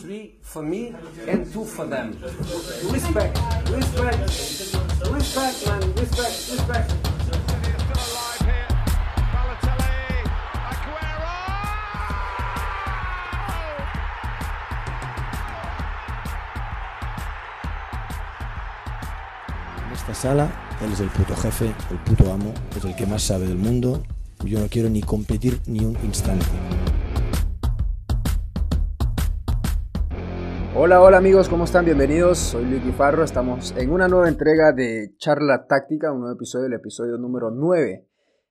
three 0.00 0.34
for 0.42 0.62
me 0.62 0.92
and 1.28 1.50
two 1.52 1.64
for 1.64 1.86
them. 1.86 2.16
Respect, 2.90 3.38
respect, 3.70 4.18
respect, 5.10 5.66
man, 5.66 5.94
respect, 5.94 6.50
respect. 6.50 6.92
En 19.86 19.92
esta 19.92 20.14
sala, 20.14 20.50
él 20.82 20.92
es 20.92 21.00
el 21.00 21.08
puto 21.08 21.36
jefe, 21.36 21.72
el 21.90 21.98
puto 21.98 22.32
amo, 22.32 22.52
es 22.76 22.84
el 22.84 22.94
que 22.96 23.06
más 23.06 23.22
sabe 23.22 23.46
del 23.46 23.58
mundo. 23.58 24.02
Yo 24.44 24.60
no 24.60 24.68
quiero 24.68 24.90
ni 24.90 25.00
competir 25.02 25.60
ni 25.66 25.84
un 25.84 25.96
instante. 26.04 26.46
Hola, 30.76 31.00
hola 31.00 31.18
amigos, 31.18 31.48
¿cómo 31.48 31.66
están? 31.66 31.84
Bienvenidos, 31.84 32.36
soy 32.36 32.64
Luigi 32.64 32.90
Farro, 32.90 33.22
estamos 33.22 33.72
en 33.76 33.92
una 33.92 34.08
nueva 34.08 34.28
entrega 34.28 34.72
de 34.72 35.14
Charla 35.18 35.66
Táctica, 35.68 36.10
un 36.10 36.18
nuevo 36.18 36.34
episodio, 36.34 36.66
el 36.66 36.72
episodio 36.72 37.16
número 37.16 37.52
9. 37.52 38.08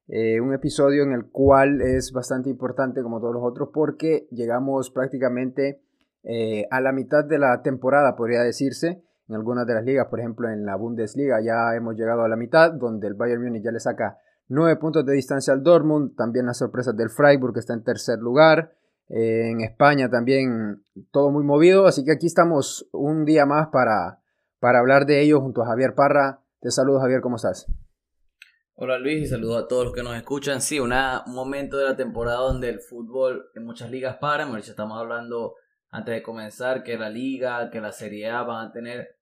Eh, 0.08 0.40
un 0.40 0.54
episodio 0.54 1.04
en 1.04 1.12
el 1.12 1.26
cual 1.30 1.82
es 1.82 2.14
bastante 2.14 2.50
importante 2.50 3.04
como 3.04 3.20
todos 3.20 3.34
los 3.34 3.44
otros 3.44 3.72
porque 3.74 4.30
llegamos 4.32 4.90
prácticamente 4.90 5.82
eh, 6.24 6.66
a 6.72 6.80
la 6.80 6.94
mitad 6.94 7.26
de 7.26 7.40
la 7.40 7.62
temporada, 7.62 8.16
podría 8.16 8.42
decirse, 8.42 9.04
en 9.28 9.36
algunas 9.36 9.68
de 9.68 9.74
las 9.74 9.84
ligas, 9.84 10.08
por 10.08 10.22
ejemplo 10.22 10.50
en 10.50 10.66
la 10.66 10.78
Bundesliga 10.78 11.42
ya 11.44 11.76
hemos 11.76 11.98
llegado 11.98 12.24
a 12.24 12.30
la 12.30 12.38
mitad, 12.38 12.72
donde 12.72 13.08
el 13.08 13.16
Bayern 13.16 13.44
Múnich 13.44 13.66
ya 13.66 13.72
le 13.72 13.82
saca 13.82 14.18
9 14.48 14.78
puntos 14.78 15.06
de 15.06 15.12
distancia 15.12 15.52
al 15.52 15.62
Dortmund, 15.62 16.16
también 16.16 16.46
las 16.46 16.58
sorpresas 16.58 16.96
del 16.96 17.10
Freiburg 17.10 17.54
que 17.54 17.60
está 17.60 17.74
en 17.74 17.84
tercer 17.84 18.20
lugar, 18.20 18.72
eh, 19.10 19.50
en 19.52 19.62
España 19.62 20.10
también 20.10 20.84
todo 21.12 21.32
muy 21.32 21.44
movido, 21.44 21.86
así 21.86 22.04
que 22.04 22.12
aquí 22.12 22.28
estamos 22.28 22.88
un 22.92 23.26
día 23.26 23.46
más 23.46 23.68
para, 23.72 24.22
para 24.60 24.80
hablar 24.80 25.06
de 25.06 25.22
ello 25.22 25.42
junto 25.42 25.62
a 25.62 25.68
Javier 25.68 25.96
Parra. 25.96 26.42
Te 26.60 26.72
saludo 26.72 27.00
Javier, 27.00 27.22
¿cómo 27.22 27.36
estás? 27.36 27.68
Hola 28.76 28.98
Luis 28.98 29.22
y 29.22 29.28
saludos 29.28 29.64
a 29.64 29.68
todos 29.68 29.86
los 29.86 29.94
que 29.94 30.02
nos 30.02 30.16
escuchan. 30.16 30.60
Sí, 30.60 30.80
un 30.80 30.94
momento 31.28 31.78
de 31.78 31.86
la 31.86 31.96
temporada 31.96 32.40
donde 32.40 32.70
el 32.70 32.80
fútbol 32.80 33.52
en 33.54 33.66
muchas 33.66 33.92
ligas 33.92 34.18
para. 34.18 34.48
Mauricio, 34.48 34.72
estamos 34.72 35.00
hablando 35.00 35.56
antes 35.92 36.16
de 36.16 36.24
comenzar 36.24 36.84
que 36.84 36.98
la 36.98 37.10
liga, 37.10 37.70
que 37.70 37.80
la 37.80 37.92
Serie 37.92 38.32
A 38.32 38.42
van 38.42 38.68
a 38.68 38.72
tener 38.72 39.20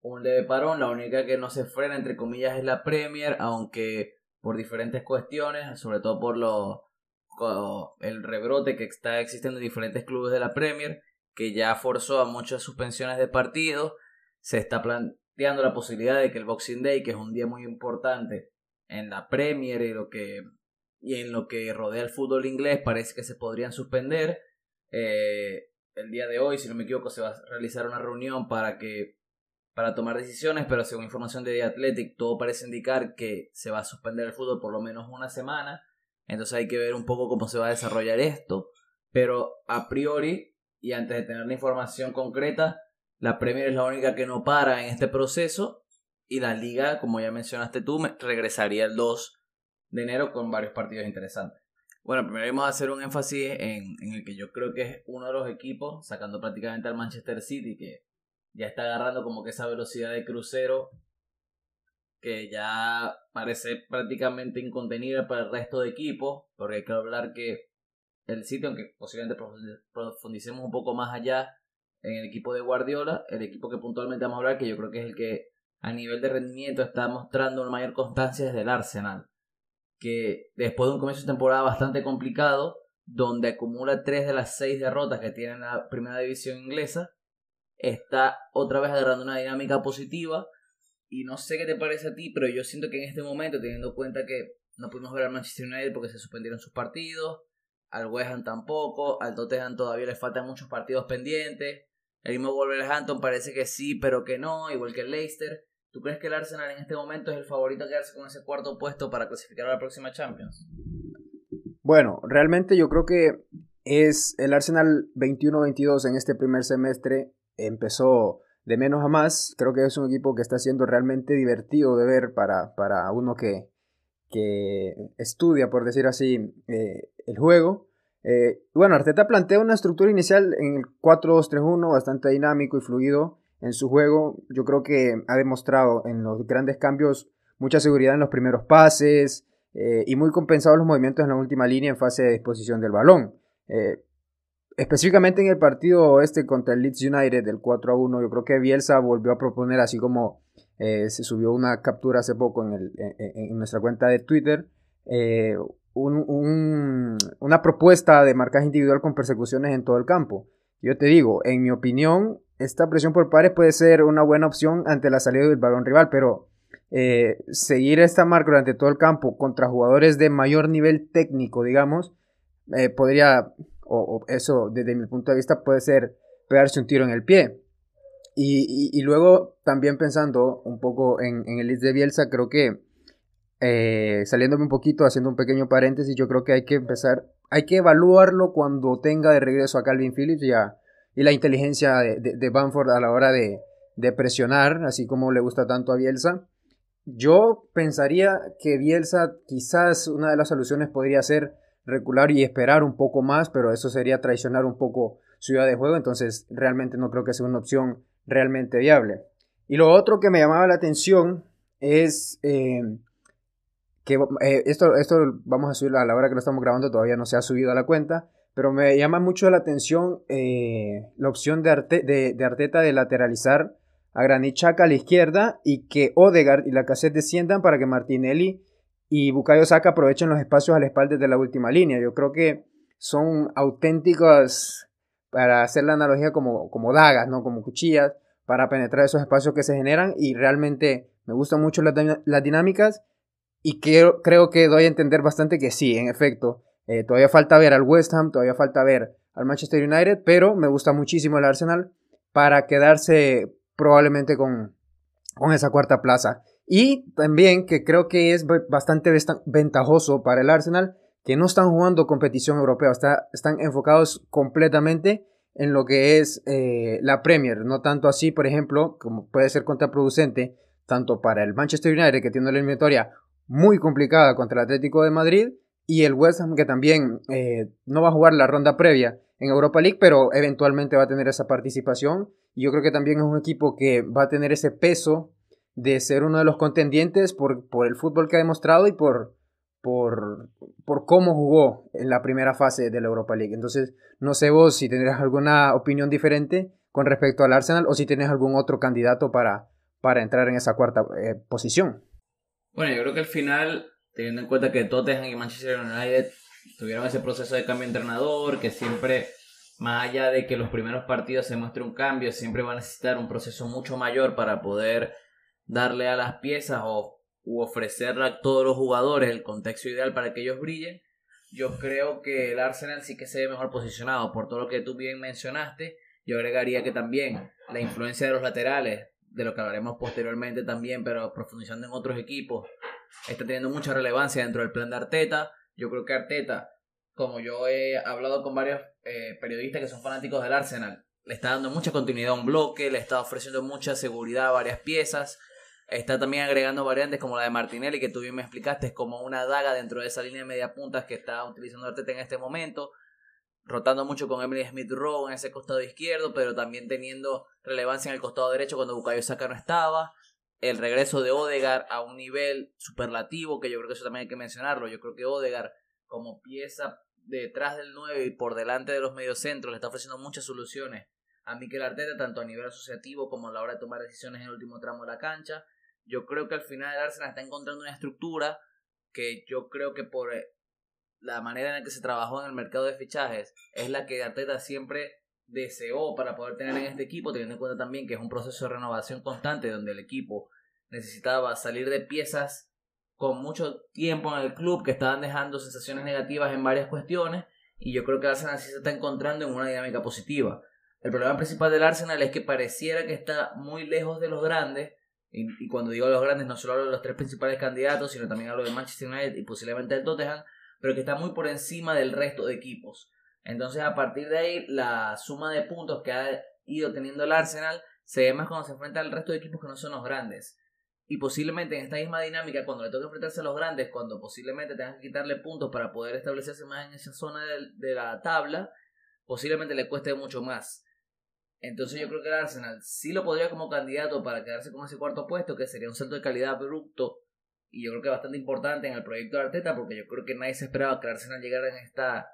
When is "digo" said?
161.06-161.44, 405.90-406.08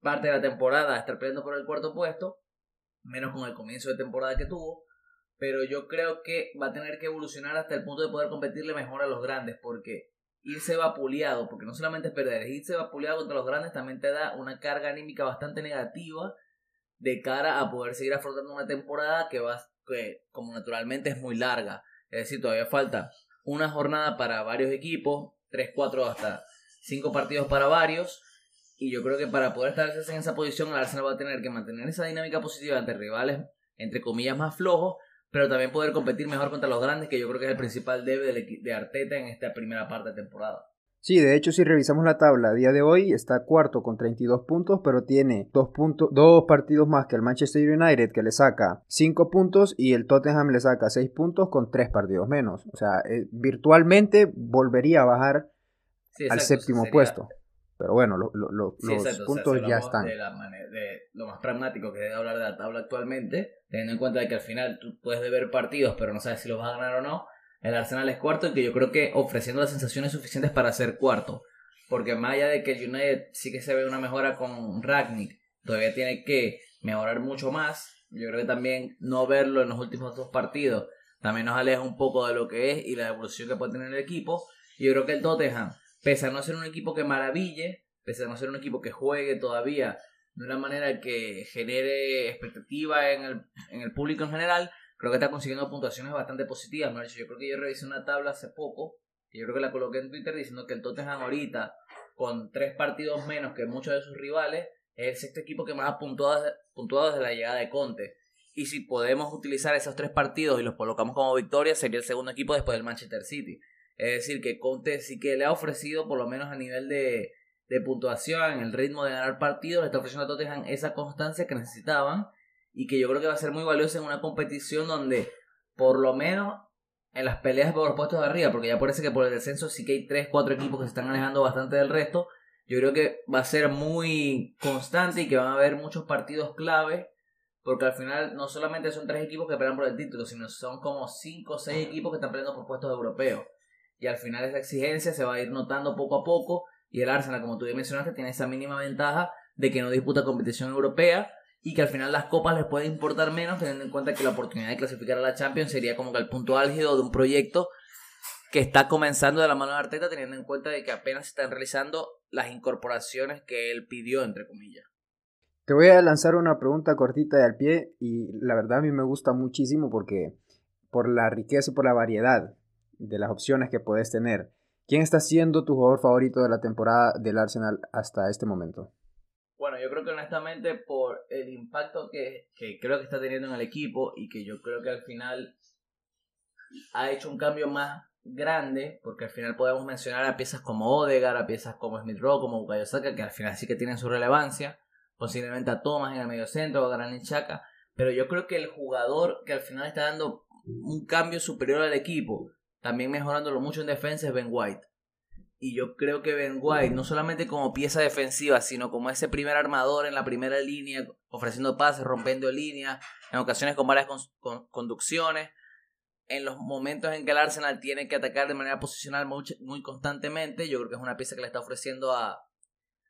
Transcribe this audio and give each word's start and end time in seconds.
parte 0.00 0.28
de 0.28 0.34
la 0.34 0.40
temporada 0.40 0.94
a 0.94 0.98
estar 0.98 1.18
peleando 1.18 1.42
por 1.42 1.58
el 1.58 1.66
cuarto 1.66 1.92
puesto, 1.92 2.38
menos 3.02 3.34
con 3.34 3.46
el 3.48 3.54
comienzo 3.54 3.90
de 3.90 3.96
temporada 3.96 4.36
que 4.36 4.46
tuvo 4.46 4.84
pero 5.40 5.64
yo 5.64 5.88
creo 5.88 6.22
que 6.22 6.52
va 6.60 6.66
a 6.66 6.72
tener 6.72 6.98
que 6.98 7.06
evolucionar 7.06 7.56
hasta 7.56 7.74
el 7.74 7.82
punto 7.82 8.02
de 8.02 8.12
poder 8.12 8.28
competirle 8.28 8.74
mejor 8.74 9.02
a 9.02 9.06
los 9.06 9.22
grandes, 9.22 9.56
porque 9.60 10.10
irse 10.42 10.76
vapuleado, 10.76 11.48
porque 11.48 11.64
no 11.64 11.74
solamente 11.74 12.08
es 12.08 12.14
perder, 12.14 12.46
irse 12.46 12.76
vapuleado 12.76 13.16
contra 13.16 13.36
los 13.36 13.46
grandes 13.46 13.72
también 13.72 14.00
te 14.00 14.12
da 14.12 14.36
una 14.36 14.60
carga 14.60 14.90
anímica 14.90 15.24
bastante 15.24 15.62
negativa 15.62 16.34
de 17.00 17.20
cara 17.20 17.60
a 17.60 17.70
poder 17.70 17.94
seguir 17.94 18.14
afrontando 18.14 18.54
una 18.54 18.66
temporada 18.66 19.28
que 19.28 19.40
va 19.40 19.60
que 19.86 20.24
como 20.30 20.54
naturalmente 20.54 21.10
es 21.10 21.18
muy 21.18 21.36
larga, 21.36 21.82
es 22.10 22.20
decir, 22.20 22.40
todavía 22.40 22.66
falta 22.66 23.10
una 23.44 23.68
jornada 23.68 24.16
para 24.16 24.42
varios 24.42 24.70
equipos, 24.70 25.32
3, 25.50 25.72
4 25.74 26.06
hasta 26.06 26.44
5 26.82 27.10
partidos 27.10 27.48
para 27.48 27.66
varios, 27.66 28.22
y 28.76 28.92
yo 28.92 29.02
creo 29.02 29.18
que 29.18 29.26
para 29.26 29.52
poder 29.52 29.70
establecerse 29.70 30.12
en 30.12 30.18
esa 30.18 30.36
posición 30.36 30.68
el 30.68 30.76
Arsenal 30.76 31.06
va 31.06 31.12
a 31.12 31.16
tener 31.16 31.42
que 31.42 31.50
mantener 31.50 31.88
esa 31.88 32.04
dinámica 32.04 32.40
positiva 32.40 32.78
ante 32.78 32.94
rivales 32.94 33.40
entre 33.76 34.00
comillas 34.00 34.36
más 34.36 34.56
flojos 34.56 34.96
pero 35.30 35.48
también 35.48 35.70
poder 35.70 35.92
competir 35.92 36.26
mejor 36.26 36.50
contra 36.50 36.68
los 36.68 36.82
grandes, 36.82 37.08
que 37.08 37.18
yo 37.18 37.28
creo 37.28 37.38
que 37.38 37.46
es 37.46 37.52
el 37.52 37.56
principal 37.56 38.04
debe 38.04 38.32
de 38.32 38.74
Arteta 38.74 39.16
en 39.16 39.26
esta 39.26 39.52
primera 39.52 39.88
parte 39.88 40.10
de 40.10 40.16
temporada. 40.16 40.69
Sí, 41.02 41.18
de 41.18 41.34
hecho, 41.34 41.50
si 41.50 41.64
revisamos 41.64 42.04
la 42.04 42.18
tabla 42.18 42.50
a 42.50 42.52
día 42.52 42.72
de 42.72 42.82
hoy, 42.82 43.12
está 43.12 43.44
cuarto 43.44 43.82
con 43.82 43.96
32 43.96 44.44
puntos, 44.46 44.80
pero 44.84 45.04
tiene 45.04 45.48
dos, 45.52 45.70
puntos, 45.70 46.10
dos 46.12 46.44
partidos 46.46 46.86
más 46.88 47.06
que 47.06 47.16
el 47.16 47.22
Manchester 47.22 47.70
United, 47.70 48.12
que 48.12 48.22
le 48.22 48.30
saca 48.30 48.82
5 48.86 49.30
puntos, 49.30 49.74
y 49.78 49.94
el 49.94 50.06
Tottenham 50.06 50.50
le 50.50 50.60
saca 50.60 50.90
6 50.90 51.10
puntos 51.10 51.48
con 51.48 51.70
3 51.70 51.88
partidos 51.88 52.28
menos. 52.28 52.66
O 52.70 52.76
sea, 52.76 53.00
eh, 53.08 53.28
virtualmente 53.32 54.30
volvería 54.34 55.02
a 55.02 55.06
bajar 55.06 55.50
al 56.28 56.40
séptimo 56.40 56.84
puesto. 56.92 57.28
Pero 57.78 57.94
bueno, 57.94 58.18
los 58.18 58.74
puntos 59.24 59.58
ya 59.66 59.78
están. 59.78 60.04
De, 60.04 60.18
lo 61.14 61.26
más 61.26 61.40
pragmático 61.40 61.94
que 61.94 62.00
debe 62.00 62.14
hablar 62.14 62.36
de 62.36 62.42
la 62.42 62.56
tabla 62.58 62.80
actualmente, 62.80 63.62
teniendo 63.70 63.94
en 63.94 63.98
cuenta 63.98 64.20
de 64.20 64.28
que 64.28 64.34
al 64.34 64.42
final 64.42 64.78
tú 64.78 65.00
puedes 65.00 65.22
deber 65.22 65.50
partidos, 65.50 65.96
pero 65.98 66.12
no 66.12 66.20
sabes 66.20 66.40
si 66.40 66.48
los 66.50 66.58
vas 66.58 66.74
a 66.74 66.76
ganar 66.76 66.96
o 66.96 67.00
no. 67.00 67.24
El 67.60 67.74
Arsenal 67.74 68.08
es 68.08 68.18
cuarto 68.18 68.48
y 68.48 68.54
que 68.54 68.62
yo 68.62 68.72
creo 68.72 68.90
que 68.90 69.12
ofreciendo 69.14 69.60
las 69.60 69.70
sensaciones 69.70 70.12
suficientes 70.12 70.50
para 70.50 70.72
ser 70.72 70.96
cuarto. 70.96 71.42
porque 71.88 72.14
más 72.14 72.34
allá 72.34 72.46
de 72.46 72.62
que 72.62 72.72
United 72.72 73.30
sí 73.32 73.50
que 73.50 73.60
se 73.60 73.74
ve 73.74 73.84
una 73.84 73.98
mejora 73.98 74.36
con 74.36 74.80
Ragnick, 74.80 75.40
todavía 75.64 75.92
tiene 75.92 76.22
que 76.22 76.60
mejorar 76.82 77.18
mucho 77.18 77.50
más. 77.50 78.06
Yo 78.10 78.28
creo 78.28 78.40
que 78.40 78.46
también 78.46 78.96
no 79.00 79.26
verlo 79.26 79.60
en 79.62 79.70
los 79.70 79.78
últimos 79.78 80.14
dos 80.14 80.30
partidos 80.32 80.86
también 81.20 81.46
nos 81.46 81.56
aleja 81.56 81.82
un 81.82 81.96
poco 81.96 82.26
de 82.26 82.34
lo 82.34 82.48
que 82.48 82.72
es 82.72 82.86
y 82.86 82.96
la 82.96 83.08
evolución 83.08 83.48
que 83.48 83.56
puede 83.56 83.72
tener 83.72 83.88
el 83.88 83.98
equipo. 83.98 84.46
Yo 84.78 84.92
creo 84.92 85.06
que 85.06 85.12
el 85.12 85.22
Tottenham, 85.22 85.72
pese 86.02 86.26
a 86.26 86.30
no 86.30 86.42
ser 86.42 86.56
un 86.56 86.64
equipo 86.64 86.94
que 86.94 87.04
maraville, 87.04 87.84
pese 88.04 88.24
a 88.24 88.28
no 88.28 88.36
ser 88.36 88.48
un 88.48 88.56
equipo 88.56 88.80
que 88.80 88.90
juegue 88.90 89.36
todavía 89.36 89.98
de 90.34 90.46
una 90.46 90.58
manera 90.58 91.00
que 91.00 91.46
genere 91.52 92.30
expectativa 92.30 93.10
en 93.10 93.24
el, 93.24 93.42
en 93.70 93.82
el 93.82 93.92
público 93.92 94.24
en 94.24 94.30
general, 94.30 94.70
creo 95.00 95.12
que 95.12 95.16
está 95.16 95.30
consiguiendo 95.30 95.70
puntuaciones 95.70 96.12
bastante 96.12 96.44
positivas. 96.44 96.92
Yo 97.14 97.26
creo 97.26 97.38
que 97.38 97.48
yo 97.48 97.56
revisé 97.56 97.86
una 97.86 98.04
tabla 98.04 98.32
hace 98.32 98.48
poco, 98.48 98.96
y 99.30 99.40
yo 99.40 99.46
creo 99.46 99.54
que 99.54 99.62
la 99.62 99.72
coloqué 99.72 99.98
en 99.98 100.10
Twitter 100.10 100.34
diciendo 100.34 100.66
que 100.66 100.74
el 100.74 100.82
Tottenham 100.82 101.22
ahorita, 101.22 101.74
con 102.14 102.50
tres 102.50 102.74
partidos 102.76 103.26
menos 103.26 103.54
que 103.54 103.64
muchos 103.64 103.94
de 103.94 104.02
sus 104.02 104.14
rivales, 104.14 104.68
es 104.96 105.08
el 105.08 105.16
sexto 105.16 105.40
equipo 105.40 105.64
que 105.64 105.72
más 105.72 105.88
ha 105.88 105.98
puntuado, 105.98 106.52
puntuado 106.74 107.08
desde 107.08 107.22
la 107.22 107.32
llegada 107.32 107.56
de 107.56 107.70
Conte. 107.70 108.14
Y 108.52 108.66
si 108.66 108.80
podemos 108.80 109.32
utilizar 109.32 109.74
esos 109.74 109.96
tres 109.96 110.10
partidos 110.10 110.60
y 110.60 110.64
los 110.64 110.74
colocamos 110.74 111.14
como 111.14 111.34
victoria, 111.34 111.74
sería 111.74 111.98
el 111.98 112.04
segundo 112.04 112.32
equipo 112.32 112.52
después 112.52 112.76
del 112.76 112.84
Manchester 112.84 113.22
City. 113.22 113.58
Es 113.96 114.26
decir, 114.26 114.42
que 114.42 114.58
Conte 114.58 115.00
sí 115.00 115.18
que 115.18 115.36
le 115.36 115.46
ha 115.46 115.52
ofrecido, 115.52 116.08
por 116.08 116.18
lo 116.18 116.28
menos 116.28 116.48
a 116.48 116.56
nivel 116.56 116.90
de, 116.90 117.32
de 117.68 117.80
puntuación, 117.80 118.60
el 118.60 118.74
ritmo 118.74 119.04
de 119.04 119.12
ganar 119.12 119.38
partidos, 119.38 119.82
le 119.82 119.86
está 119.86 119.98
ofreciendo 119.98 120.24
a 120.24 120.28
Tottenham 120.28 120.64
esa 120.66 120.92
constancia 120.92 121.46
que 121.46 121.54
necesitaban 121.54 122.26
y 122.72 122.86
que 122.86 122.98
yo 122.98 123.08
creo 123.08 123.20
que 123.20 123.26
va 123.26 123.34
a 123.34 123.38
ser 123.38 123.52
muy 123.52 123.64
valiosa 123.64 123.98
en 123.98 124.04
una 124.04 124.20
competición 124.20 124.86
donde 124.86 125.30
por 125.74 125.98
lo 125.98 126.14
menos 126.14 126.60
en 127.12 127.24
las 127.24 127.38
peleas 127.38 127.72
por 127.72 127.86
los 127.88 127.96
puestos 127.96 128.20
de 128.20 128.26
arriba, 128.26 128.52
porque 128.52 128.68
ya 128.68 128.78
parece 128.78 129.02
que 129.02 129.10
por 129.10 129.24
el 129.24 129.32
descenso 129.32 129.68
sí 129.68 129.84
que 129.84 129.92
hay 129.92 130.06
3, 130.06 130.28
4 130.30 130.54
equipos 130.54 130.78
que 130.78 130.84
se 130.84 130.90
están 130.90 131.08
alejando 131.08 131.42
bastante 131.42 131.76
del 131.76 131.88
resto, 131.88 132.28
yo 132.66 132.78
creo 132.78 132.92
que 132.92 133.20
va 133.32 133.40
a 133.40 133.44
ser 133.44 133.68
muy 133.68 134.56
constante 134.60 135.22
y 135.22 135.28
que 135.28 135.36
van 135.36 135.48
a 135.48 135.54
haber 135.54 135.74
muchos 135.74 136.04
partidos 136.04 136.54
clave, 136.54 137.10
porque 137.62 137.86
al 137.86 137.94
final 137.94 138.36
no 138.36 138.46
solamente 138.46 138.92
son 138.92 139.08
3 139.08 139.24
equipos 139.24 139.48
que 139.48 139.56
pelean 139.56 139.76
por 139.76 139.86
el 139.86 139.96
título, 139.96 140.24
sino 140.24 140.48
son 140.48 140.80
como 140.80 141.08
5 141.08 141.52
o 141.52 141.58
6 141.58 141.88
equipos 141.88 142.12
que 142.12 142.16
están 142.18 142.30
peleando 142.30 142.54
por 142.54 142.66
puestos 142.66 142.90
europeos. 142.90 143.42
Y 143.98 144.06
al 144.06 144.16
final 144.16 144.44
esa 144.44 144.58
exigencia 144.58 145.12
se 145.12 145.24
va 145.24 145.34
a 145.34 145.40
ir 145.40 145.50
notando 145.50 145.96
poco 145.96 146.20
a 146.20 146.24
poco 146.24 146.64
y 146.90 147.02
el 147.02 147.08
Arsenal, 147.08 147.40
como 147.40 147.58
tú 147.58 147.66
ya 147.66 147.74
mencionaste, 147.74 148.12
tiene 148.12 148.30
esa 148.30 148.46
mínima 148.46 148.78
ventaja 148.78 149.32
de 149.56 149.70
que 149.70 149.82
no 149.82 149.90
disputa 149.90 150.24
competición 150.24 150.70
europea 150.70 151.30
y 151.62 151.74
que 151.74 151.82
al 151.82 151.88
final 151.88 152.12
las 152.12 152.26
copas 152.26 152.56
les 152.56 152.66
pueden 152.66 152.92
importar 152.92 153.32
menos, 153.32 153.58
teniendo 153.58 153.84
en 153.84 153.90
cuenta 153.90 154.14
que 154.14 154.24
la 154.24 154.30
oportunidad 154.30 154.70
de 154.70 154.76
clasificar 154.76 155.18
a 155.18 155.22
la 155.22 155.34
Champions 155.34 155.70
sería 155.70 155.96
como 155.96 156.12
que 156.12 156.18
el 156.18 156.28
punto 156.28 156.56
álgido 156.56 156.96
de 156.96 157.02
un 157.02 157.10
proyecto 157.10 157.68
que 158.50 158.60
está 158.60 158.88
comenzando 158.88 159.40
de 159.40 159.48
la 159.48 159.54
mano 159.54 159.72
de 159.72 159.78
Arteta, 159.78 160.08
teniendo 160.08 160.36
en 160.36 160.44
cuenta 160.44 160.70
de 160.70 160.82
que 160.82 160.90
apenas 160.90 161.26
se 161.26 161.30
están 161.30 161.50
realizando 161.50 162.06
las 162.30 162.50
incorporaciones 162.50 163.42
que 163.42 163.70
él 163.70 163.86
pidió, 163.86 164.24
entre 164.24 164.46
comillas. 164.46 164.86
Te 165.66 165.74
voy 165.74 165.88
a 165.88 166.02
lanzar 166.02 166.34
una 166.34 166.58
pregunta 166.58 166.96
cortita 166.96 167.36
de 167.36 167.44
al 167.44 167.56
pie 167.56 167.94
y 168.00 168.32
la 168.40 168.56
verdad 168.56 168.78
a 168.78 168.82
mí 168.82 168.90
me 168.90 169.04
gusta 169.04 169.32
muchísimo 169.32 169.88
porque 169.88 170.34
por 170.90 171.08
la 171.08 171.30
riqueza 171.30 171.70
y 171.70 171.74
por 171.74 171.84
la 171.84 171.92
variedad 171.92 172.54
de 172.98 173.18
las 173.18 173.30
opciones 173.30 173.70
que 173.70 173.78
puedes 173.78 174.10
tener. 174.10 174.50
¿Quién 174.88 175.02
está 175.02 175.20
siendo 175.20 175.64
tu 175.64 175.74
jugador 175.74 176.00
favorito 176.00 176.42
de 176.42 176.48
la 176.48 176.60
temporada 176.60 177.12
del 177.20 177.38
Arsenal 177.38 177.78
hasta 177.92 178.28
este 178.28 178.46
momento? 178.46 178.90
Bueno, 179.70 179.84
yo 179.84 179.90
creo 179.90 180.04
que 180.04 180.10
honestamente 180.10 180.74
por 180.74 181.26
el 181.28 181.48
impacto 181.48 182.10
que, 182.10 182.48
creo 182.80 182.98
que 182.98 183.04
está 183.04 183.20
teniendo 183.20 183.46
en 183.46 183.54
el 183.54 183.60
equipo 183.60 184.12
y 184.16 184.28
que 184.28 184.44
yo 184.44 184.60
creo 184.62 184.82
que 184.82 184.90
al 184.90 185.02
final 185.02 185.56
ha 186.92 187.12
hecho 187.12 187.30
un 187.30 187.38
cambio 187.38 187.68
más 187.68 188.02
grande, 188.24 188.98
porque 189.04 189.26
al 189.26 189.30
final 189.30 189.54
podemos 189.54 189.84
mencionar 189.84 190.24
a 190.24 190.36
piezas 190.36 190.60
como 190.60 190.90
Odegaard, 190.90 191.36
a 191.36 191.46
piezas 191.46 191.76
como 191.76 192.02
Smith 192.02 192.18
Rowe, 192.18 192.40
como 192.40 192.58
Bukayo 192.62 192.84
Saka, 192.84 193.14
que 193.14 193.22
al 193.22 193.30
final 193.30 193.56
sí 193.56 193.68
que 193.68 193.76
tienen 193.76 193.96
su 193.96 194.08
relevancia, 194.08 194.80
posiblemente 195.16 195.70
a 195.70 195.82
Thomas 195.82 196.16
en 196.16 196.22
el 196.22 196.26
medio 196.26 196.48
centro, 196.48 196.84
a 196.84 196.96
Granit 196.96 197.22
Chaka, 197.22 197.62
pero 197.94 198.10
yo 198.10 198.26
creo 198.26 198.48
que 198.48 198.56
el 198.56 198.66
jugador 198.66 199.44
que 199.46 199.52
al 199.52 199.60
final 199.60 199.86
está 199.86 200.06
dando 200.06 200.46
un 200.64 201.06
cambio 201.06 201.38
superior 201.38 201.82
al 201.82 201.92
equipo 201.92 202.50
también 202.80 203.12
mejorándolo 203.12 203.60
mucho 203.60 203.82
en 203.82 203.86
defensa 203.86 204.26
es 204.26 204.32
Ben 204.32 204.48
White. 204.50 204.80
Y 205.62 205.76
yo 205.76 205.94
creo 205.94 206.22
que 206.22 206.32
Ben 206.32 206.58
White, 206.58 206.94
no 206.94 207.04
solamente 207.04 207.46
como 207.46 207.74
pieza 207.74 208.00
defensiva, 208.00 208.62
sino 208.62 208.90
como 208.90 209.10
ese 209.10 209.28
primer 209.28 209.58
armador 209.58 210.06
en 210.06 210.14
la 210.14 210.24
primera 210.24 210.58
línea, 210.60 211.06
ofreciendo 211.28 211.76
pases, 211.76 212.02
rompiendo 212.02 212.50
líneas, 212.50 213.04
en 213.30 213.40
ocasiones 213.40 213.76
con 213.76 213.86
varias 213.86 214.06
conducciones, 214.70 215.50
en 216.28 216.46
los 216.46 216.56
momentos 216.56 217.12
en 217.12 217.26
que 217.26 217.32
el 217.32 217.36
Arsenal 217.36 217.78
tiene 217.78 218.08
que 218.08 218.16
atacar 218.16 218.48
de 218.48 218.54
manera 218.54 218.80
posicional 218.80 219.26
muy, 219.26 219.82
constantemente, 219.82 220.66
yo 220.66 220.78
creo 220.78 220.88
que 220.88 220.96
es 220.96 221.02
una 221.02 221.18
pieza 221.18 221.34
que 221.34 221.42
le 221.42 221.48
está 221.48 221.60
ofreciendo 221.60 222.12
a, 222.12 222.42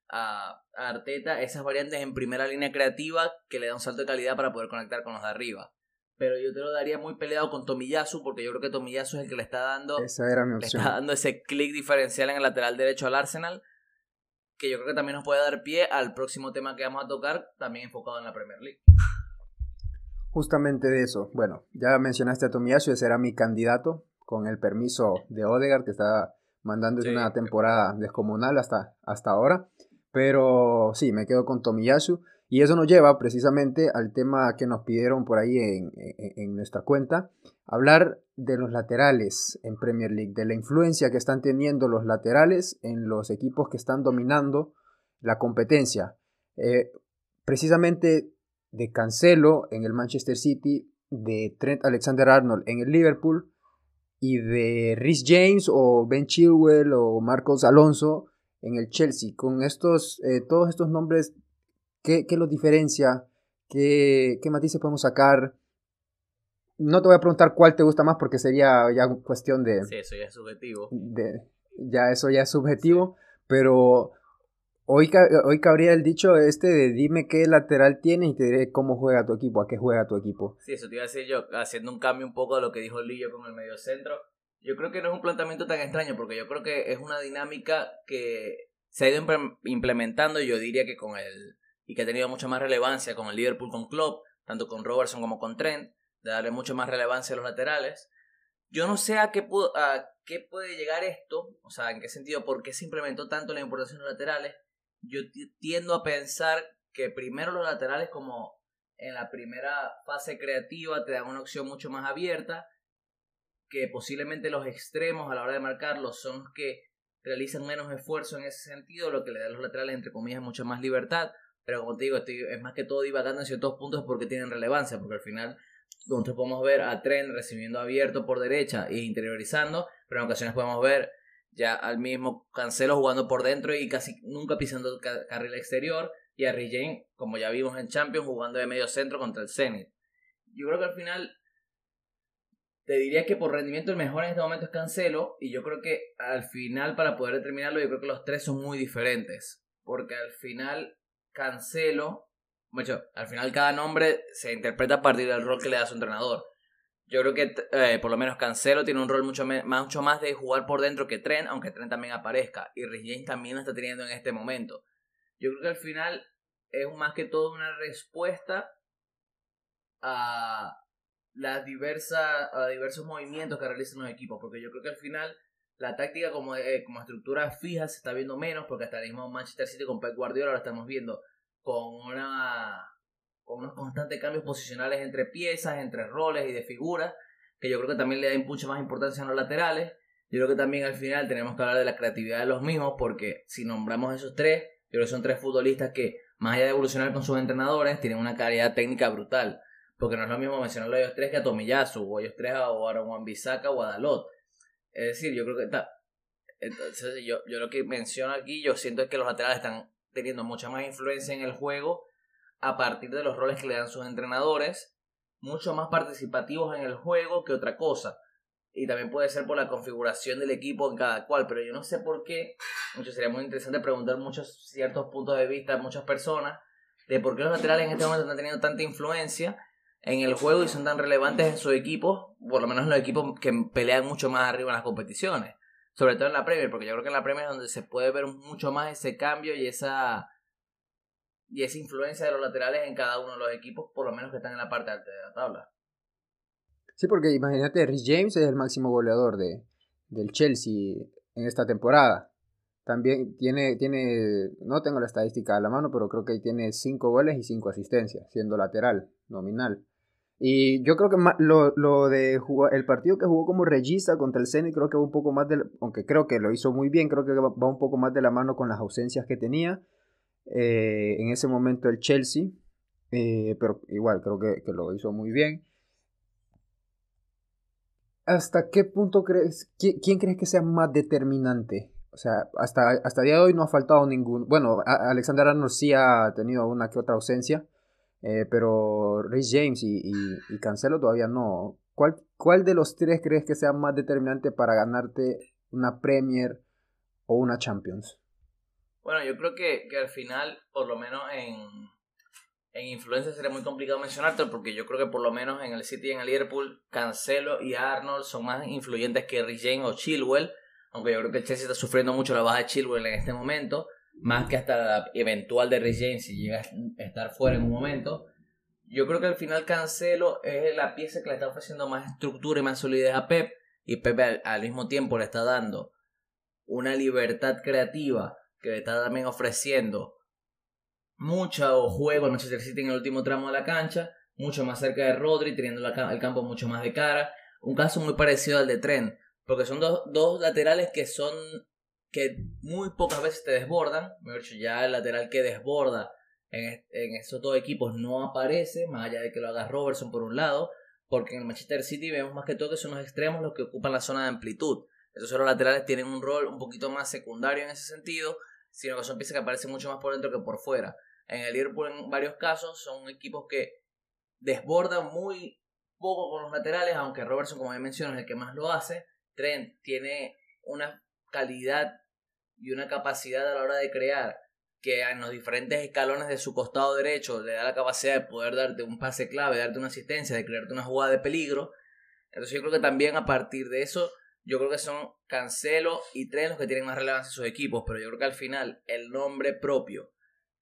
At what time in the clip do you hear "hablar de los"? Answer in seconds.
37.65-38.73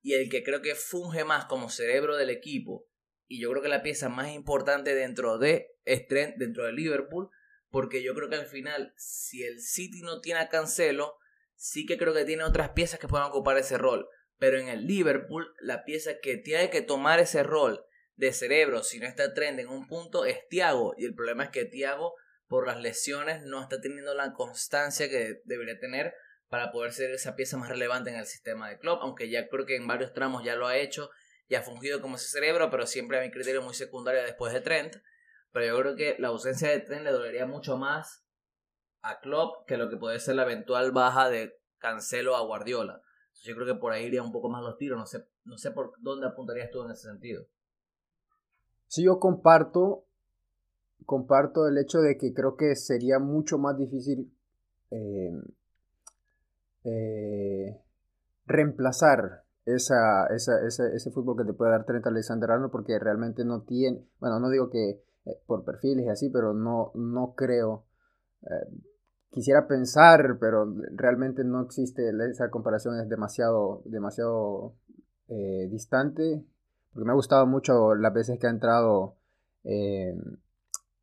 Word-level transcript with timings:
y 0.02 0.14
el 0.14 0.28
que 0.28 0.42
creo 0.42 0.62
que 0.62 0.74
funge 0.74 1.24
más 1.24 1.44
como 1.46 1.70
cerebro 1.70 2.16
del 2.16 2.30
equipo, 2.30 2.88
y 3.26 3.40
yo 3.40 3.50
creo 3.50 3.62
que 3.62 3.68
la 3.68 3.82
pieza 3.82 4.08
más 4.08 4.32
importante 4.32 4.94
dentro 4.94 5.38
de 5.38 5.76
Trent, 6.08 6.36
dentro 6.36 6.64
de 6.64 6.72
Liverpool, 6.72 7.30
porque 7.70 8.02
yo 8.02 8.14
creo 8.14 8.28
que 8.28 8.36
al 8.36 8.46
final, 8.46 8.92
si 8.96 9.44
el 9.44 9.60
City 9.60 10.02
no 10.02 10.20
tiene 10.20 10.40
a 10.40 10.48
Cancelo, 10.48 11.16
sí 11.54 11.86
que 11.86 11.98
creo 11.98 12.14
que 12.14 12.24
tiene 12.24 12.44
otras 12.44 12.70
piezas 12.70 12.98
que 12.98 13.08
puedan 13.08 13.28
ocupar 13.28 13.58
ese 13.58 13.78
rol. 13.78 14.08
Pero 14.38 14.58
en 14.58 14.68
el 14.68 14.86
Liverpool, 14.86 15.52
la 15.60 15.84
pieza 15.84 16.20
que 16.22 16.36
tiene 16.36 16.70
que 16.70 16.82
tomar 16.82 17.18
ese 17.18 17.42
rol 17.42 17.84
de 18.14 18.32
cerebro, 18.32 18.82
si 18.82 18.98
no 18.98 19.06
está 19.06 19.34
Trent 19.34 19.58
en 19.58 19.68
un 19.68 19.86
punto, 19.86 20.24
es 20.24 20.46
Thiago. 20.48 20.94
Y 20.96 21.04
el 21.04 21.14
problema 21.14 21.44
es 21.44 21.50
que 21.50 21.64
Thiago 21.64 22.14
por 22.46 22.66
las 22.66 22.80
lesiones 22.80 23.42
no 23.42 23.60
está 23.62 23.80
teniendo 23.80 24.14
la 24.14 24.32
constancia 24.32 25.08
que 25.08 25.40
debería 25.44 25.78
tener 25.78 26.14
para 26.48 26.72
poder 26.72 26.92
ser 26.92 27.10
esa 27.10 27.36
pieza 27.36 27.58
más 27.58 27.68
relevante 27.68 28.10
en 28.10 28.16
el 28.16 28.26
sistema 28.26 28.70
de 28.70 28.78
club, 28.78 28.98
aunque 29.02 29.28
ya 29.28 29.48
creo 29.48 29.66
que 29.66 29.76
en 29.76 29.86
varios 29.86 30.14
tramos 30.14 30.44
ya 30.44 30.56
lo 30.56 30.66
ha 30.66 30.78
hecho 30.78 31.10
y 31.46 31.54
ha 31.54 31.62
fungido 31.62 32.00
como 32.00 32.16
ese 32.16 32.28
cerebro, 32.28 32.70
pero 32.70 32.86
siempre 32.86 33.18
a 33.18 33.22
mi 33.22 33.30
criterio 33.30 33.62
muy 33.62 33.74
secundario 33.74 34.22
después 34.22 34.52
de 34.52 34.60
Trent. 34.60 34.96
Pero 35.58 35.74
yo 35.74 35.82
creo 35.82 35.96
que 35.96 36.16
la 36.20 36.28
ausencia 36.28 36.70
de 36.70 36.78
Trent 36.78 37.02
le 37.02 37.10
dolería 37.10 37.44
mucho 37.44 37.76
más 37.76 38.24
a 39.02 39.18
Klopp 39.18 39.66
que 39.66 39.76
lo 39.76 39.90
que 39.90 39.96
puede 39.96 40.20
ser 40.20 40.36
la 40.36 40.44
eventual 40.44 40.92
baja 40.92 41.28
de 41.28 41.52
Cancelo 41.78 42.36
a 42.36 42.46
Guardiola. 42.46 43.02
Yo 43.42 43.56
creo 43.56 43.66
que 43.66 43.74
por 43.74 43.92
ahí 43.92 44.04
iría 44.04 44.22
un 44.22 44.30
poco 44.30 44.48
más 44.48 44.62
los 44.62 44.78
tiros, 44.78 44.96
no 44.96 45.06
sé, 45.06 45.26
no 45.44 45.58
sé 45.58 45.72
por 45.72 45.94
dónde 45.98 46.28
apuntarías 46.28 46.70
tú 46.70 46.84
en 46.84 46.92
ese 46.92 47.08
sentido. 47.08 47.44
Si 48.86 49.02
yo 49.02 49.18
comparto 49.18 50.04
comparto 51.04 51.66
el 51.66 51.76
hecho 51.76 51.98
de 51.98 52.16
que 52.16 52.32
creo 52.32 52.56
que 52.56 52.76
sería 52.76 53.18
mucho 53.18 53.58
más 53.58 53.76
difícil 53.76 54.32
eh, 54.92 55.42
eh, 56.84 57.82
reemplazar 58.46 59.42
esa, 59.64 60.28
esa, 60.28 60.64
ese, 60.64 60.94
ese 60.94 61.10
fútbol 61.10 61.36
que 61.36 61.44
te 61.44 61.52
puede 61.52 61.72
dar 61.72 61.84
Trent 61.84 62.06
Alexander 62.06 62.48
Arnold 62.48 62.70
porque 62.70 62.96
realmente 63.00 63.44
no 63.44 63.62
tiene, 63.62 64.06
bueno, 64.20 64.38
no 64.38 64.50
digo 64.50 64.70
que 64.70 65.02
eh, 65.24 65.40
por 65.46 65.64
perfiles 65.64 66.06
y 66.06 66.08
así, 66.08 66.30
pero 66.30 66.54
no, 66.54 66.92
no 66.94 67.34
creo. 67.34 67.86
quisiera 69.30 69.66
pensar, 69.66 70.38
pero 70.40 70.74
realmente 70.94 71.44
no 71.44 71.62
existe, 71.62 72.10
esa 72.30 72.50
comparación 72.50 72.98
es 73.00 73.08
demasiado, 73.08 73.82
demasiado 73.84 74.74
distante, 75.68 76.44
porque 76.92 77.04
me 77.04 77.12
ha 77.12 77.14
gustado 77.14 77.46
mucho 77.46 77.94
las 77.94 78.14
veces 78.14 78.38
que 78.38 78.46
ha 78.46 78.50
entrado 78.50 79.18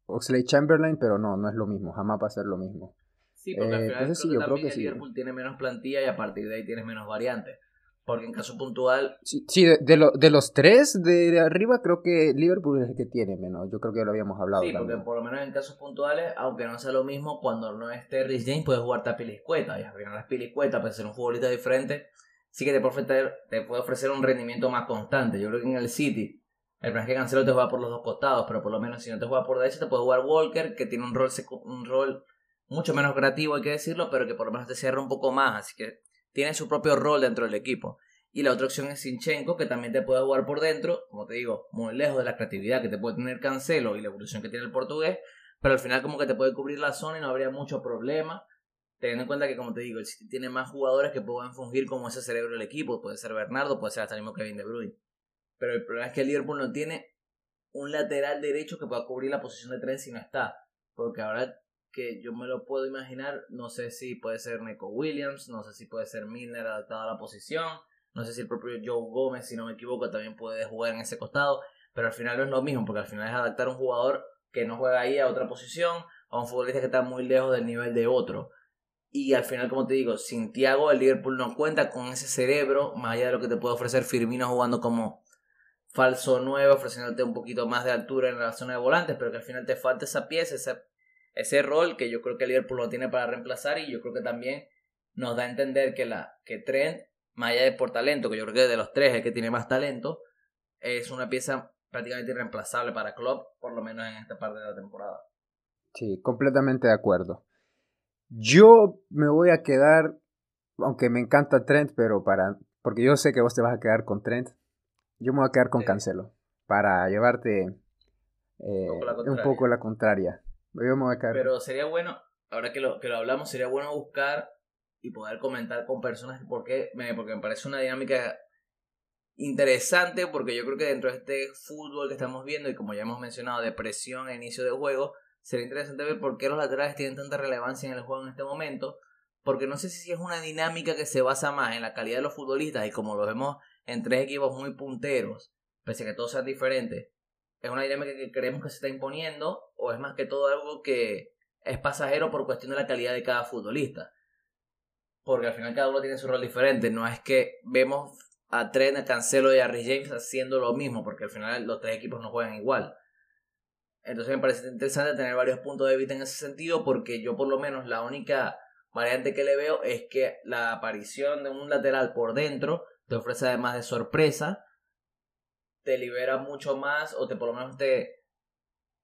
Oxley 0.08 0.43
Chamberlain, 0.43 0.97
pero 0.97 1.17
no, 1.17 1.38
no 1.38 1.49
es 1.49 1.56
lo 1.56 1.65
mismo, 1.65 1.91
jamás 1.91 2.19
va 2.21 2.28
a 2.28 2.32
ser 2.32 2.45
lo 2.45 2.58
mismo. 2.58 2.95
Sí, 3.34 3.56
porque 3.56 3.75
al 3.75 4.10
eh, 4.10 4.15
sí, 4.15 4.32
yo 4.32 4.39
creo 4.39 4.56
que 4.56 4.69
el 4.69 4.78
Liverpool 4.78 5.13
tiene 5.13 5.34
menos 5.34 5.58
plantilla 5.58 6.01
y 6.01 6.06
a 6.06 6.15
partir 6.15 6.47
de 6.47 6.56
ahí 6.56 6.65
tienes 6.65 6.86
menos 6.86 7.08
variantes. 7.08 7.60
Porque 8.05 8.25
en 8.25 8.33
caso 8.33 8.55
puntual. 8.55 9.17
Sí, 9.23 9.65
de, 9.65 9.77
de, 9.79 10.29
los 10.29 10.53
tres 10.53 11.01
de 11.01 11.39
arriba, 11.39 11.81
creo 11.81 12.03
que 12.03 12.33
Liverpool 12.35 12.83
es 12.83 12.89
el 12.89 12.95
que 12.95 13.05
tiene 13.05 13.35
menos. 13.35 13.67
Yo 13.71 13.79
creo 13.79 13.93
que 13.93 13.99
ya 13.99 14.05
lo 14.05 14.11
habíamos 14.11 14.39
hablado. 14.39 14.63
Sí, 14.63 14.71
porque 14.77 14.97
por 14.97 15.17
lo 15.17 15.23
menos 15.23 15.41
en 15.41 15.51
casos 15.51 15.75
puntuales, 15.75 16.31
aunque 16.37 16.65
no 16.65 16.77
sea 16.77 16.91
lo 16.91 17.03
mismo, 17.03 17.39
cuando 17.41 17.73
no 17.73 17.89
esté 17.89 18.23
Rhys 18.23 18.45
James, 18.45 18.63
puedes 18.63 18.83
jugarte 18.83 19.09
a 19.09 19.17
Piliscueta. 19.17 19.79
Y 19.79 19.83
al 19.83 19.93
final, 19.93 20.13
las 20.13 20.25
Piliscueta, 20.25 20.81
para 20.81 20.93
ser 20.93 21.07
un 21.07 21.15
futbolista 21.15 21.49
diferente, 21.49 22.09
sí 22.51 22.63
que 22.63 22.71
te 22.71 22.79
puede, 22.79 22.91
ofrecer, 22.91 23.33
te 23.49 23.61
puede 23.63 23.81
ofrecer 23.81 24.11
un 24.11 24.21
rendimiento 24.21 24.69
más 24.69 24.85
constante. 24.85 25.39
Yo 25.39 25.49
creo 25.49 25.61
que 25.61 25.67
en 25.67 25.75
el 25.75 25.89
City, 25.89 26.43
el 26.81 26.91
problema 26.91 27.01
es 27.01 27.07
que 27.07 27.15
Cancelo 27.15 27.43
te 27.43 27.53
juega 27.53 27.69
por 27.69 27.81
los 27.81 27.89
dos 27.89 28.03
costados, 28.03 28.45
pero 28.47 28.61
por 28.61 28.71
lo 28.71 28.79
menos 28.79 29.01
si 29.01 29.09
no 29.09 29.17
te 29.17 29.25
juega 29.25 29.43
por 29.43 29.57
derecha, 29.57 29.79
te 29.79 29.87
puede 29.87 30.03
jugar 30.03 30.21
Walker, 30.23 30.75
que 30.75 30.85
tiene 30.85 31.05
un 31.05 31.15
rol, 31.15 31.29
un 31.63 31.85
rol 31.85 32.23
mucho 32.67 32.93
menos 32.93 33.15
creativo, 33.15 33.55
hay 33.55 33.63
que 33.63 33.71
decirlo, 33.71 34.09
pero 34.11 34.27
que 34.27 34.35
por 34.35 34.45
lo 34.45 34.51
menos 34.53 34.67
te 34.67 34.75
cierra 34.75 35.01
un 35.01 35.09
poco 35.09 35.31
más, 35.31 35.59
así 35.61 35.75
que 35.75 36.01
tiene 36.36 36.54
su 36.54 36.67
propio 36.67 36.98
rol 36.98 37.21
dentro 37.21 37.45
del 37.45 37.54
equipo. 37.54 37.98
Y 38.30 38.43
la 38.43 38.52
otra 38.52 38.65
opción 38.65 38.88
es 38.88 39.00
Sinchenko, 39.00 39.56
que 39.56 39.67
también 39.67 39.93
te 39.93 40.02
puede 40.02 40.21
jugar 40.21 40.45
por 40.45 40.60
dentro, 40.60 41.06
como 41.10 41.26
te 41.26 41.36
digo, 41.36 41.69
muy 41.71 41.95
lejos 41.95 42.17
de 42.17 42.26
la 42.26 42.36
creatividad 42.36 42.82
que 42.82 42.89
te 42.89 42.98
puede 42.98 43.15
tener 43.15 43.39
Cancelo 43.39 43.95
y 43.95 44.02
la 44.02 44.10
evolución 44.10 44.41
que 44.41 44.50
tiene 44.50 44.65
el 44.65 44.71
portugués, 44.74 45.17
pero 45.62 45.76
al 45.76 45.80
final 45.80 46.02
como 46.02 46.17
que 46.17 46.26
te 46.26 46.36
puede 46.36 46.54
cubrir 46.54 46.78
la 46.78 46.91
zona 46.91 47.19
y 47.19 47.21
no 47.21 47.30
habría 47.30 47.52
mucho 47.52 47.82
problema, 47.82 48.45
teniendo 49.00 49.21
en 49.24 49.28
cuenta 49.28 49.48
que, 49.48 49.56
como 49.56 49.74
te 49.74 49.80
digo, 49.80 50.00
el 50.00 50.06
City 50.06 50.28
tiene 50.28 50.50
más 50.50 50.69
jugadores 50.69 51.13
que 51.13 51.21
pueden 51.21 51.54
fungir 51.54 51.86
como 51.86 52.10
ese 52.10 52.21
cerebro 52.21 52.52
del 52.52 52.63
equipo, 52.63 53.02
puede 53.02 53.15
ser 53.15 53.34
Bernardo, 53.34 53.80
puede 53.80 53.91
ser 53.93 54.04
hasta 54.04 54.15
el 54.15 54.21
mismo 54.21 54.34
Kevin 54.34 54.58
De 54.58 54.65
Bruyne. 54.65 54.98
Pero 55.58 55.71
el 55.71 55.86
problema 55.86 56.08
es 56.08 56.13
que 56.13 56.21
el 56.21 56.28
Liverpool 56.28 56.58
no 56.58 56.74
tiene 56.74 57.15
un 57.71 57.93
lateral 57.93 58.41
derecho 58.41 58.78
que 58.78 58.88
pueda 58.88 59.06
cubrir 59.06 59.32
la 59.32 59.39
posición 59.39 59.71
de 59.71 59.80
tren 59.80 60.00
si 60.00 60.12
no 60.12 60.19
está, 60.19 60.58
porque 60.95 61.21
ahora 61.21 61.58
que 61.95 62.21
yo 62.21 62.34
me 62.34 62.45
lo 62.45 62.65
puedo 62.65 62.86
imaginar, 62.86 63.45
no 63.47 63.69
sé 63.69 63.89
si 63.89 64.15
puede 64.15 64.38
ser 64.38 64.62
Neko 64.62 64.89
Williams, 64.89 65.47
no 65.47 65.63
sé 65.63 65.73
si 65.73 65.86
puede 65.86 66.05
ser 66.05 66.25
Milner 66.25 66.67
adaptado 66.67 67.03
a 67.03 67.13
la 67.13 67.17
posición, 67.17 67.65
no 68.13 68.25
sé 68.25 68.34
si 68.34 68.41
el 68.41 68.49
propio 68.49 68.73
Joe 68.84 69.10
Gómez, 69.10 69.47
si 69.47 69.55
no 69.55 69.65
me 69.65 69.73
equivoco, 69.73 70.12
también 70.12 70.36
puede 70.36 70.65
jugar 70.65 70.93
en 70.93 70.99
ese 70.99 71.17
costado, 71.17 71.62
pero 71.93 72.08
al 72.08 72.13
final 72.13 72.38
no 72.38 72.43
es 72.43 72.49
lo 72.49 72.62
mismo, 72.62 72.84
porque 72.84 72.99
al 72.99 73.08
final 73.08 73.29
es 73.29 73.34
adaptar 73.34 73.67
a 73.67 73.71
un 73.71 73.77
jugador 73.77 74.25
que 74.51 74.65
no 74.65 74.77
juega 74.77 74.99
ahí 74.99 75.17
a 75.19 75.27
otra 75.27 75.47
posición, 75.47 76.03
a 76.29 76.39
un 76.39 76.47
futbolista 76.47 76.81
que 76.81 76.88
está 76.88 77.01
muy 77.01 77.23
lejos 77.23 77.53
del 77.53 77.65
nivel 77.65 77.93
de 77.93 78.08
otro. 78.08 78.49
Y 79.10 79.34
al 79.34 79.45
final, 79.45 79.69
como 79.69 79.88
te 79.88 79.93
digo, 79.93 80.17
sin 80.17 80.51
Thiago, 80.51 80.91
el 80.91 80.99
Liverpool 80.99 81.38
no 81.38 81.55
cuenta 81.55 81.89
con 81.89 82.08
ese 82.08 82.27
cerebro, 82.27 82.93
más 82.95 83.13
allá 83.13 83.27
de 83.27 83.31
lo 83.31 83.39
que 83.39 83.47
te 83.47 83.55
puede 83.55 83.75
ofrecer 83.75 84.03
Firmino 84.03 84.49
jugando 84.49 84.81
como 84.81 85.23
falso 85.93 86.41
9, 86.41 86.73
ofreciéndote 86.73 87.23
un 87.23 87.34
poquito 87.34 87.67
más 87.67 87.86
de 87.86 87.91
altura 87.91 88.29
en 88.29 88.38
la 88.38 88.51
zona 88.51 88.73
de 88.73 88.79
volantes, 88.79 89.15
pero 89.17 89.31
que 89.31 89.38
al 89.38 89.43
final 89.43 89.65
te 89.65 89.77
falta 89.77 90.03
esa 90.03 90.27
pieza, 90.27 90.55
esa 90.55 90.84
ese 91.36 91.62
rol 91.62 91.98
que 91.98 92.10
yo 92.10 92.21
creo 92.21 92.38
que 92.38 92.45
el 92.45 92.52
Liverpool 92.52 92.78
lo 92.78 92.89
tiene 92.89 93.10
para 93.10 93.28
reemplazar 93.28 93.78
y 93.78 93.91
yo 93.91 94.02
creo 94.02 94.13
que 94.13 94.21
también 94.21 94.65
nos 95.13 95.36
da 95.36 95.43
a 95.43 95.50
entender 95.50 95.93
que 95.93 96.06
la 96.06 96.39
que 96.45 96.58
Trent, 96.58 97.02
más 97.34 97.52
allá 97.52 97.63
de 97.63 97.74
por 97.74 97.91
talento, 97.91 98.30
que 98.30 98.38
yo 98.38 98.43
creo 98.43 98.56
que 98.56 98.67
de 98.67 98.78
los 98.78 98.93
tres 98.93 99.12
es 99.12 99.17
el 99.17 99.24
que 99.24 99.32
tiene 99.32 99.52
más 99.52 99.67
talento, 99.67 100.19
es 100.80 101.12
una 101.12 101.30
pieza 101.30 101.71
prácticamente 101.91 102.32
irreemplazable 102.32 102.93
para 102.93 103.15
Klopp, 103.15 103.60
por 103.60 103.74
lo 103.74 103.82
menos 103.82 104.06
en 104.08 104.15
esta 104.15 104.38
parte 104.38 104.60
de 104.60 104.65
la 104.65 104.76
temporada. 104.76 105.19
Sí, 105.93 106.19
completamente 106.21 106.88
de 106.88 106.93
acuerdo. 106.93 107.45
Yo 108.30 109.00
me 109.10 109.30
voy 109.30 109.50
a 109.50 109.62
quedar, 109.62 110.17
aunque 110.78 111.10
me 111.10 111.19
encanta 111.19 111.65
Trent, 111.65 111.91
pero 111.95 112.24
para, 112.24 112.58
porque 112.82 113.04
yo 113.04 113.15
sé 113.15 113.34
que 113.34 113.41
vos 113.41 113.54
te 113.54 113.62
vas 113.62 113.76
a 113.76 113.80
quedar 113.80 114.04
con 114.04 114.24
Trent, 114.24 114.50
yo 115.19 115.32
me 115.32 115.39
voy 115.39 115.48
a 115.48 115.52
quedar 115.52 115.69
con 115.69 115.84
Cancelo, 115.84 116.34
para 116.65 117.08
llevarte 117.10 117.76
eh, 118.60 118.89
un 119.28 119.38
poco 119.43 119.67
la 119.67 119.80
contraria. 119.80 120.41
Pero 121.33 121.59
sería 121.59 121.85
bueno, 121.85 122.19
ahora 122.49 122.73
que 122.73 122.79
lo, 122.79 122.99
que 122.99 123.07
lo 123.07 123.17
hablamos, 123.17 123.49
sería 123.49 123.67
bueno 123.67 123.95
buscar 123.95 124.49
y 125.01 125.11
poder 125.11 125.39
comentar 125.39 125.85
con 125.85 126.01
personas 126.01 126.41
porque 126.49 126.91
me, 126.95 127.13
porque 127.13 127.35
me 127.35 127.41
parece 127.41 127.67
una 127.67 127.79
dinámica 127.79 128.38
interesante 129.38 130.27
porque 130.27 130.55
yo 130.55 130.65
creo 130.65 130.77
que 130.77 130.85
dentro 130.85 131.11
de 131.11 131.17
este 131.17 131.47
fútbol 131.53 132.07
que 132.07 132.15
estamos 132.15 132.45
viendo 132.45 132.69
y 132.69 132.75
como 132.75 132.93
ya 132.93 133.03
hemos 133.03 133.19
mencionado 133.19 133.61
de 133.61 133.71
presión 133.71 134.27
a 134.27 134.33
inicio 134.33 134.63
de 134.63 134.71
juego, 134.71 135.13
sería 135.41 135.65
interesante 135.65 136.03
ver 136.03 136.19
por 136.19 136.38
qué 136.38 136.49
los 136.49 136.57
laterales 136.57 136.95
tienen 136.95 137.15
tanta 137.15 137.38
relevancia 137.38 137.88
en 137.88 137.95
el 137.95 138.01
juego 138.01 138.23
en 138.23 138.29
este 138.29 138.43
momento, 138.43 138.97
porque 139.43 139.67
no 139.67 139.77
sé 139.77 139.89
si 139.89 140.11
es 140.11 140.17
una 140.17 140.41
dinámica 140.41 140.95
que 140.95 141.05
se 141.05 141.21
basa 141.21 141.51
más 141.51 141.75
en 141.75 141.83
la 141.83 141.93
calidad 141.93 142.17
de 142.17 142.23
los 142.23 142.33
futbolistas 142.33 142.88
y 142.88 142.91
como 142.91 143.15
lo 143.15 143.25
vemos 143.25 143.57
en 143.85 144.01
tres 144.01 144.23
equipos 144.23 144.57
muy 144.57 144.73
punteros, 144.73 145.53
pese 145.83 146.03
a 146.03 146.07
que 146.07 146.13
todos 146.13 146.31
sean 146.31 146.45
diferentes, 146.45 147.09
es 147.65 147.71
una 147.71 147.82
dinámica 147.82 148.15
que 148.15 148.32
creemos 148.32 148.62
que 148.62 148.69
se 148.69 148.75
está 148.75 148.88
imponiendo 148.88 149.71
o 149.75 149.91
es 149.91 149.99
más 149.99 150.13
que 150.13 150.25
todo 150.25 150.47
algo 150.47 150.82
que 150.82 151.34
es 151.62 151.80
pasajero 151.80 152.30
por 152.30 152.45
cuestión 152.45 152.71
de 152.71 152.78
la 152.78 152.88
calidad 152.88 153.13
de 153.13 153.23
cada 153.23 153.43
futbolista. 153.43 154.13
Porque 155.23 155.47
al 155.47 155.54
final 155.54 155.73
cada 155.73 155.89
uno 155.89 156.01
tiene 156.01 156.17
su 156.17 156.28
rol 156.28 156.41
diferente. 156.41 156.91
No 156.91 157.08
es 157.08 157.19
que 157.21 157.60
vemos 157.63 158.19
a 158.49 158.71
Trent, 158.71 158.97
a 158.97 159.06
Cancelo 159.06 159.54
y 159.54 159.60
a 159.60 159.67
James 159.67 160.12
haciendo 160.12 160.60
lo 160.60 160.73
mismo, 160.73 161.04
porque 161.04 161.23
al 161.23 161.32
final 161.32 161.65
los 161.65 161.82
tres 161.82 161.95
equipos 161.95 162.21
no 162.21 162.30
juegan 162.30 162.54
igual. 162.54 162.95
Entonces 164.04 164.36
me 164.36 164.41
parece 164.41 164.67
interesante 164.67 165.15
tener 165.15 165.36
varios 165.36 165.60
puntos 165.60 165.89
de 165.89 165.97
vista 165.97 166.13
en 166.13 166.21
ese 166.21 166.38
sentido, 166.38 166.84
porque 166.84 167.23
yo 167.23 167.36
por 167.36 167.47
lo 167.47 167.60
menos 167.60 167.88
la 167.88 168.04
única 168.04 168.60
variante 168.93 169.34
que 169.34 169.43
le 169.43 169.56
veo 169.56 169.82
es 169.82 170.04
que 170.08 170.38
la 170.43 170.71
aparición 170.71 171.43
de 171.43 171.49
un 171.49 171.67
lateral 171.67 172.13
por 172.13 172.36
dentro 172.36 172.86
te 173.08 173.15
ofrece 173.15 173.47
además 173.47 173.75
de 173.75 173.82
sorpresa 173.82 174.64
te 175.86 175.98
libera 175.98 176.38
mucho 176.38 176.76
más 176.76 177.13
o 177.13 177.28
te 177.28 177.38
por 177.38 177.50
lo 177.50 177.54
menos 177.54 177.78
te, 177.78 178.26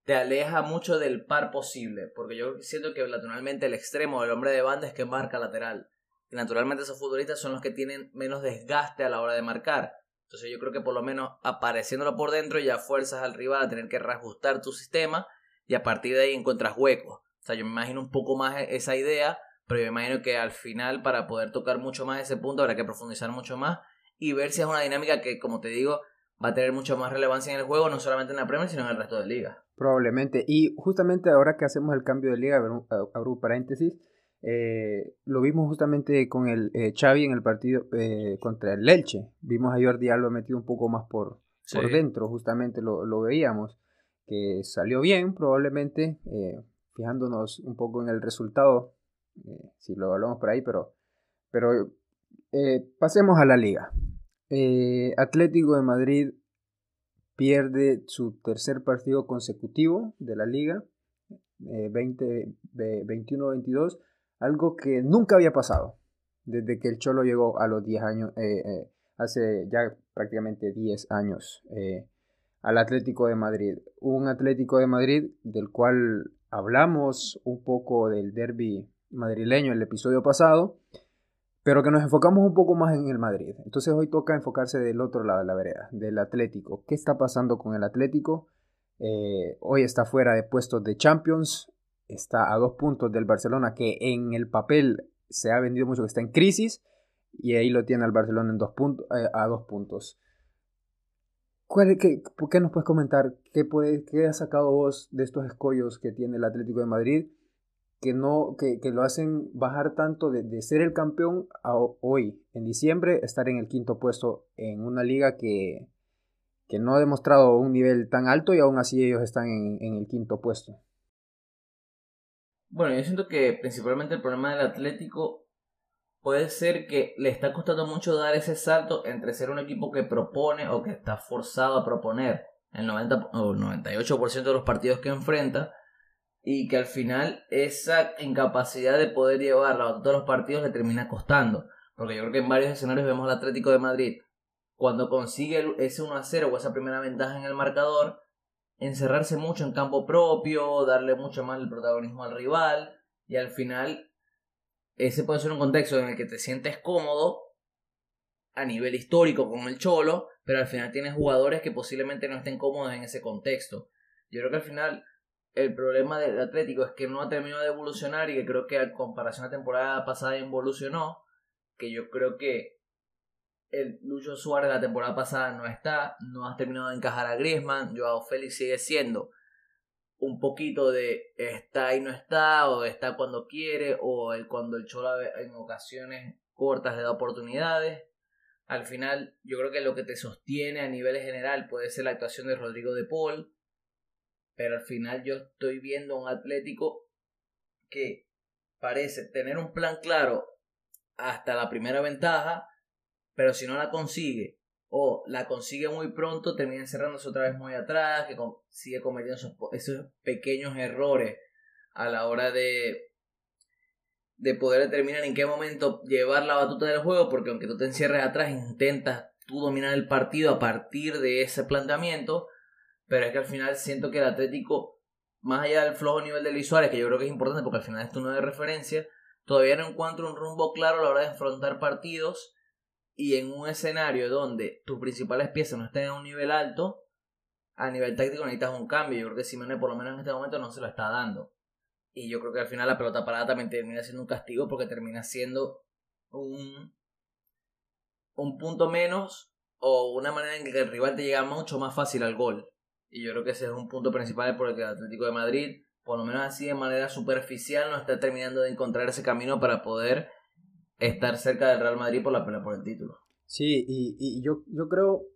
te 0.03 0.15
aleja 0.15 0.63
mucho 0.63 0.99
del 0.99 1.23
par 1.25 1.51
posible. 1.51 2.07
Porque 2.07 2.35
yo 2.35 2.59
siento 2.59 2.93
que 2.93 3.07
naturalmente 3.07 3.67
el 3.67 3.73
extremo 3.73 4.21
del 4.21 4.31
hombre 4.31 4.51
de 4.51 4.63
banda 4.63 4.87
es 4.87 4.93
que 4.93 5.05
marca 5.05 5.39
lateral. 5.39 5.89
Y 6.29 6.35
naturalmente 6.35 6.83
esos 6.83 6.99
futbolistas 6.99 7.39
son 7.39 7.53
los 7.53 7.61
que 7.61 7.71
tienen 7.71 8.09
menos 8.13 8.41
desgaste 8.41 9.03
a 9.03 9.09
la 9.09 9.21
hora 9.21 9.33
de 9.33 9.41
marcar. 9.41 9.93
Entonces 10.23 10.49
yo 10.49 10.59
creo 10.59 10.71
que 10.71 10.81
por 10.81 10.93
lo 10.93 11.03
menos 11.03 11.31
apareciéndolo 11.43 12.15
por 12.15 12.31
dentro 12.31 12.57
ya 12.57 12.77
fuerzas 12.77 13.21
al 13.21 13.33
rival 13.33 13.63
a 13.63 13.69
tener 13.69 13.87
que 13.87 13.99
reajustar 13.99 14.61
tu 14.61 14.71
sistema 14.71 15.27
y 15.67 15.75
a 15.75 15.83
partir 15.83 16.15
de 16.15 16.23
ahí 16.23 16.33
encuentras 16.33 16.73
huecos. 16.77 17.19
O 17.19 17.43
sea, 17.43 17.55
yo 17.55 17.65
me 17.65 17.71
imagino 17.71 18.01
un 18.01 18.11
poco 18.11 18.37
más 18.37 18.57
e-, 18.57 18.75
esa 18.75 18.95
idea, 18.95 19.39
pero 19.67 19.81
yo 19.81 19.91
me 19.91 20.01
imagino 20.01 20.23
que 20.23 20.37
al 20.37 20.51
final 20.51 21.03
para 21.03 21.27
poder 21.27 21.51
tocar 21.51 21.77
mucho 21.79 22.05
más 22.05 22.21
ese 22.21 22.37
punto 22.37 22.63
habrá 22.63 22.75
que 22.75 22.85
profundizar 22.85 23.29
mucho 23.29 23.57
más 23.57 23.79
y 24.17 24.33
ver 24.33 24.51
si 24.51 24.61
es 24.61 24.67
una 24.67 24.81
dinámica 24.81 25.19
que, 25.21 25.37
como 25.39 25.59
te 25.59 25.67
digo, 25.67 26.01
va 26.43 26.49
a 26.49 26.53
tener 26.53 26.73
mucho 26.73 26.97
más 26.97 27.11
relevancia 27.11 27.53
en 27.53 27.59
el 27.59 27.65
juego, 27.65 27.89
no 27.89 27.99
solamente 27.99 28.33
en 28.33 28.37
la 28.37 28.47
Premier, 28.47 28.69
sino 28.69 28.83
en 28.83 28.89
el 28.89 28.97
resto 28.97 29.19
de 29.19 29.27
liga. 29.27 29.63
Probablemente. 29.75 30.43
Y 30.47 30.75
justamente 30.77 31.29
ahora 31.29 31.57
que 31.57 31.65
hacemos 31.65 31.95
el 31.95 32.03
cambio 32.03 32.31
de 32.31 32.37
liga, 32.37 32.57
abro 32.57 33.31
un 33.31 33.39
paréntesis, 33.39 33.97
eh, 34.43 35.15
lo 35.25 35.41
vimos 35.41 35.67
justamente 35.67 36.27
con 36.27 36.47
el 36.47 36.71
eh, 36.73 36.93
Xavi 36.99 37.25
en 37.25 37.31
el 37.31 37.43
partido 37.43 37.85
eh, 37.93 38.37
contra 38.39 38.73
el 38.73 38.87
Elche. 38.87 39.29
Vimos 39.41 39.73
a 39.73 39.83
Jordi 39.83 40.09
Alba 40.09 40.29
metido 40.29 40.57
un 40.57 40.65
poco 40.65 40.89
más 40.89 41.05
por, 41.07 41.39
por 41.71 41.91
dentro, 41.91 42.27
justamente 42.27 42.81
lo, 42.81 43.05
lo, 43.05 43.21
veíamos, 43.21 43.77
que 44.25 44.61
salió 44.63 45.01
bien 45.01 45.35
probablemente, 45.35 46.19
fijándonos 46.95 47.59
un 47.59 47.75
poco 47.75 48.01
en 48.01 48.09
el 48.09 48.21
resultado, 48.21 48.93
si 49.77 49.95
lo 49.95 50.13
hablamos 50.13 50.39
por 50.39 50.49
ahí, 50.49 50.61
pero, 50.61 50.95
pero 51.51 51.91
pasemos 52.99 53.37
a 53.39 53.45
la 53.45 53.57
liga. 53.57 53.91
Eh, 54.53 55.13
Atlético 55.15 55.77
de 55.77 55.81
Madrid 55.81 56.33
pierde 57.37 58.03
su 58.07 58.37
tercer 58.41 58.83
partido 58.83 59.25
consecutivo 59.25 60.13
de 60.19 60.35
la 60.35 60.45
liga, 60.45 60.83
21-22, 61.61 63.95
eh, 63.95 63.99
algo 64.39 64.75
que 64.75 65.01
nunca 65.03 65.37
había 65.37 65.53
pasado 65.53 65.95
desde 66.43 66.79
que 66.79 66.89
el 66.89 66.97
Cholo 66.97 67.23
llegó 67.23 67.61
a 67.61 67.69
los 67.69 67.85
10 67.85 68.03
años, 68.03 68.33
eh, 68.35 68.89
hace 69.17 69.69
ya 69.71 69.95
prácticamente 70.13 70.73
10 70.73 71.09
años 71.11 71.63
al 72.61 72.77
Atlético 72.77 73.27
de 73.27 73.35
Madrid. 73.35 73.77
Un 74.01 74.27
Atlético 74.27 74.79
de 74.79 74.87
Madrid 74.87 75.31
del 75.43 75.69
cual 75.69 76.33
hablamos 76.49 77.39
un 77.45 77.63
poco 77.63 78.09
del 78.09 78.33
derby 78.33 78.85
madrileño 79.11 79.71
el 79.71 79.81
episodio 79.81 80.21
pasado 80.21 80.75
pero 81.63 81.83
que 81.83 81.91
nos 81.91 82.01
enfocamos 82.01 82.43
un 82.43 82.53
poco 82.53 82.75
más 82.75 82.95
en 82.95 83.07
el 83.07 83.19
Madrid. 83.19 83.55
Entonces 83.65 83.93
hoy 83.93 84.07
toca 84.07 84.35
enfocarse 84.35 84.79
del 84.79 85.01
otro 85.01 85.23
lado 85.23 85.39
de 85.39 85.45
la 85.45 85.55
vereda, 85.55 85.89
del 85.91 86.17
Atlético. 86.17 86.83
¿Qué 86.87 86.95
está 86.95 87.17
pasando 87.17 87.57
con 87.57 87.75
el 87.75 87.83
Atlético? 87.83 88.47
Eh, 88.99 89.57
hoy 89.61 89.83
está 89.83 90.05
fuera 90.05 90.33
de 90.33 90.43
puestos 90.43 90.83
de 90.83 90.95
Champions, 90.95 91.71
está 92.07 92.53
a 92.53 92.57
dos 92.57 92.73
puntos 92.77 93.11
del 93.11 93.25
Barcelona, 93.25 93.73
que 93.73 93.97
en 93.99 94.33
el 94.33 94.47
papel 94.49 95.09
se 95.29 95.51
ha 95.51 95.59
vendido 95.59 95.85
mucho, 95.85 96.03
que 96.03 96.07
está 96.07 96.21
en 96.21 96.31
crisis, 96.31 96.83
y 97.33 97.55
ahí 97.55 97.69
lo 97.69 97.85
tiene 97.85 98.05
el 98.05 98.11
Barcelona 98.11 98.51
en 98.51 98.57
dos 98.57 98.73
eh, 99.15 99.29
a 99.33 99.47
dos 99.47 99.63
puntos. 99.63 100.19
¿Cuál, 101.67 101.97
qué, 101.97 102.21
qué, 102.51 102.59
nos 102.59 102.71
puedes 102.71 102.85
comentar? 102.85 103.33
¿Qué, 103.53 103.63
puede, 103.63 104.03
¿Qué 104.03 104.27
has 104.27 104.39
sacado 104.39 104.71
vos 104.71 105.07
de 105.11 105.23
estos 105.23 105.45
escollos 105.45 105.99
que 105.99 106.11
tiene 106.11 106.37
el 106.37 106.43
Atlético 106.43 106.81
de 106.81 106.85
Madrid? 106.85 107.31
Que, 108.01 108.13
no, 108.13 108.55
que, 108.57 108.79
que 108.81 108.89
lo 108.89 109.03
hacen 109.03 109.49
bajar 109.53 109.93
tanto 109.95 110.31
de, 110.31 110.43
de, 110.43 110.61
ser 110.61 110.81
el 110.81 110.91
campeón 110.91 111.47
a 111.63 111.75
hoy, 111.75 112.43
en 112.53 112.65
diciembre, 112.65 113.19
estar 113.23 113.47
en 113.47 113.57
el 113.57 113.67
quinto 113.67 113.99
puesto 113.99 114.47
en 114.57 114.83
una 114.83 115.03
liga 115.03 115.37
que, 115.37 115.87
que 116.67 116.79
no 116.79 116.95
ha 116.95 116.99
demostrado 116.99 117.57
un 117.57 117.71
nivel 117.71 118.09
tan 118.09 118.27
alto 118.27 118.53
y 118.53 118.59
aún 118.59 118.79
así 118.79 119.05
ellos 119.05 119.21
están 119.21 119.47
en, 119.47 119.77
en 119.81 119.97
el 119.97 120.07
quinto 120.07 120.41
puesto. 120.41 120.81
Bueno, 122.69 122.95
yo 122.95 123.03
siento 123.03 123.27
que 123.27 123.53
principalmente 123.61 124.15
el 124.15 124.21
problema 124.21 124.55
del 124.55 124.65
Atlético 124.65 125.45
puede 126.21 126.49
ser 126.49 126.87
que 126.87 127.13
le 127.17 127.29
está 127.29 127.53
costando 127.53 127.85
mucho 127.85 128.15
dar 128.15 128.35
ese 128.35 128.55
salto 128.55 129.05
entre 129.05 129.33
ser 129.33 129.51
un 129.51 129.59
equipo 129.59 129.91
que 129.91 130.03
propone 130.03 130.69
o 130.69 130.81
que 130.81 130.91
está 130.91 131.17
forzado 131.17 131.77
a 131.77 131.85
proponer 131.85 132.45
el 132.73 132.87
90 132.87 133.29
o 133.33 133.53
98% 133.53 134.43
de 134.43 134.53
los 134.53 134.63
partidos 134.63 134.99
que 134.99 135.09
enfrenta 135.09 135.73
y 136.43 136.67
que 136.67 136.77
al 136.77 136.85
final 136.85 137.45
esa 137.49 138.13
incapacidad 138.19 138.97
de 138.97 139.07
poder 139.07 139.39
llevarla 139.39 139.89
a 139.89 140.01
todos 140.01 140.17
los 140.17 140.25
partidos 140.25 140.63
le 140.63 140.69
termina 140.69 141.07
costando. 141.07 141.67
Porque 141.95 142.15
yo 142.15 142.21
creo 142.21 142.31
que 142.31 142.39
en 142.39 142.49
varios 142.49 142.71
escenarios 142.71 143.05
vemos 143.05 143.29
al 143.29 143.37
Atlético 143.37 143.71
de 143.71 143.79
Madrid 143.79 144.21
cuando 144.75 145.09
consigue 145.09 145.75
ese 145.77 146.01
1 146.01 146.15
a 146.15 146.23
0 146.23 146.49
o 146.51 146.57
esa 146.57 146.73
primera 146.73 146.99
ventaja 146.99 147.37
en 147.37 147.45
el 147.45 147.53
marcador, 147.53 148.19
encerrarse 148.79 149.37
mucho 149.37 149.63
en 149.63 149.73
campo 149.73 150.07
propio, 150.07 150.85
darle 150.87 151.13
mucho 151.13 151.43
más 151.43 151.59
el 151.59 151.69
protagonismo 151.69 152.23
al 152.23 152.35
rival 152.35 152.99
y 153.27 153.35
al 153.35 153.49
final 153.49 154.11
ese 154.95 155.23
puede 155.23 155.39
ser 155.39 155.51
un 155.51 155.59
contexto 155.59 155.99
en 155.99 156.09
el 156.09 156.17
que 156.17 156.25
te 156.25 156.39
sientes 156.39 156.79
cómodo 156.79 157.41
a 158.55 158.65
nivel 158.65 158.95
histórico 158.95 159.49
con 159.51 159.67
el 159.67 159.77
Cholo, 159.77 160.29
pero 160.43 160.57
al 160.57 160.67
final 160.67 160.91
tienes 160.91 161.13
jugadores 161.13 161.61
que 161.61 161.71
posiblemente 161.71 162.27
no 162.27 162.37
estén 162.37 162.57
cómodos 162.57 162.91
en 162.93 163.03
ese 163.03 163.21
contexto. 163.21 163.89
Yo 164.31 164.39
creo 164.39 164.49
que 164.49 164.57
al 164.57 164.63
final 164.63 165.05
el 165.53 165.75
problema 165.75 166.19
del 166.19 166.39
Atlético 166.39 166.83
es 166.85 166.91
que 166.91 167.07
no 167.07 167.21
ha 167.21 167.29
terminado 167.29 167.61
de 167.61 167.69
evolucionar 167.69 168.29
y 168.29 168.35
que 168.35 168.45
creo 168.45 168.67
que 168.67 168.79
a 168.79 168.93
comparación 168.93 169.45
a 169.45 169.47
la 169.47 169.57
temporada 169.57 170.05
pasada 170.05 170.37
evolucionó, 170.37 171.23
que 171.77 171.91
yo 171.91 172.09
creo 172.09 172.37
que 172.37 172.79
el 173.69 173.99
Lucho 174.03 174.35
Suárez 174.35 174.69
la 174.69 174.81
temporada 174.81 175.15
pasada 175.15 175.53
no 175.57 175.65
está, 175.65 176.17
no 176.33 176.47
ha 176.47 176.57
terminado 176.57 176.89
de 176.89 176.95
encajar 176.95 177.25
a 177.27 177.35
Griezmann, 177.35 177.97
Joao 177.97 178.21
Félix 178.21 178.57
sigue 178.57 178.77
siendo 178.77 179.31
un 180.21 180.39
poquito 180.39 180.91
de 180.91 181.33
está 181.35 181.95
y 181.95 181.99
no 181.99 182.11
está, 182.11 182.69
o 182.69 182.83
está 182.83 183.17
cuando 183.17 183.47
quiere, 183.47 183.97
o 183.99 184.33
el, 184.33 184.47
cuando 184.47 184.77
el 184.77 184.85
Chola 184.85 185.15
en 185.39 185.53
ocasiones 185.55 186.35
cortas 186.53 186.95
le 186.95 187.01
da 187.01 187.11
oportunidades. 187.11 188.03
Al 188.67 188.85
final, 188.85 189.35
yo 189.43 189.57
creo 189.57 189.71
que 189.71 189.81
lo 189.81 189.95
que 189.95 190.03
te 190.03 190.15
sostiene 190.15 190.81
a 190.81 190.87
nivel 190.87 191.17
general 191.17 191.67
puede 191.67 191.89
ser 191.89 192.05
la 192.05 192.11
actuación 192.11 192.47
de 192.47 192.55
Rodrigo 192.55 192.93
de 192.93 193.03
Paul, 193.05 193.51
pero 194.61 194.75
al 194.75 194.83
final 194.83 195.23
yo 195.23 195.37
estoy 195.37 195.79
viendo 195.79 196.15
un 196.15 196.29
Atlético 196.29 197.09
que 197.89 198.27
parece 198.79 199.25
tener 199.25 199.57
un 199.57 199.73
plan 199.73 199.97
claro 200.03 200.45
hasta 201.17 201.55
la 201.55 201.67
primera 201.67 201.99
ventaja, 201.99 202.67
pero 203.33 203.55
si 203.55 203.65
no 203.65 203.75
la 203.75 203.89
consigue 203.89 204.59
o 204.89 205.23
la 205.25 205.47
consigue 205.47 205.89
muy 205.89 206.11
pronto, 206.11 206.55
termina 206.55 206.81
encerrándose 206.81 207.27
otra 207.27 207.49
vez 207.49 207.57
muy 207.57 207.73
atrás, 207.73 208.27
que 208.27 208.37
sigue 208.69 209.01
cometiendo 209.01 209.51
esos, 209.71 210.05
pequeños 210.21 210.77
errores 210.77 211.39
a 211.95 212.07
la 212.07 212.27
hora 212.27 212.51
de, 212.51 213.09
de 214.37 214.53
poder 214.53 214.81
determinar 214.81 215.23
en 215.23 215.33
qué 215.33 215.47
momento 215.47 216.03
llevar 216.03 216.43
la 216.43 216.53
batuta 216.53 216.85
del 216.85 216.99
juego, 216.99 217.29
porque 217.29 217.49
aunque 217.49 217.65
tú 217.65 217.79
te 217.79 217.85
encierres 217.85 218.23
atrás, 218.23 218.51
intentas 218.51 219.25
tú 219.47 219.59
dominar 219.59 219.95
el 219.95 220.07
partido 220.07 220.51
a 220.51 220.59
partir 220.59 221.17
de 221.17 221.41
ese 221.41 221.63
planteamiento, 221.63 222.47
pero 223.11 223.25
es 223.25 223.33
que 223.33 223.39
al 223.39 223.45
final 223.45 223.75
siento 223.75 224.09
que 224.09 224.19
el 224.19 224.23
Atlético, 224.23 225.01
más 225.41 225.65
allá 225.65 225.83
del 225.83 225.95
flojo 225.95 226.21
nivel 226.21 226.45
de 226.45 226.53
Luis 226.53 226.69
que 226.69 226.97
yo 226.97 227.07
creo 227.07 227.19
que 227.19 227.25
es 227.25 227.29
importante 227.29 227.61
porque 227.61 227.79
al 227.79 227.83
final 227.83 228.05
es 228.05 228.09
tu 228.09 228.23
de 228.23 228.39
referencia, 228.39 229.05
todavía 229.43 229.75
no 229.75 229.85
encuentro 229.85 230.29
un 230.29 230.37
rumbo 230.37 230.71
claro 230.71 230.99
a 230.99 231.03
la 231.03 231.09
hora 231.09 231.19
de 231.19 231.27
enfrentar 231.27 231.77
partidos 231.77 232.55
y 233.13 233.35
en 233.35 233.51
un 233.51 233.67
escenario 233.67 234.29
donde 234.29 234.81
tus 234.85 234.97
principales 234.97 235.49
piezas 235.49 235.77
no 235.77 235.87
estén 235.87 236.05
a 236.05 236.13
un 236.13 236.23
nivel 236.23 236.51
alto, 236.51 237.03
a 237.75 237.91
nivel 237.91 238.15
táctico 238.15 238.45
necesitas 238.45 238.79
un 238.79 238.87
cambio. 238.87 239.19
Yo 239.19 239.25
creo 239.25 239.35
que 239.35 239.43
Simone 239.43 239.75
por 239.75 239.89
lo 239.89 239.97
menos 239.97 240.13
en 240.13 240.19
este 240.19 240.31
momento 240.31 240.57
no 240.57 240.71
se 240.71 240.79
lo 240.79 240.87
está 240.87 241.09
dando. 241.09 241.53
Y 242.13 242.29
yo 242.29 242.39
creo 242.39 242.53
que 242.53 242.61
al 242.61 242.67
final 242.67 242.87
la 242.87 242.97
pelota 242.97 243.25
parada 243.25 243.45
también 243.45 243.69
termina 243.69 244.03
siendo 244.03 244.21
un 244.21 244.27
castigo 244.29 244.69
porque 244.69 244.87
termina 244.87 245.21
siendo 245.23 245.83
un, 246.29 246.95
un 248.35 248.57
punto 248.57 248.89
menos 248.89 249.53
o 249.79 250.13
una 250.13 250.31
manera 250.31 250.55
en 250.55 250.63
que 250.63 250.79
el 250.79 250.89
rival 250.89 251.17
te 251.17 251.25
llega 251.25 251.43
mucho 251.43 251.77
más 251.77 251.93
fácil 251.93 252.23
al 252.23 252.37
gol. 252.37 252.71
Y 253.11 253.23
yo 253.23 253.31
creo 253.31 253.43
que 253.43 253.51
ese 253.51 253.65
es 253.65 253.71
un 253.71 253.87
punto 253.87 254.11
principal 254.11 254.57
por 254.57 254.69
el 254.69 254.75
que 254.75 254.81
el 254.81 254.87
Atlético 254.87 255.25
de 255.25 255.31
Madrid, 255.31 255.85
por 256.03 256.17
lo 256.17 256.25
menos 256.25 256.41
así 256.41 256.65
de 256.65 256.73
manera 256.73 257.09
superficial, 257.09 257.91
no 257.91 257.97
está 257.97 258.19
terminando 258.19 258.61
de 258.61 258.71
encontrar 258.71 259.07
ese 259.07 259.21
camino 259.21 259.59
para 259.59 259.83
poder 259.83 260.29
estar 260.97 261.37
cerca 261.37 261.69
del 261.69 261.81
Real 261.81 261.97
Madrid 261.97 262.23
por 262.23 262.31
la 262.31 262.45
pelea 262.45 262.63
por 262.63 262.73
el 262.73 262.83
título. 262.83 263.17
Sí, 263.45 263.85
y, 263.87 264.15
y 264.17 264.41
yo, 264.41 264.63
yo 264.67 264.87
creo 264.87 265.27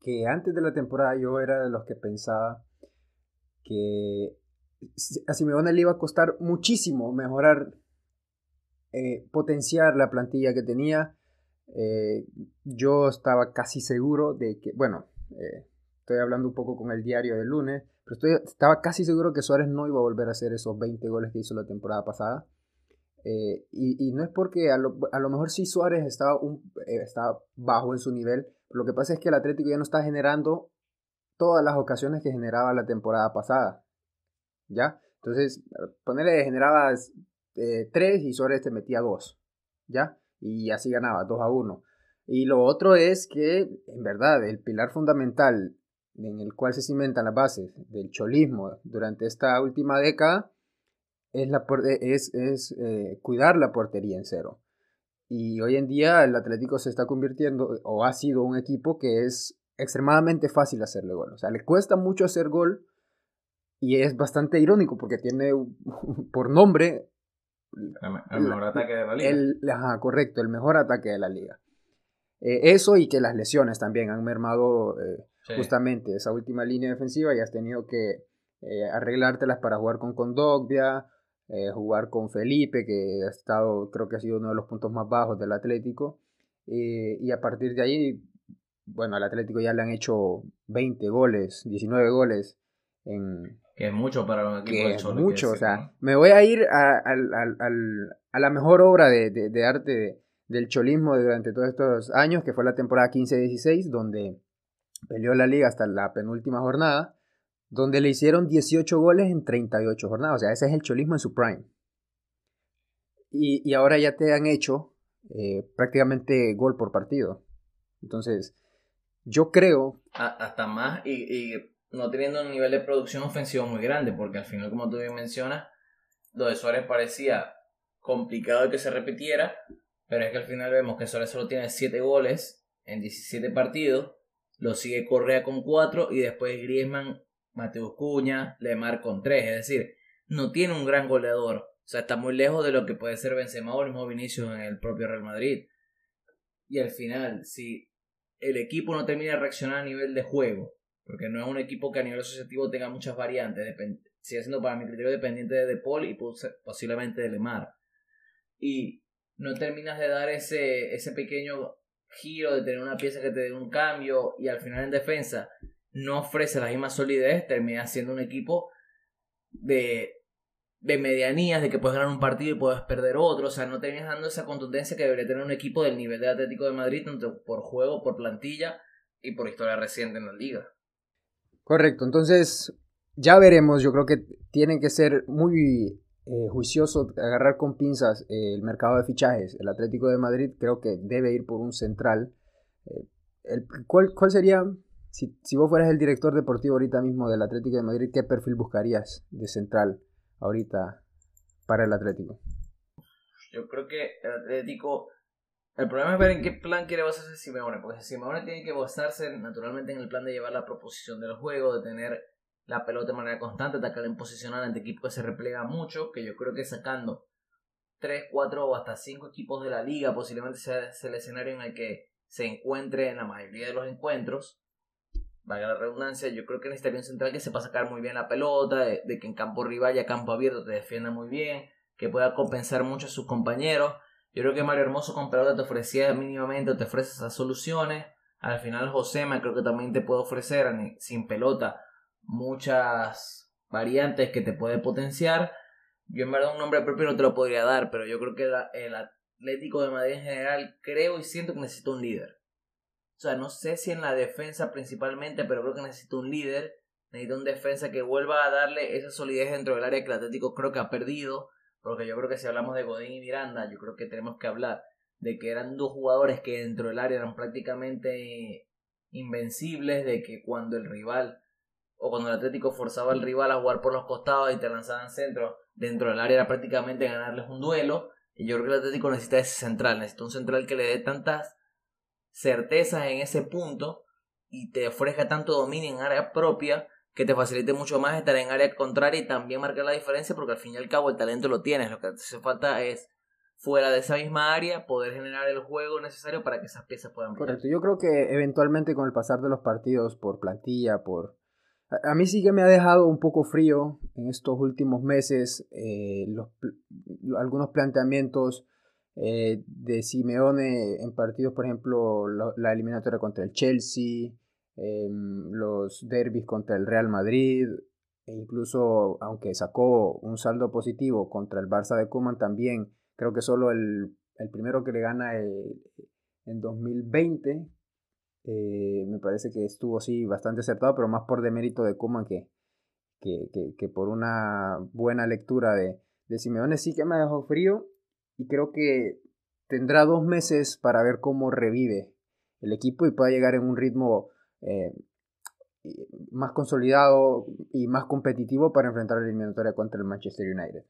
que 0.00 0.26
antes 0.26 0.54
de 0.54 0.60
la 0.60 0.72
temporada 0.72 1.16
yo 1.20 1.38
era 1.38 1.62
de 1.62 1.70
los 1.70 1.84
que 1.86 1.94
pensaba 1.94 2.64
que 3.62 4.36
a 5.26 5.32
Simeone 5.32 5.72
le 5.72 5.80
iba 5.80 5.92
a 5.92 5.98
costar 5.98 6.36
muchísimo 6.40 7.12
mejorar, 7.12 7.74
eh, 8.92 9.26
potenciar 9.30 9.96
la 9.96 10.10
plantilla 10.10 10.54
que 10.54 10.62
tenía. 10.62 11.16
Eh, 11.68 12.26
yo 12.64 13.08
estaba 13.08 13.52
casi 13.52 13.80
seguro 13.80 14.34
de 14.34 14.58
que, 14.60 14.72
bueno, 14.74 15.06
eh, 15.30 15.66
Estoy 16.04 16.18
hablando 16.18 16.48
un 16.48 16.54
poco 16.54 16.76
con 16.76 16.92
el 16.92 17.02
diario 17.02 17.34
del 17.36 17.46
lunes, 17.46 17.82
pero 18.04 18.36
estaba 18.44 18.82
casi 18.82 19.06
seguro 19.06 19.32
que 19.32 19.40
Suárez 19.40 19.68
no 19.68 19.86
iba 19.86 19.96
a 19.96 20.02
volver 20.02 20.28
a 20.28 20.32
hacer 20.32 20.52
esos 20.52 20.78
20 20.78 21.08
goles 21.08 21.32
que 21.32 21.38
hizo 21.38 21.54
la 21.54 21.64
temporada 21.64 22.04
pasada. 22.04 22.46
Eh, 23.24 23.64
y, 23.72 24.12
no 24.12 24.22
es 24.22 24.28
porque 24.28 24.70
a 24.70 24.76
lo, 24.76 24.98
a 25.12 25.18
lo 25.18 25.30
mejor 25.30 25.48
sí 25.48 25.64
Suárez 25.64 26.04
estaba, 26.04 26.38
un, 26.38 26.70
eh, 26.86 27.00
estaba 27.02 27.38
bajo 27.56 27.94
en 27.94 27.98
su 27.98 28.12
nivel, 28.12 28.46
lo 28.68 28.84
que 28.84 28.92
pasa 28.92 29.14
es 29.14 29.18
que 29.18 29.30
el 29.30 29.34
Atlético 29.34 29.70
ya 29.70 29.78
no 29.78 29.82
está 29.82 30.02
generando 30.02 30.68
todas 31.38 31.64
las 31.64 31.76
ocasiones 31.78 32.22
que 32.22 32.30
generaba 32.30 32.74
la 32.74 32.84
temporada 32.84 33.32
pasada. 33.32 33.82
¿Ya? 34.68 35.00
Entonces, 35.22 35.64
ponerle 36.04 36.44
generaba 36.44 36.92
eh, 37.54 37.88
3 37.90 38.22
y 38.24 38.34
Suárez 38.34 38.60
te 38.60 38.70
metía 38.70 39.00
2. 39.00 39.40
¿Ya? 39.86 40.18
Y 40.38 40.70
así 40.70 40.90
ganaba 40.90 41.24
2 41.24 41.40
a 41.40 41.50
1. 41.50 41.82
Y 42.26 42.44
lo 42.44 42.62
otro 42.62 42.94
es 42.94 43.26
que, 43.26 43.60
en 43.86 44.02
verdad, 44.02 44.46
el 44.46 44.58
pilar 44.58 44.92
fundamental 44.92 45.78
en 46.16 46.40
el 46.40 46.54
cual 46.54 46.72
se 46.72 46.82
cimentan 46.82 47.24
las 47.24 47.34
bases 47.34 47.70
del 47.90 48.10
cholismo 48.10 48.78
durante 48.84 49.26
esta 49.26 49.60
última 49.60 49.98
década 49.98 50.50
es, 51.32 51.48
la, 51.48 51.64
es, 52.00 52.32
es 52.34 52.72
eh, 52.78 53.18
cuidar 53.20 53.56
la 53.56 53.72
portería 53.72 54.16
en 54.16 54.24
cero. 54.24 54.60
Y 55.28 55.60
hoy 55.60 55.76
en 55.76 55.88
día 55.88 56.22
el 56.22 56.36
Atlético 56.36 56.78
se 56.78 56.90
está 56.90 57.06
convirtiendo, 57.06 57.80
o 57.82 58.04
ha 58.04 58.12
sido 58.12 58.42
un 58.42 58.56
equipo 58.56 58.98
que 58.98 59.24
es 59.24 59.58
extremadamente 59.76 60.48
fácil 60.48 60.82
hacerle 60.82 61.14
gol. 61.14 61.32
O 61.32 61.38
sea, 61.38 61.50
le 61.50 61.64
cuesta 61.64 61.96
mucho 61.96 62.24
hacer 62.24 62.48
gol 62.48 62.86
y 63.80 64.00
es 64.00 64.16
bastante 64.16 64.60
irónico 64.60 64.96
porque 64.96 65.18
tiene 65.18 65.52
por 66.32 66.50
nombre... 66.50 67.10
El, 68.30 68.42
mejor 68.42 68.64
ataque 68.64 68.92
de 68.94 69.04
la 69.04 69.16
liga. 69.16 69.74
ajá, 69.74 69.98
correcto, 69.98 70.40
el 70.40 70.48
mejor 70.48 70.76
ataque 70.76 71.08
de 71.08 71.18
la 71.18 71.28
liga. 71.28 71.58
Eh, 72.40 72.72
eso 72.72 72.96
y 72.96 73.08
que 73.08 73.20
las 73.20 73.34
lesiones 73.34 73.80
también 73.80 74.10
han 74.10 74.22
mermado 74.22 75.00
eh, 75.00 75.26
justamente 75.56 76.14
esa 76.14 76.32
última 76.32 76.64
línea 76.64 76.90
defensiva 76.90 77.34
y 77.34 77.40
has 77.40 77.50
tenido 77.50 77.86
que 77.86 78.24
eh, 78.62 78.84
arreglártelas 78.90 79.58
para 79.58 79.76
jugar 79.76 79.98
con 79.98 80.14
Condogbia, 80.14 81.06
eh, 81.48 81.70
jugar 81.72 82.08
con 82.08 82.30
Felipe, 82.30 82.86
que 82.86 83.20
ha 83.26 83.30
estado, 83.30 83.90
creo 83.90 84.08
que 84.08 84.16
ha 84.16 84.20
sido 84.20 84.38
uno 84.38 84.48
de 84.48 84.54
los 84.54 84.66
puntos 84.66 84.90
más 84.90 85.08
bajos 85.08 85.38
del 85.38 85.52
Atlético. 85.52 86.18
Eh, 86.66 87.18
y 87.20 87.30
a 87.30 87.40
partir 87.40 87.74
de 87.74 87.82
ahí, 87.82 88.22
bueno, 88.86 89.16
al 89.16 89.22
Atlético 89.22 89.60
ya 89.60 89.74
le 89.74 89.82
han 89.82 89.90
hecho 89.90 90.44
20 90.68 91.08
goles, 91.08 91.62
19 91.66 92.10
goles 92.10 92.58
en... 93.04 93.60
Que 93.76 93.88
es 93.88 93.92
mucho 93.92 94.24
para 94.24 94.48
un 94.48 94.60
equipo 94.60 94.88
de 94.88 94.96
Cholo, 94.96 95.20
mucho, 95.20 95.50
o 95.50 95.56
sea, 95.56 95.92
me 95.98 96.14
voy 96.14 96.30
a 96.30 96.44
ir 96.44 96.64
a, 96.70 97.02
a 97.02 98.40
la 98.40 98.50
mejor 98.50 98.80
obra 98.80 99.08
de, 99.08 99.30
de 99.30 99.66
arte 99.66 100.22
del 100.46 100.68
cholismo 100.68 101.18
durante 101.18 101.52
todos 101.52 101.68
estos 101.68 102.10
años, 102.12 102.44
que 102.44 102.52
fue 102.52 102.64
la 102.64 102.76
temporada 102.76 103.10
15-16, 103.10 103.90
donde 103.90 104.38
Peleó 105.08 105.34
la 105.34 105.46
liga 105.46 105.68
hasta 105.68 105.86
la 105.86 106.12
penúltima 106.12 106.60
jornada, 106.60 107.16
donde 107.68 108.00
le 108.00 108.10
hicieron 108.10 108.48
18 108.48 108.98
goles 108.98 109.30
en 109.30 109.44
38 109.44 110.08
jornadas. 110.08 110.36
O 110.36 110.38
sea, 110.38 110.52
ese 110.52 110.66
es 110.66 110.72
el 110.72 110.82
cholismo 110.82 111.14
en 111.14 111.18
su 111.18 111.34
prime. 111.34 111.64
Y, 113.30 113.74
ahora 113.74 113.98
ya 113.98 114.14
te 114.14 114.32
han 114.32 114.46
hecho 114.46 114.94
eh, 115.30 115.68
prácticamente 115.76 116.54
gol 116.54 116.76
por 116.76 116.92
partido. 116.92 117.44
Entonces, 118.00 118.54
yo 119.24 119.50
creo... 119.50 120.00
hasta 120.12 120.66
más 120.66 121.04
y, 121.04 121.54
no 121.90 122.10
teniendo 122.10 122.42
un 122.42 122.50
nivel 122.50 122.70
de 122.70 122.80
producción 122.80 123.22
ofensiva 123.22 123.66
muy 123.66 123.82
grande, 123.82 124.12
porque 124.12 124.38
al 124.38 124.44
final, 124.44 124.70
como 124.70 124.88
tú 124.88 124.98
bien 124.98 125.14
mencionas, 125.14 125.66
lo 126.32 126.46
de 126.46 126.56
Suárez 126.56 126.86
parecía 126.86 127.54
complicado 127.98 128.70
que 128.70 128.78
se 128.78 128.90
repitiera, 128.90 129.56
pero 130.06 130.24
es 130.24 130.30
que 130.30 130.38
al 130.38 130.44
final 130.44 130.70
vemos 130.70 130.96
que 130.96 131.06
Suárez 131.06 131.30
solo 131.30 131.48
tiene 131.48 131.70
7 131.70 132.00
goles 132.00 132.66
en 132.84 133.00
17 133.00 133.50
partidos, 133.50 134.14
lo 134.64 134.74
sigue 134.74 135.04
Correa 135.04 135.42
con 135.42 135.62
4 135.62 136.08
y 136.10 136.20
después 136.20 136.56
Griezmann, 136.62 137.22
Mateus 137.52 137.92
Cuña, 137.98 138.56
Lemar 138.60 139.02
con 139.02 139.22
3, 139.22 139.44
es 139.44 139.56
decir, 139.56 139.94
no 140.26 140.52
tiene 140.52 140.72
un 140.72 140.86
gran 140.86 141.06
goleador, 141.06 141.56
o 141.56 141.86
sea, 141.86 142.00
está 142.00 142.16
muy 142.16 142.34
lejos 142.34 142.64
de 142.64 142.72
lo 142.72 142.86
que 142.86 142.94
puede 142.94 143.18
ser 143.18 143.34
Benzema 143.34 143.74
o 143.74 143.82
el 143.82 143.92
Vinicius 144.08 144.48
en 144.48 144.62
el 144.62 144.78
propio 144.78 145.06
Real 145.06 145.22
Madrid. 145.22 145.66
Y 146.66 146.78
al 146.78 146.88
final, 146.88 147.44
si 147.44 147.90
el 148.40 148.56
equipo 148.56 148.94
no 148.94 149.04
termina 149.04 149.32
de 149.32 149.40
reaccionar 149.40 149.80
a 149.80 149.84
nivel 149.84 150.14
de 150.14 150.22
juego, 150.22 150.72
porque 151.04 151.28
no 151.28 151.42
es 151.42 151.46
un 151.46 151.58
equipo 151.58 151.92
que 151.92 152.00
a 152.00 152.02
nivel 152.02 152.20
asociativo 152.20 152.70
tenga 152.70 152.88
muchas 152.88 153.18
variantes, 153.18 153.76
sigue 154.22 154.40
siendo 154.40 154.62
para 154.62 154.76
mi 154.76 154.86
criterio 154.86 155.10
dependiente 155.10 155.54
de 155.54 155.66
De 155.66 155.76
Paul 155.76 156.06
y 156.06 156.16
posiblemente 156.64 157.20
de 157.20 157.28
Lemar. 157.28 157.68
Y 158.58 159.04
no 159.36 159.52
terminas 159.52 159.98
de 159.98 160.08
dar 160.08 160.30
ese, 160.30 160.94
ese 160.94 161.12
pequeño 161.12 161.74
giro, 162.14 162.54
de 162.54 162.62
tener 162.62 162.80
una 162.80 162.96
pieza 162.96 163.20
que 163.20 163.30
te 163.30 163.40
dé 163.40 163.52
un 163.52 163.70
cambio 163.70 164.34
y 164.38 164.48
al 164.48 164.60
final 164.60 164.84
en 164.84 164.90
defensa 164.90 165.48
no 165.92 166.20
ofrece 166.20 166.60
la 166.60 166.68
misma 166.68 166.90
solidez, 166.90 167.46
termina 167.46 167.86
siendo 167.86 168.12
un 168.12 168.20
equipo 168.20 168.70
de, 169.50 170.12
de 170.80 170.98
medianías, 170.98 171.62
de 171.62 171.70
que 171.70 171.78
puedes 171.78 171.96
ganar 171.96 172.12
un 172.12 172.20
partido 172.20 172.56
y 172.56 172.58
puedes 172.58 172.80
perder 172.82 173.16
otro, 173.16 173.46
o 173.46 173.50
sea, 173.50 173.66
no 173.66 173.80
terminas 173.80 174.08
dando 174.08 174.28
esa 174.28 174.44
contundencia 174.44 174.96
que 174.96 175.04
debería 175.04 175.26
tener 175.26 175.44
un 175.44 175.52
equipo 175.52 175.82
del 175.84 175.96
nivel 175.96 176.20
del 176.20 176.30
Atlético 176.30 176.64
de 176.64 176.72
Madrid, 176.72 177.04
tanto 177.04 177.42
por 177.44 177.60
juego, 177.60 178.02
por 178.02 178.16
plantilla 178.16 178.80
y 179.22 179.32
por 179.32 179.48
historia 179.48 179.76
reciente 179.76 180.18
en 180.18 180.26
la 180.26 180.32
liga. 180.32 180.68
Correcto, 181.62 182.04
entonces 182.04 182.74
ya 183.16 183.38
veremos, 183.38 183.82
yo 183.82 183.92
creo 183.92 184.04
que 184.04 184.24
tienen 184.50 184.80
que 184.80 184.90
ser 184.90 185.24
muy 185.26 186.00
eh, 186.26 186.48
juicioso 186.50 187.12
agarrar 187.16 187.56
con 187.56 187.76
pinzas 187.76 188.22
eh, 188.28 188.54
el 188.54 188.62
mercado 188.62 188.96
de 188.96 189.04
fichajes. 189.04 189.56
El 189.60 189.68
Atlético 189.68 190.08
de 190.08 190.18
Madrid 190.18 190.52
creo 190.58 190.80
que 190.80 190.96
debe 191.00 191.32
ir 191.32 191.44
por 191.44 191.60
un 191.60 191.72
central. 191.72 192.32
Eh, 192.86 193.06
el, 193.44 193.66
¿cuál, 193.86 194.14
¿Cuál 194.14 194.30
sería, 194.30 194.64
si, 195.10 195.38
si 195.42 195.56
vos 195.56 195.68
fueras 195.68 195.90
el 195.90 195.98
director 195.98 196.34
deportivo 196.34 196.74
ahorita 196.74 197.02
mismo 197.02 197.30
del 197.30 197.42
Atlético 197.42 197.76
de 197.76 197.82
Madrid, 197.82 198.10
qué 198.12 198.22
perfil 198.22 198.54
buscarías 198.54 199.26
de 199.30 199.48
central 199.48 200.00
ahorita 200.40 201.02
para 201.66 201.84
el 201.84 201.92
Atlético? 201.92 202.40
Yo 203.52 203.68
creo 203.68 203.86
que 203.86 204.18
el 204.22 204.32
Atlético 204.32 205.08
el 205.76 205.88
problema 205.88 206.12
es 206.12 206.18
ver 206.20 206.30
en 206.30 206.42
qué 206.42 206.52
plan 206.52 206.86
quiere 206.86 207.02
basarse 207.02 207.36
Simeone, 207.36 207.78
porque 207.80 208.00
Simeone 208.00 208.42
tiene 208.42 208.62
que 208.62 208.72
basarse 208.72 209.36
naturalmente 209.38 209.92
en 209.92 209.98
el 209.98 210.08
plan 210.08 210.24
de 210.24 210.32
llevar 210.32 210.52
la 210.52 210.64
proposición 210.64 211.20
del 211.20 211.34
juego, 211.34 211.76
de 211.76 211.82
tener 211.82 212.22
la 212.66 212.84
pelota 212.84 213.08
de 213.08 213.12
manera 213.12 213.38
constante, 213.38 213.78
atacar 213.78 214.04
en 214.04 214.16
posicional 214.16 214.62
ante 214.62 214.80
equipos 214.80 215.02
que 215.10 215.20
se 215.20 215.22
replega 215.22 215.64
mucho, 215.64 216.12
que 216.12 216.24
yo 216.24 216.34
creo 216.36 216.54
que 216.54 216.64
sacando 216.64 217.26
3, 217.98 218.26
4 218.30 218.66
o 218.66 218.74
hasta 218.76 218.96
5 218.96 219.28
equipos 219.28 219.62
de 219.64 219.70
la 219.70 219.82
liga, 219.82 220.14
posiblemente 220.14 220.58
sea, 220.58 220.90
el 221.02 221.14
escenario 221.14 221.54
en 221.54 221.62
el 221.62 221.74
que 221.74 222.10
se 222.26 222.46
encuentre 222.46 223.10
en 223.10 223.16
la 223.16 223.24
mayoría 223.24 223.66
de 223.66 223.74
los 223.74 223.86
encuentros, 223.86 224.60
valga 225.42 225.68
la 225.68 225.74
redundancia, 225.74 226.28
yo 226.28 226.46
creo 226.46 226.60
que 226.60 226.68
necesitaría 226.68 227.00
un 227.00 227.04
central 227.04 227.32
que 227.32 227.40
sepa 227.40 227.60
sacar 227.60 227.90
muy 227.90 228.00
bien 228.00 228.14
la 228.14 228.28
pelota, 228.28 228.80
de, 228.80 229.02
de 229.04 229.18
que 229.18 229.26
en 229.26 229.34
campo 229.34 229.64
rival 229.64 229.94
y 229.96 229.98
a 229.98 230.06
campo 230.06 230.32
abierto 230.32 230.64
te 230.64 230.72
defienda 230.72 231.10
muy 231.10 231.28
bien, 231.28 231.70
que 231.96 232.08
pueda 232.08 232.34
compensar 232.34 232.82
mucho 232.82 233.06
a 233.06 233.10
sus 233.10 233.26
compañeros 233.26 233.94
yo 234.34 234.42
creo 234.42 234.54
que 234.54 234.64
Mario 234.64 234.82
Hermoso 234.82 235.14
con 235.14 235.30
pelota 235.30 235.54
te 235.54 235.62
ofrecía 235.62 236.12
mínimamente, 236.12 236.74
te 236.74 236.84
ofrece 236.84 237.12
esas 237.12 237.32
soluciones. 237.32 238.04
Al 238.40 238.58
final 238.58 238.90
Josema 238.90 239.40
creo 239.40 239.54
que 239.54 239.62
también 239.62 239.92
te 239.92 240.00
puede 240.00 240.22
ofrecer 240.22 240.74
sin 240.98 241.28
pelota 241.28 241.80
muchas 242.26 243.52
variantes 243.68 244.30
que 244.30 244.40
te 244.40 244.52
puede 244.52 244.78
potenciar. 244.78 245.52
Yo 246.06 246.24
en 246.24 246.32
verdad 246.32 246.52
un 246.52 246.58
nombre 246.58 246.82
propio 246.82 247.06
no 247.06 247.16
te 247.16 247.22
lo 247.22 247.34
podría 247.34 247.64
dar, 247.64 247.90
pero 247.90 248.06
yo 248.06 248.18
creo 248.18 248.34
que 248.34 248.50
el 248.74 248.94
Atlético 248.94 249.82
de 249.82 249.90
Madrid 249.90 250.14
en 250.14 250.22
general 250.22 250.78
creo 250.82 251.18
y 251.18 251.24
siento 251.24 251.54
que 251.54 251.60
necesita 251.60 251.90
un 251.90 252.02
líder. 252.02 252.38
O 253.16 253.20
sea, 253.20 253.36
no 253.36 253.48
sé 253.48 253.76
si 253.76 253.90
en 253.90 254.00
la 254.00 254.14
defensa 254.14 254.72
principalmente, 254.72 255.44
pero 255.44 255.62
creo 255.62 255.74
que 255.74 255.82
necesita 255.82 256.16
un 256.16 256.30
líder. 256.30 256.74
Necesita 257.10 257.36
un 257.36 257.44
defensa 257.44 257.92
que 257.92 258.02
vuelva 258.02 258.44
a 258.44 258.50
darle 258.50 258.96
esa 258.96 259.10
solidez 259.10 259.52
dentro 259.52 259.76
del 259.76 259.84
área 259.84 260.00
que 260.00 260.06
el 260.06 260.18
Atlético 260.18 260.54
creo 260.54 260.72
que 260.72 260.80
ha 260.80 260.90
perdido. 260.90 261.48
Porque 261.80 262.06
yo 262.06 262.16
creo 262.16 262.28
que 262.28 262.38
si 262.38 262.46
hablamos 262.46 262.74
de 262.74 262.82
Godín 262.82 263.12
y 263.12 263.20
Miranda, 263.20 263.70
yo 263.70 263.78
creo 263.78 263.94
que 263.94 264.06
tenemos 264.06 264.38
que 264.38 264.46
hablar 264.46 264.82
de 265.18 265.38
que 265.38 265.50
eran 265.50 265.76
dos 265.76 265.92
jugadores 265.92 266.40
que 266.40 266.60
dentro 266.60 266.88
del 266.88 266.98
área 266.98 267.18
eran 267.18 267.34
prácticamente 267.34 268.68
invencibles, 269.10 270.04
de 270.04 270.22
que 270.22 270.42
cuando 270.42 270.76
el 270.76 270.86
rival 270.86 271.43
o 272.06 272.10
cuando 272.10 272.28
el 272.28 272.36
Atlético 272.36 272.70
forzaba 272.70 273.12
al 273.12 273.22
rival 273.22 273.50
a 273.50 273.62
jugar 273.62 273.80
por 273.80 273.94
los 273.94 274.04
costados 274.04 274.52
y 274.52 274.58
te 274.58 274.68
lanzaban 274.68 275.10
centro 275.10 275.56
dentro 275.74 276.10
del 276.10 276.20
área 276.20 276.34
era 276.34 276.46
prácticamente 276.46 277.06
ganarles 277.06 277.48
un 277.48 277.62
duelo. 277.62 278.10
Y 278.34 278.46
yo 278.46 278.56
creo 278.56 278.66
que 278.66 278.72
el 278.74 278.78
Atlético 278.80 279.10
necesita 279.10 279.38
ese 279.38 279.58
central, 279.58 280.00
necesita 280.00 280.24
un 280.24 280.30
central 280.30 280.66
que 280.66 280.76
le 280.76 280.84
dé 280.84 280.98
tantas 280.98 281.56
certezas 282.30 283.06
en 283.06 283.20
ese 283.20 283.40
punto 283.40 284.04
y 284.50 284.70
te 284.70 284.86
ofrezca 284.86 285.28
tanto 285.28 285.54
dominio 285.54 285.94
en 285.94 286.00
área 286.02 286.30
propia 286.32 286.88
que 287.14 287.24
te 287.24 287.34
facilite 287.34 287.72
mucho 287.72 287.98
más 287.98 288.18
estar 288.18 288.36
en 288.36 288.50
área 288.50 288.74
contraria 288.74 289.20
y 289.20 289.26
también 289.26 289.62
marcar 289.62 289.86
la 289.86 289.92
diferencia 289.92 290.34
porque 290.34 290.52
al 290.52 290.58
fin 290.58 290.74
y 290.74 290.76
al 290.76 290.90
cabo 290.90 291.08
el 291.08 291.16
talento 291.16 291.48
lo 291.48 291.62
tienes, 291.62 291.90
lo 291.90 292.00
que 292.00 292.08
hace 292.08 292.38
falta 292.40 292.82
es 292.82 293.08
fuera 293.56 293.88
de 293.88 294.00
esa 294.00 294.16
misma 294.16 294.52
área 294.52 294.84
poder 294.84 295.14
generar 295.14 295.48
el 295.48 295.60
juego 295.60 296.02
necesario 296.02 296.44
para 296.44 296.60
que 296.60 296.66
esas 296.66 296.84
piezas 296.84 297.12
puedan 297.12 297.32
brillar. 297.32 297.46
Correcto, 297.46 297.66
yo 297.66 297.80
creo 297.80 297.96
que 297.96 298.34
eventualmente 298.34 298.94
con 298.94 299.06
el 299.06 299.14
pasar 299.14 299.40
de 299.40 299.48
los 299.48 299.60
partidos 299.60 300.16
por 300.16 300.38
plantilla, 300.38 301.02
por... 301.02 301.38
A 302.02 302.14
mí 302.14 302.26
sí 302.26 302.42
que 302.42 302.52
me 302.52 302.62
ha 302.62 302.66
dejado 302.66 303.06
un 303.06 303.18
poco 303.18 303.44
frío 303.44 304.00
en 304.14 304.28
estos 304.28 304.58
últimos 304.58 305.02
meses 305.02 305.66
eh, 305.70 306.26
algunos 307.38 307.70
planteamientos 307.70 308.66
eh, 309.16 309.62
de 309.66 310.02
Simeone 310.02 310.96
en 310.96 311.14
partidos, 311.14 311.54
por 311.54 311.64
ejemplo, 311.66 312.26
la 312.28 312.72
eliminatoria 312.72 313.18
contra 313.18 313.44
el 313.44 313.52
Chelsea, 313.52 314.32
Em, 314.76 315.52
los 315.52 316.04
derbis 316.08 316.44
contra 316.44 316.76
el 316.76 316.86
Real 316.86 317.08
Madrid, 317.08 317.68
e 318.26 318.32
incluso 318.34 319.18
aunque 319.22 319.54
sacó 319.54 320.14
un 320.14 320.36
saldo 320.36 320.72
positivo 320.72 321.30
contra 321.30 321.60
el 321.60 321.68
Barça 321.68 321.96
de 321.96 322.08
Kuman 322.08 322.38
también, 322.38 322.90
creo 323.14 323.32
que 323.32 323.40
solo 323.40 323.70
el, 323.70 324.16
primero 324.50 324.82
que 324.82 324.90
le 324.90 325.00
gana 325.00 325.36
el, 325.36 325.80
en 326.46 326.60
2020, 326.60 327.68
eh, 328.44 329.06
me 329.06 329.18
parece 329.18 329.50
que 329.50 329.64
estuvo 329.64 330.00
sí 330.00 330.26
bastante 330.26 330.60
acertado, 330.60 330.94
pero 330.94 331.08
más 331.08 331.22
por 331.26 331.42
demérito 331.42 331.82
de 331.82 331.96
Kuman 331.96 332.26
que, 332.26 332.48
que, 333.20 333.74
que, 333.78 333.88
por 333.88 334.08
una 334.08 334.78
buena 334.92 335.26
lectura 335.26 335.74
de, 335.74 335.98
de 336.28 336.38
Simeone, 336.38 336.76
sí 336.76 336.94
que 336.94 337.04
me 337.04 337.16
dejó 337.16 337.46
frío 337.46 337.88
y 338.36 338.46
creo 338.46 338.70
que 338.70 339.20
tendrá 339.66 340.04
dos 340.04 340.22
meses 340.22 340.76
para 340.76 341.02
ver 341.02 341.20
cómo 341.20 341.50
revive 341.50 342.12
el 342.60 342.72
equipo 342.72 343.06
y 343.06 343.12
pueda 343.12 343.30
llegar 343.30 343.54
en 343.54 343.62
un 343.62 343.76
ritmo 343.76 344.28
eh, 344.60 344.92
más 346.30 346.52
consolidado 346.52 347.46
y 347.72 347.86
más 347.86 348.04
competitivo 348.04 348.72
para 348.72 348.88
enfrentar 348.88 349.18
la 349.18 349.24
eliminatoria 349.24 349.72
contra 349.72 349.98
el 349.98 350.04
Manchester 350.06 350.46
United. 350.46 350.84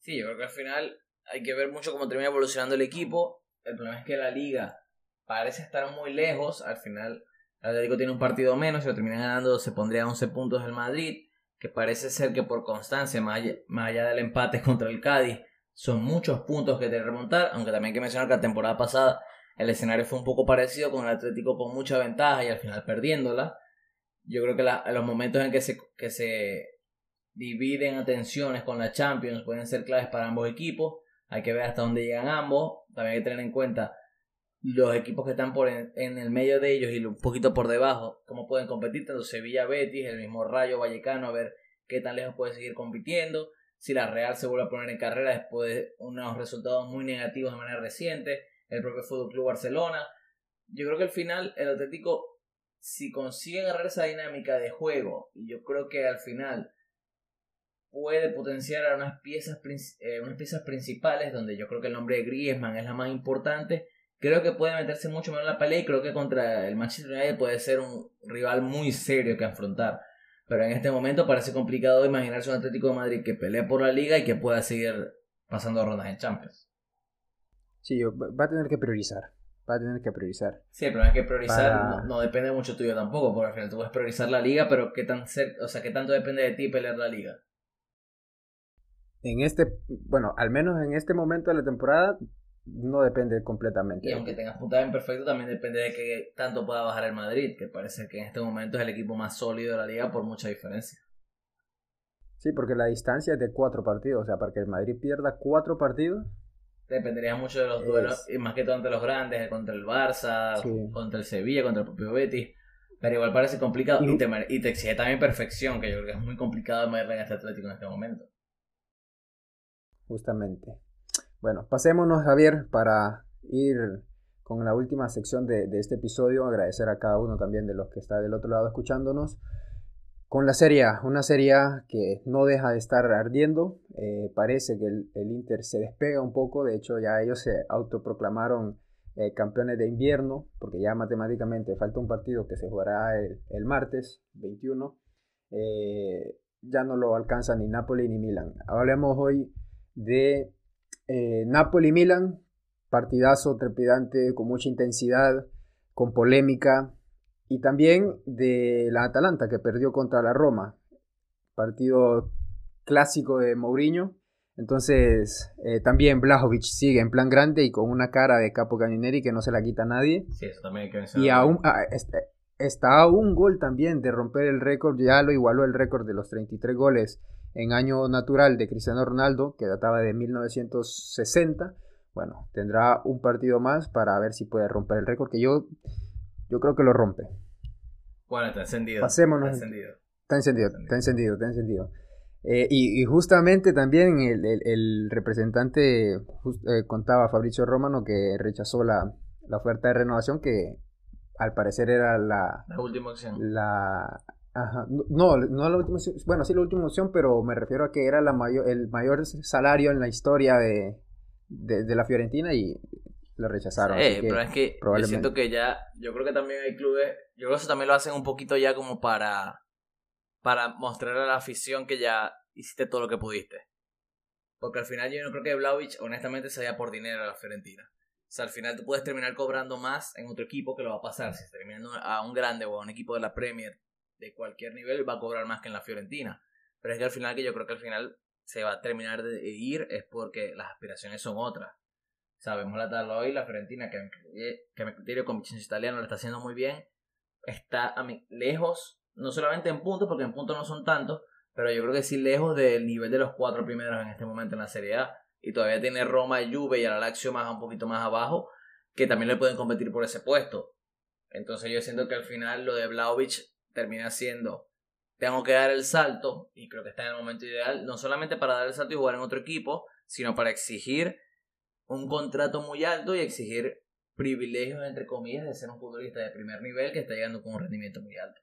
Sí, 0.00 0.18
yo 0.18 0.26
creo 0.26 0.36
que 0.36 0.44
al 0.44 0.50
final 0.50 0.98
hay 1.32 1.42
que 1.42 1.54
ver 1.54 1.72
mucho 1.72 1.92
cómo 1.92 2.08
termina 2.08 2.28
evolucionando 2.28 2.74
el 2.74 2.82
equipo. 2.82 3.42
El 3.64 3.76
problema 3.76 4.00
es 4.00 4.04
que 4.04 4.16
la 4.16 4.30
liga 4.30 4.83
parece 5.26 5.62
estar 5.62 5.90
muy 5.92 6.12
lejos. 6.12 6.62
Al 6.62 6.76
final, 6.76 7.24
el 7.62 7.70
Atlético 7.70 7.96
tiene 7.96 8.12
un 8.12 8.18
partido 8.18 8.56
menos. 8.56 8.82
Si 8.82 8.88
lo 8.88 8.94
termina 8.94 9.18
ganando, 9.18 9.58
se 9.58 9.72
pondría 9.72 10.02
a 10.02 10.08
11 10.08 10.28
puntos 10.28 10.64
el 10.64 10.72
Madrid. 10.72 11.28
Que 11.58 11.68
parece 11.68 12.10
ser 12.10 12.32
que 12.32 12.42
por 12.42 12.64
constancia, 12.64 13.20
más 13.20 13.40
allá, 13.88 14.08
del 14.08 14.18
empate 14.18 14.60
contra 14.62 14.90
el 14.90 15.00
Cádiz, 15.00 15.40
son 15.72 16.02
muchos 16.04 16.40
puntos 16.40 16.78
que 16.78 16.88
te 16.88 17.02
remontar. 17.02 17.50
Aunque 17.52 17.72
también 17.72 17.90
hay 17.90 17.94
que 17.94 18.00
mencionar 18.00 18.28
que 18.28 18.34
la 18.34 18.40
temporada 18.40 18.76
pasada 18.76 19.20
el 19.56 19.70
escenario 19.70 20.04
fue 20.04 20.18
un 20.18 20.24
poco 20.24 20.44
parecido 20.44 20.90
con 20.90 21.04
el 21.04 21.16
Atlético 21.16 21.56
con 21.56 21.74
mucha 21.74 21.98
ventaja 21.98 22.44
y 22.44 22.48
al 22.48 22.58
final 22.58 22.84
perdiéndola. 22.84 23.56
Yo 24.24 24.42
creo 24.42 24.56
que 24.56 24.92
los 24.92 25.04
momentos 25.04 25.42
en 25.42 25.52
que 25.52 25.60
se, 25.60 25.78
que 25.96 26.10
se 26.10 26.66
dividen 27.34 27.96
atenciones 27.96 28.62
con 28.62 28.78
la 28.78 28.92
Champions 28.92 29.42
pueden 29.44 29.66
ser 29.66 29.84
claves 29.84 30.08
para 30.08 30.26
ambos 30.26 30.48
equipos. 30.48 31.00
Hay 31.28 31.42
que 31.42 31.52
ver 31.52 31.62
hasta 31.62 31.82
dónde 31.82 32.04
llegan 32.04 32.28
ambos. 32.28 32.80
También 32.94 33.14
hay 33.14 33.18
que 33.20 33.30
tener 33.30 33.40
en 33.40 33.52
cuenta 33.52 33.94
los 34.64 34.96
equipos 34.96 35.26
que 35.26 35.32
están 35.32 35.52
por 35.52 35.68
en, 35.68 36.18
el 36.18 36.30
medio 36.30 36.58
de 36.58 36.72
ellos 36.72 36.90
y 36.90 37.04
un 37.04 37.18
poquito 37.18 37.52
por 37.52 37.68
debajo, 37.68 38.22
cómo 38.24 38.48
pueden 38.48 38.66
competir, 38.66 39.04
tanto 39.04 39.22
Sevilla, 39.22 39.66
Betis, 39.66 40.06
el 40.06 40.16
mismo 40.16 40.42
Rayo 40.42 40.78
Vallecano, 40.78 41.26
a 41.26 41.32
ver 41.32 41.54
qué 41.86 42.00
tan 42.00 42.16
lejos 42.16 42.34
puede 42.34 42.54
seguir 42.54 42.72
compitiendo. 42.72 43.50
Si 43.76 43.92
la 43.92 44.10
Real 44.10 44.36
se 44.36 44.46
vuelve 44.46 44.64
a 44.64 44.70
poner 44.70 44.88
en 44.88 44.96
carrera 44.96 45.36
después 45.36 45.68
de 45.68 45.92
unos 45.98 46.38
resultados 46.38 46.88
muy 46.88 47.04
negativos 47.04 47.52
de 47.52 47.58
manera 47.58 47.78
reciente 47.78 48.40
el 48.70 48.80
propio 48.80 49.02
Fútbol 49.02 49.30
Club 49.30 49.44
Barcelona. 49.44 50.08
Yo 50.68 50.86
creo 50.86 50.96
que 50.96 51.04
al 51.04 51.10
final 51.10 51.52
el 51.58 51.68
Atlético, 51.68 52.40
si 52.78 53.12
consigue 53.12 53.60
agarrar 53.60 53.84
esa 53.84 54.04
dinámica 54.04 54.58
de 54.58 54.70
juego, 54.70 55.30
y 55.34 55.46
yo 55.46 55.62
creo 55.62 55.90
que 55.90 56.06
al 56.08 56.20
final 56.20 56.72
puede 57.90 58.30
potenciar 58.30 58.86
a 58.86 58.96
unas 58.96 59.20
piezas, 59.20 59.60
eh, 60.00 60.20
unas 60.22 60.38
piezas 60.38 60.62
principales, 60.62 61.34
donde 61.34 61.58
yo 61.58 61.68
creo 61.68 61.82
que 61.82 61.88
el 61.88 61.92
nombre 61.92 62.16
de 62.16 62.24
Griezmann 62.24 62.78
es 62.78 62.84
la 62.84 62.94
más 62.94 63.10
importante, 63.10 63.88
creo 64.24 64.42
que 64.42 64.52
puede 64.52 64.74
meterse 64.74 65.10
mucho 65.10 65.32
menos 65.32 65.46
en 65.46 65.52
la 65.52 65.58
pelea 65.58 65.80
y 65.80 65.84
creo 65.84 66.00
que 66.00 66.14
contra 66.14 66.66
el 66.66 66.76
Manchester 66.76 67.14
United 67.14 67.36
puede 67.36 67.58
ser 67.58 67.80
un 67.80 68.08
rival 68.22 68.62
muy 68.62 68.90
serio 68.90 69.36
que 69.36 69.44
afrontar. 69.44 70.00
Pero 70.48 70.64
en 70.64 70.72
este 70.72 70.90
momento 70.90 71.26
parece 71.26 71.52
complicado 71.52 72.06
imaginarse 72.06 72.48
un 72.48 72.56
Atlético 72.56 72.88
de 72.88 72.94
Madrid 72.94 73.22
que 73.22 73.34
pelee 73.34 73.64
por 73.64 73.82
la 73.82 73.92
liga 73.92 74.16
y 74.16 74.24
que 74.24 74.34
pueda 74.34 74.62
seguir 74.62 74.94
pasando 75.46 75.84
rondas 75.84 76.06
en 76.06 76.16
Champions. 76.16 76.70
Sí, 77.82 78.02
va 78.02 78.44
a 78.46 78.48
tener 78.48 78.66
que 78.68 78.78
priorizar. 78.78 79.24
Va 79.68 79.74
a 79.74 79.78
tener 79.78 80.00
que 80.00 80.10
priorizar. 80.10 80.62
Sí, 80.70 80.86
el 80.86 80.92
problema 80.92 81.14
es 81.14 81.20
que 81.20 81.26
priorizar 81.26 82.04
no, 82.06 82.20
depende 82.20 82.50
mucho 82.50 82.76
tuyo 82.76 82.94
tampoco, 82.94 83.34
porque 83.34 83.48
al 83.48 83.54
final 83.54 83.68
tú 83.68 83.76
puedes 83.76 83.92
priorizar 83.92 84.30
la 84.30 84.40
liga, 84.40 84.68
pero 84.70 84.94
¿qué, 84.94 85.04
tan 85.04 85.24
o 85.24 85.68
sea, 85.68 85.82
¿qué 85.82 85.90
tanto 85.90 86.14
depende 86.14 86.42
de 86.42 86.52
ti 86.52 86.68
pelear 86.68 86.96
la 86.96 87.08
liga? 87.08 87.40
En 89.22 89.40
este, 89.40 89.66
bueno, 89.88 90.34
al 90.38 90.50
menos 90.50 90.82
en 90.82 90.94
este 90.94 91.12
momento 91.12 91.50
de 91.50 91.58
la 91.58 91.64
temporada, 91.64 92.18
no 92.66 93.02
depende 93.02 93.42
completamente. 93.42 94.08
Y 94.08 94.12
aunque 94.12 94.34
tengas 94.34 94.56
puntaje 94.56 94.86
imperfecto, 94.86 95.24
también 95.24 95.48
depende 95.48 95.80
de 95.80 95.92
que 95.92 96.32
tanto 96.36 96.64
pueda 96.64 96.82
bajar 96.82 97.04
el 97.04 97.12
Madrid, 97.12 97.56
que 97.58 97.68
parece 97.68 98.08
que 98.08 98.20
en 98.20 98.26
este 98.26 98.40
momento 98.40 98.78
es 98.78 98.82
el 98.82 98.88
equipo 98.88 99.14
más 99.14 99.36
sólido 99.36 99.72
de 99.72 99.78
la 99.78 99.86
liga 99.86 100.10
por 100.10 100.24
mucha 100.24 100.48
diferencia. 100.48 100.98
Sí, 102.38 102.52
porque 102.52 102.74
la 102.74 102.86
distancia 102.86 103.34
es 103.34 103.40
de 103.40 103.52
cuatro 103.52 103.82
partidos, 103.82 104.22
o 104.22 104.26
sea, 104.26 104.36
para 104.36 104.52
que 104.52 104.60
el 104.60 104.66
Madrid 104.66 104.96
pierda 105.00 105.36
cuatro 105.38 105.78
partidos. 105.78 106.26
Dependería 106.88 107.36
mucho 107.36 107.60
de 107.60 107.66
los 107.66 107.84
duelos, 107.84 108.26
y 108.28 108.36
más 108.36 108.54
que 108.54 108.64
todo 108.64 108.76
entre 108.76 108.90
los 108.90 109.02
grandes, 109.02 109.48
contra 109.48 109.74
el 109.74 109.84
Barça, 109.84 110.60
contra 110.92 111.18
el 111.18 111.24
Sevilla, 111.24 111.62
contra 111.62 111.82
el 111.82 111.86
propio 111.86 112.12
Betis. 112.12 112.54
Pero 113.00 113.16
igual 113.16 113.32
parece 113.32 113.58
complicado 113.58 114.04
y, 114.04 114.16
te, 114.16 114.28
y 114.48 114.60
te 114.60 114.68
exige 114.70 114.94
también 114.94 115.18
perfección, 115.18 115.80
que 115.80 115.90
yo 115.90 115.96
creo 115.96 116.06
que 116.06 116.12
es 116.12 116.24
muy 116.24 116.36
complicado 116.36 116.90
meterle 116.90 117.14
en 117.16 117.20
este 117.20 117.34
Atlético 117.34 117.68
en 117.68 117.74
este 117.74 117.86
momento. 117.86 118.24
Justamente. 120.06 120.72
Bueno, 121.44 121.66
pasémonos, 121.68 122.22
Javier, 122.22 122.68
para 122.70 123.26
ir 123.42 123.76
con 124.42 124.64
la 124.64 124.74
última 124.74 125.10
sección 125.10 125.46
de, 125.46 125.68
este 125.78 125.96
episodio. 125.96 126.46
Agradecer 126.46 126.88
a 126.88 126.98
cada 126.98 127.18
uno 127.18 127.36
también 127.36 127.66
de 127.66 127.74
los 127.74 127.90
que 127.90 128.00
está 128.00 128.18
del 128.22 128.32
otro 128.32 128.48
lado 128.48 128.66
escuchándonos. 128.66 129.38
Con 130.26 130.46
la 130.46 130.54
Serie 130.54 130.86
una 131.02 131.22
Serie 131.22 131.54
que 131.86 132.22
no 132.24 132.46
deja 132.46 132.70
de 132.70 132.78
estar 132.78 133.04
ardiendo. 133.12 133.78
Eh, 133.98 134.32
parece 134.34 134.78
que 134.78 134.86
el, 134.86 135.30
Inter 135.32 135.64
se 135.64 135.80
despega 135.80 136.22
un 136.22 136.32
poco. 136.32 136.64
De 136.64 136.76
hecho, 136.76 136.98
ya 136.98 137.20
ellos 137.20 137.42
se 137.42 137.66
autoproclamaron 137.68 138.78
eh, 139.16 139.34
campeones 139.34 139.76
de 139.76 139.86
invierno, 139.86 140.48
porque 140.58 140.80
ya 140.80 140.94
matemáticamente 140.94 141.76
falta 141.76 142.00
un 142.00 142.08
partido 142.08 142.46
que 142.46 142.56
se 142.56 142.70
jugará 142.70 143.20
el, 143.20 143.64
martes 143.66 144.22
21. 144.32 144.96
Eh, 145.50 146.38
ya 146.62 146.84
no 146.84 146.96
lo 146.96 147.14
alcanza 147.14 147.54
ni 147.54 147.68
Napoli 147.68 148.08
ni 148.08 148.18
Milan. 148.18 148.54
Hablemos 148.66 149.14
hoy 149.18 149.52
de 149.94 150.54
eh, 151.06 151.44
Napoli-Milan, 151.46 152.40
partidazo 152.88 153.56
trepidante, 153.56 154.32
con 154.34 154.48
mucha 154.48 154.68
intensidad, 154.68 155.46
con 155.92 156.12
polémica, 156.12 156.92
y 157.48 157.60
también 157.60 158.16
de 158.26 158.88
la 158.90 159.04
Atalanta 159.04 159.48
que 159.48 159.58
perdió 159.58 159.92
contra 159.92 160.22
la 160.22 160.32
Roma, 160.32 160.76
partido 161.54 162.30
clásico 162.84 163.38
de 163.38 163.54
Mourinho. 163.54 164.14
Entonces, 164.56 165.52
eh, 165.64 165.80
también 165.80 166.20
Blajovic 166.20 166.62
sigue 166.62 167.00
en 167.00 167.10
plan 167.10 167.28
grande 167.28 167.64
y 167.64 167.72
con 167.72 167.90
una 167.90 168.10
cara 168.10 168.38
de 168.38 168.52
capo 168.52 168.78
cañoneri 168.78 169.20
que 169.20 169.32
no 169.32 169.42
se 169.42 169.50
la 169.50 169.62
quita 169.62 169.84
nadie. 169.84 170.26
Sí, 170.30 170.46
eso 170.46 170.60
también 170.62 170.90
Y 171.16 171.28
aún, 171.28 171.58
ah, 171.64 171.82
está 172.58 173.00
a 173.00 173.08
un 173.08 173.34
gol 173.34 173.58
también 173.58 174.00
de 174.00 174.12
romper 174.12 174.44
el 174.44 174.60
récord, 174.60 174.96
ya 174.98 175.22
lo 175.22 175.32
igualó 175.32 175.64
el 175.64 175.74
récord 175.74 176.06
de 176.06 176.14
los 176.14 176.28
33 176.28 176.76
goles 176.76 177.20
en 177.54 177.72
año 177.72 178.08
natural 178.08 178.56
de 178.58 178.68
Cristiano 178.68 179.04
Ronaldo, 179.04 179.54
que 179.58 179.66
databa 179.66 180.00
de 180.00 180.12
1960. 180.12 181.74
Bueno, 182.12 182.48
tendrá 182.52 183.00
un 183.04 183.20
partido 183.20 183.60
más 183.60 183.88
para 183.88 184.18
ver 184.18 184.32
si 184.32 184.44
puede 184.44 184.68
romper 184.68 184.98
el 184.98 185.06
récord, 185.06 185.30
que 185.30 185.40
yo, 185.40 185.66
yo 186.48 186.60
creo 186.60 186.74
que 186.76 186.82
lo 186.82 186.92
rompe. 186.92 187.22
Bueno, 188.28 188.48
está 188.48 188.60
encendido. 188.60 189.00
Pasémonos. 189.00 189.50
Está 189.50 189.64
encendido. 189.66 189.90
Está 190.22 190.36
encendido, 190.36 190.68
está 190.68 190.96
encendido, 190.96 191.34
está 191.34 191.46
encendido. 191.46 191.90
Eh, 192.46 192.66
y, 192.68 193.02
justamente 193.06 193.72
también 193.72 194.20
el, 194.20 195.08
representante 195.10 196.14
eh, 196.14 196.86
contaba 196.86 197.30
Fabricio 197.30 197.64
Romano 197.64 198.04
que 198.04 198.36
rechazó 198.38 198.84
la, 198.84 199.14
la, 199.48 199.56
oferta 199.56 199.88
de 199.88 199.94
renovación 199.94 200.40
que 200.40 200.76
al 201.38 201.54
parecer 201.54 201.88
era 201.88 202.18
la, 202.18 202.66
la 202.68 202.80
última 202.80 203.12
opción. 203.12 203.36
La, 203.38 204.20
Ajá. 204.54 204.86
No, 204.88 205.36
no 205.36 205.68
la 205.68 205.76
última 205.76 205.96
opción. 205.96 206.14
Bueno, 206.26 206.44
sí 206.44 206.54
la 206.54 206.60
última 206.60 206.86
opción, 206.86 207.10
pero 207.12 207.42
me 207.42 207.56
refiero 207.56 207.84
a 207.84 207.92
que 207.92 208.06
era 208.06 208.20
la 208.20 208.32
mayor, 208.32 208.68
el 208.68 208.88
mayor 208.88 209.26
salario 209.26 209.90
en 209.90 209.98
la 209.98 210.06
historia 210.06 210.56
de, 210.58 210.96
de, 211.48 211.94
la 211.96 212.04
Fiorentina 212.04 212.54
y 212.54 212.76
lo 213.36 213.48
rechazaron. 213.48 213.98
Sí, 213.98 214.18
pero 214.22 214.40
es 214.40 214.50
que 214.50 214.78
yo 214.80 215.06
siento 215.06 215.34
que 215.34 215.50
ya, 215.50 215.78
yo 215.96 216.12
creo 216.12 216.24
que 216.24 216.32
también 216.32 216.62
hay 216.62 216.76
clubes, 216.76 217.16
yo 217.36 217.46
creo 217.46 217.50
que 217.50 217.56
eso 217.56 217.66
también 217.66 217.88
lo 217.88 217.94
hacen 217.94 218.14
un 218.14 218.22
poquito 218.22 218.56
ya 218.56 218.74
como 218.74 219.00
para, 219.00 219.60
para 220.40 220.68
mostrar 220.68 221.16
a 221.16 221.26
la 221.26 221.34
afición 221.34 221.88
que 221.88 221.98
ya 221.98 222.32
hiciste 222.54 222.86
todo 222.86 223.00
lo 223.00 223.08
que 223.08 223.18
pudiste. 223.18 223.56
Porque 224.60 224.78
al 224.78 224.86
final 224.86 225.10
yo 225.12 225.22
no 225.24 225.32
creo 225.32 225.42
que 225.42 225.54
Vlaovic 225.56 226.00
honestamente 226.00 226.48
se 226.48 226.60
vaya 226.60 226.76
por 226.76 226.92
dinero 226.92 227.24
a 227.24 227.26
la 227.26 227.34
Fiorentina. 227.34 227.90
O 227.92 228.36
sea, 228.36 228.44
al 228.44 228.50
final 228.50 228.76
tú 228.76 228.84
puedes 228.84 229.04
terminar 229.04 229.34
cobrando 229.34 229.76
más 229.76 230.16
en 230.16 230.28
otro 230.28 230.44
equipo 230.44 230.76
que 230.76 230.84
lo 230.84 230.90
va 230.90 230.96
a 230.96 231.02
pasar. 231.02 231.34
Si 231.34 231.50
terminando 231.50 231.90
a 231.92 232.24
un 232.24 232.32
grande 232.32 232.64
o 232.64 232.80
a 232.80 232.82
un 232.82 232.90
equipo 232.90 233.14
de 233.14 233.20
la 233.20 233.34
Premier 233.34 233.83
de 234.18 234.34
cualquier 234.34 234.74
nivel 234.74 235.08
va 235.08 235.14
a 235.14 235.18
cobrar 235.18 235.46
más 235.46 235.60
que 235.60 235.68
en 235.68 235.74
la 235.74 235.80
Fiorentina. 235.80 236.42
Pero 236.80 236.94
es 236.94 236.98
que 236.98 237.04
al 237.04 237.10
final, 237.10 237.34
que 237.34 237.42
yo 237.42 237.54
creo 237.54 237.66
que 237.66 237.72
al 237.72 237.78
final 237.80 238.16
se 238.44 238.62
va 238.62 238.72
a 238.72 238.80
terminar 238.80 239.22
de 239.22 239.48
ir 239.48 239.86
es 239.90 240.04
porque 240.04 240.54
las 240.54 240.70
aspiraciones 240.72 241.22
son 241.22 241.36
otras. 241.38 241.72
Sabemos 242.38 242.76
la 242.76 242.90
tabla 242.90 243.16
hoy, 243.16 243.32
la 243.32 243.46
Fiorentina, 243.46 243.88
que, 243.90 244.10
que 244.74 244.84
mi 244.84 244.94
criterio 244.94 245.24
con 245.24 245.36
Vincenzo 245.36 245.64
Italiano 245.64 245.96
lo 245.96 246.02
está 246.02 246.16
haciendo 246.16 246.40
muy 246.40 246.54
bien, 246.54 246.84
está 247.46 247.86
a 247.86 248.06
lejos, 248.28 249.00
no 249.14 249.32
solamente 249.32 249.70
en 249.70 249.82
puntos, 249.82 250.08
porque 250.08 250.24
en 250.24 250.34
puntos 250.34 250.56
no 250.56 250.64
son 250.64 250.84
tantos, 250.84 251.22
pero 251.54 251.70
yo 251.72 251.82
creo 251.82 251.94
que 251.94 252.02
sí 252.02 252.18
lejos 252.18 252.56
del 252.56 252.86
nivel 252.86 253.10
de 253.10 253.18
los 253.18 253.32
cuatro 253.34 253.64
primeros 253.64 254.02
en 254.02 254.08
este 254.08 254.26
momento 254.26 254.56
en 254.56 254.60
la 254.60 254.66
Serie 254.66 254.96
A. 254.96 255.16
Y 255.40 255.52
todavía 255.52 255.80
tiene 255.80 256.04
Roma, 256.04 256.40
Juve 256.50 256.80
y 256.80 256.84
el 256.84 256.92
Alaxio 256.92 257.32
más 257.32 257.50
un 257.50 257.60
poquito 257.60 257.86
más 257.86 258.02
abajo, 258.02 258.50
que 258.94 259.06
también 259.06 259.28
le 259.28 259.36
pueden 259.36 259.56
competir 259.56 259.92
por 259.92 260.04
ese 260.04 260.20
puesto. 260.20 260.72
Entonces 261.30 261.70
yo 261.70 261.80
siento 261.80 262.08
que 262.08 262.14
al 262.14 262.24
final 262.24 262.64
lo 262.64 262.74
de 262.74 262.86
Vlaovic 262.86 263.53
termina 263.74 264.10
siendo, 264.10 264.70
tengo 265.18 265.42
que 265.42 265.52
dar 265.52 265.70
el 265.70 265.84
salto, 265.84 266.50
y 266.54 266.68
creo 266.68 266.82
que 266.82 266.90
está 266.90 267.02
en 267.02 267.10
el 267.10 267.18
momento 267.18 267.44
ideal, 267.44 267.84
no 267.84 267.98
solamente 267.98 268.36
para 268.36 268.54
dar 268.54 268.66
el 268.66 268.74
salto 268.74 268.94
y 268.94 268.96
jugar 268.96 269.16
en 269.16 269.20
otro 269.20 269.40
equipo, 269.40 269.84
sino 270.06 270.34
para 270.34 270.50
exigir 270.50 271.16
un 271.86 272.08
contrato 272.08 272.62
muy 272.62 272.84
alto 272.84 273.14
y 273.14 273.20
exigir 273.20 273.82
privilegios, 274.16 274.84
entre 274.86 275.06
comillas, 275.06 275.44
de 275.44 275.54
ser 275.54 275.70
un 275.70 275.78
futbolista 275.78 276.20
de 276.20 276.30
primer 276.30 276.62
nivel 276.62 276.92
que 276.92 277.00
está 277.00 277.14
llegando 277.14 277.42
con 277.42 277.54
un 277.54 277.60
rendimiento 277.60 278.00
muy 278.00 278.16
alto. 278.16 278.40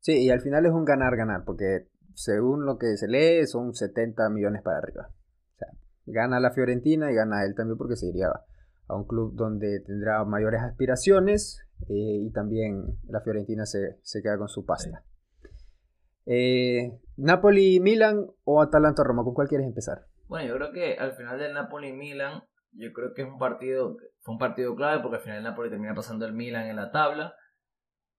Sí, 0.00 0.24
y 0.24 0.30
al 0.30 0.40
final 0.40 0.64
es 0.66 0.72
un 0.72 0.84
ganar-ganar, 0.84 1.44
porque 1.44 1.88
según 2.14 2.64
lo 2.64 2.78
que 2.78 2.96
se 2.96 3.08
lee, 3.08 3.46
son 3.46 3.74
70 3.74 4.30
millones 4.30 4.62
para 4.62 4.78
arriba. 4.78 5.10
O 5.10 5.56
sea, 5.58 5.68
gana 6.06 6.40
la 6.40 6.52
Fiorentina 6.52 7.10
y 7.10 7.14
gana 7.14 7.44
él 7.44 7.54
también 7.54 7.78
porque 7.78 7.96
se 7.96 8.08
iría 8.08 8.28
a 8.86 8.96
un 8.96 9.06
club 9.06 9.34
donde 9.34 9.80
tendrá 9.80 10.24
mayores 10.24 10.60
aspiraciones 10.62 11.60
eh, 11.88 12.26
y 12.26 12.30
también 12.32 12.98
la 13.08 13.20
Fiorentina 13.20 13.66
se, 13.66 14.22
queda 14.22 14.38
con 14.38 14.48
su 14.48 14.64
pasta. 14.64 15.04
Eh, 16.26 16.98
¿Napoli-Milan 17.16 18.26
o 18.44 18.62
Atalanta-Roma? 18.62 19.24
¿Con 19.24 19.34
cuál 19.34 19.48
quieres 19.48 19.66
empezar? 19.66 20.06
Bueno, 20.26 20.48
yo 20.48 20.56
creo 20.56 20.72
que 20.72 20.94
al 20.94 21.12
final 21.12 21.38
del 21.38 21.52
Napoli-Milan, 21.52 22.42
yo 22.72 22.92
creo 22.92 23.12
que 23.14 23.22
es 23.22 23.28
un 23.28 23.38
partido, 23.38 23.96
fue 24.20 24.32
un 24.32 24.38
partido 24.38 24.74
clave 24.74 25.02
porque 25.02 25.16
al 25.16 25.22
final 25.22 25.38
el 25.38 25.44
Napoli 25.44 25.70
termina 25.70 25.94
pasando 25.94 26.24
el 26.24 26.32
Milan 26.32 26.66
en 26.66 26.76
la 26.76 26.90
tabla. 26.90 27.34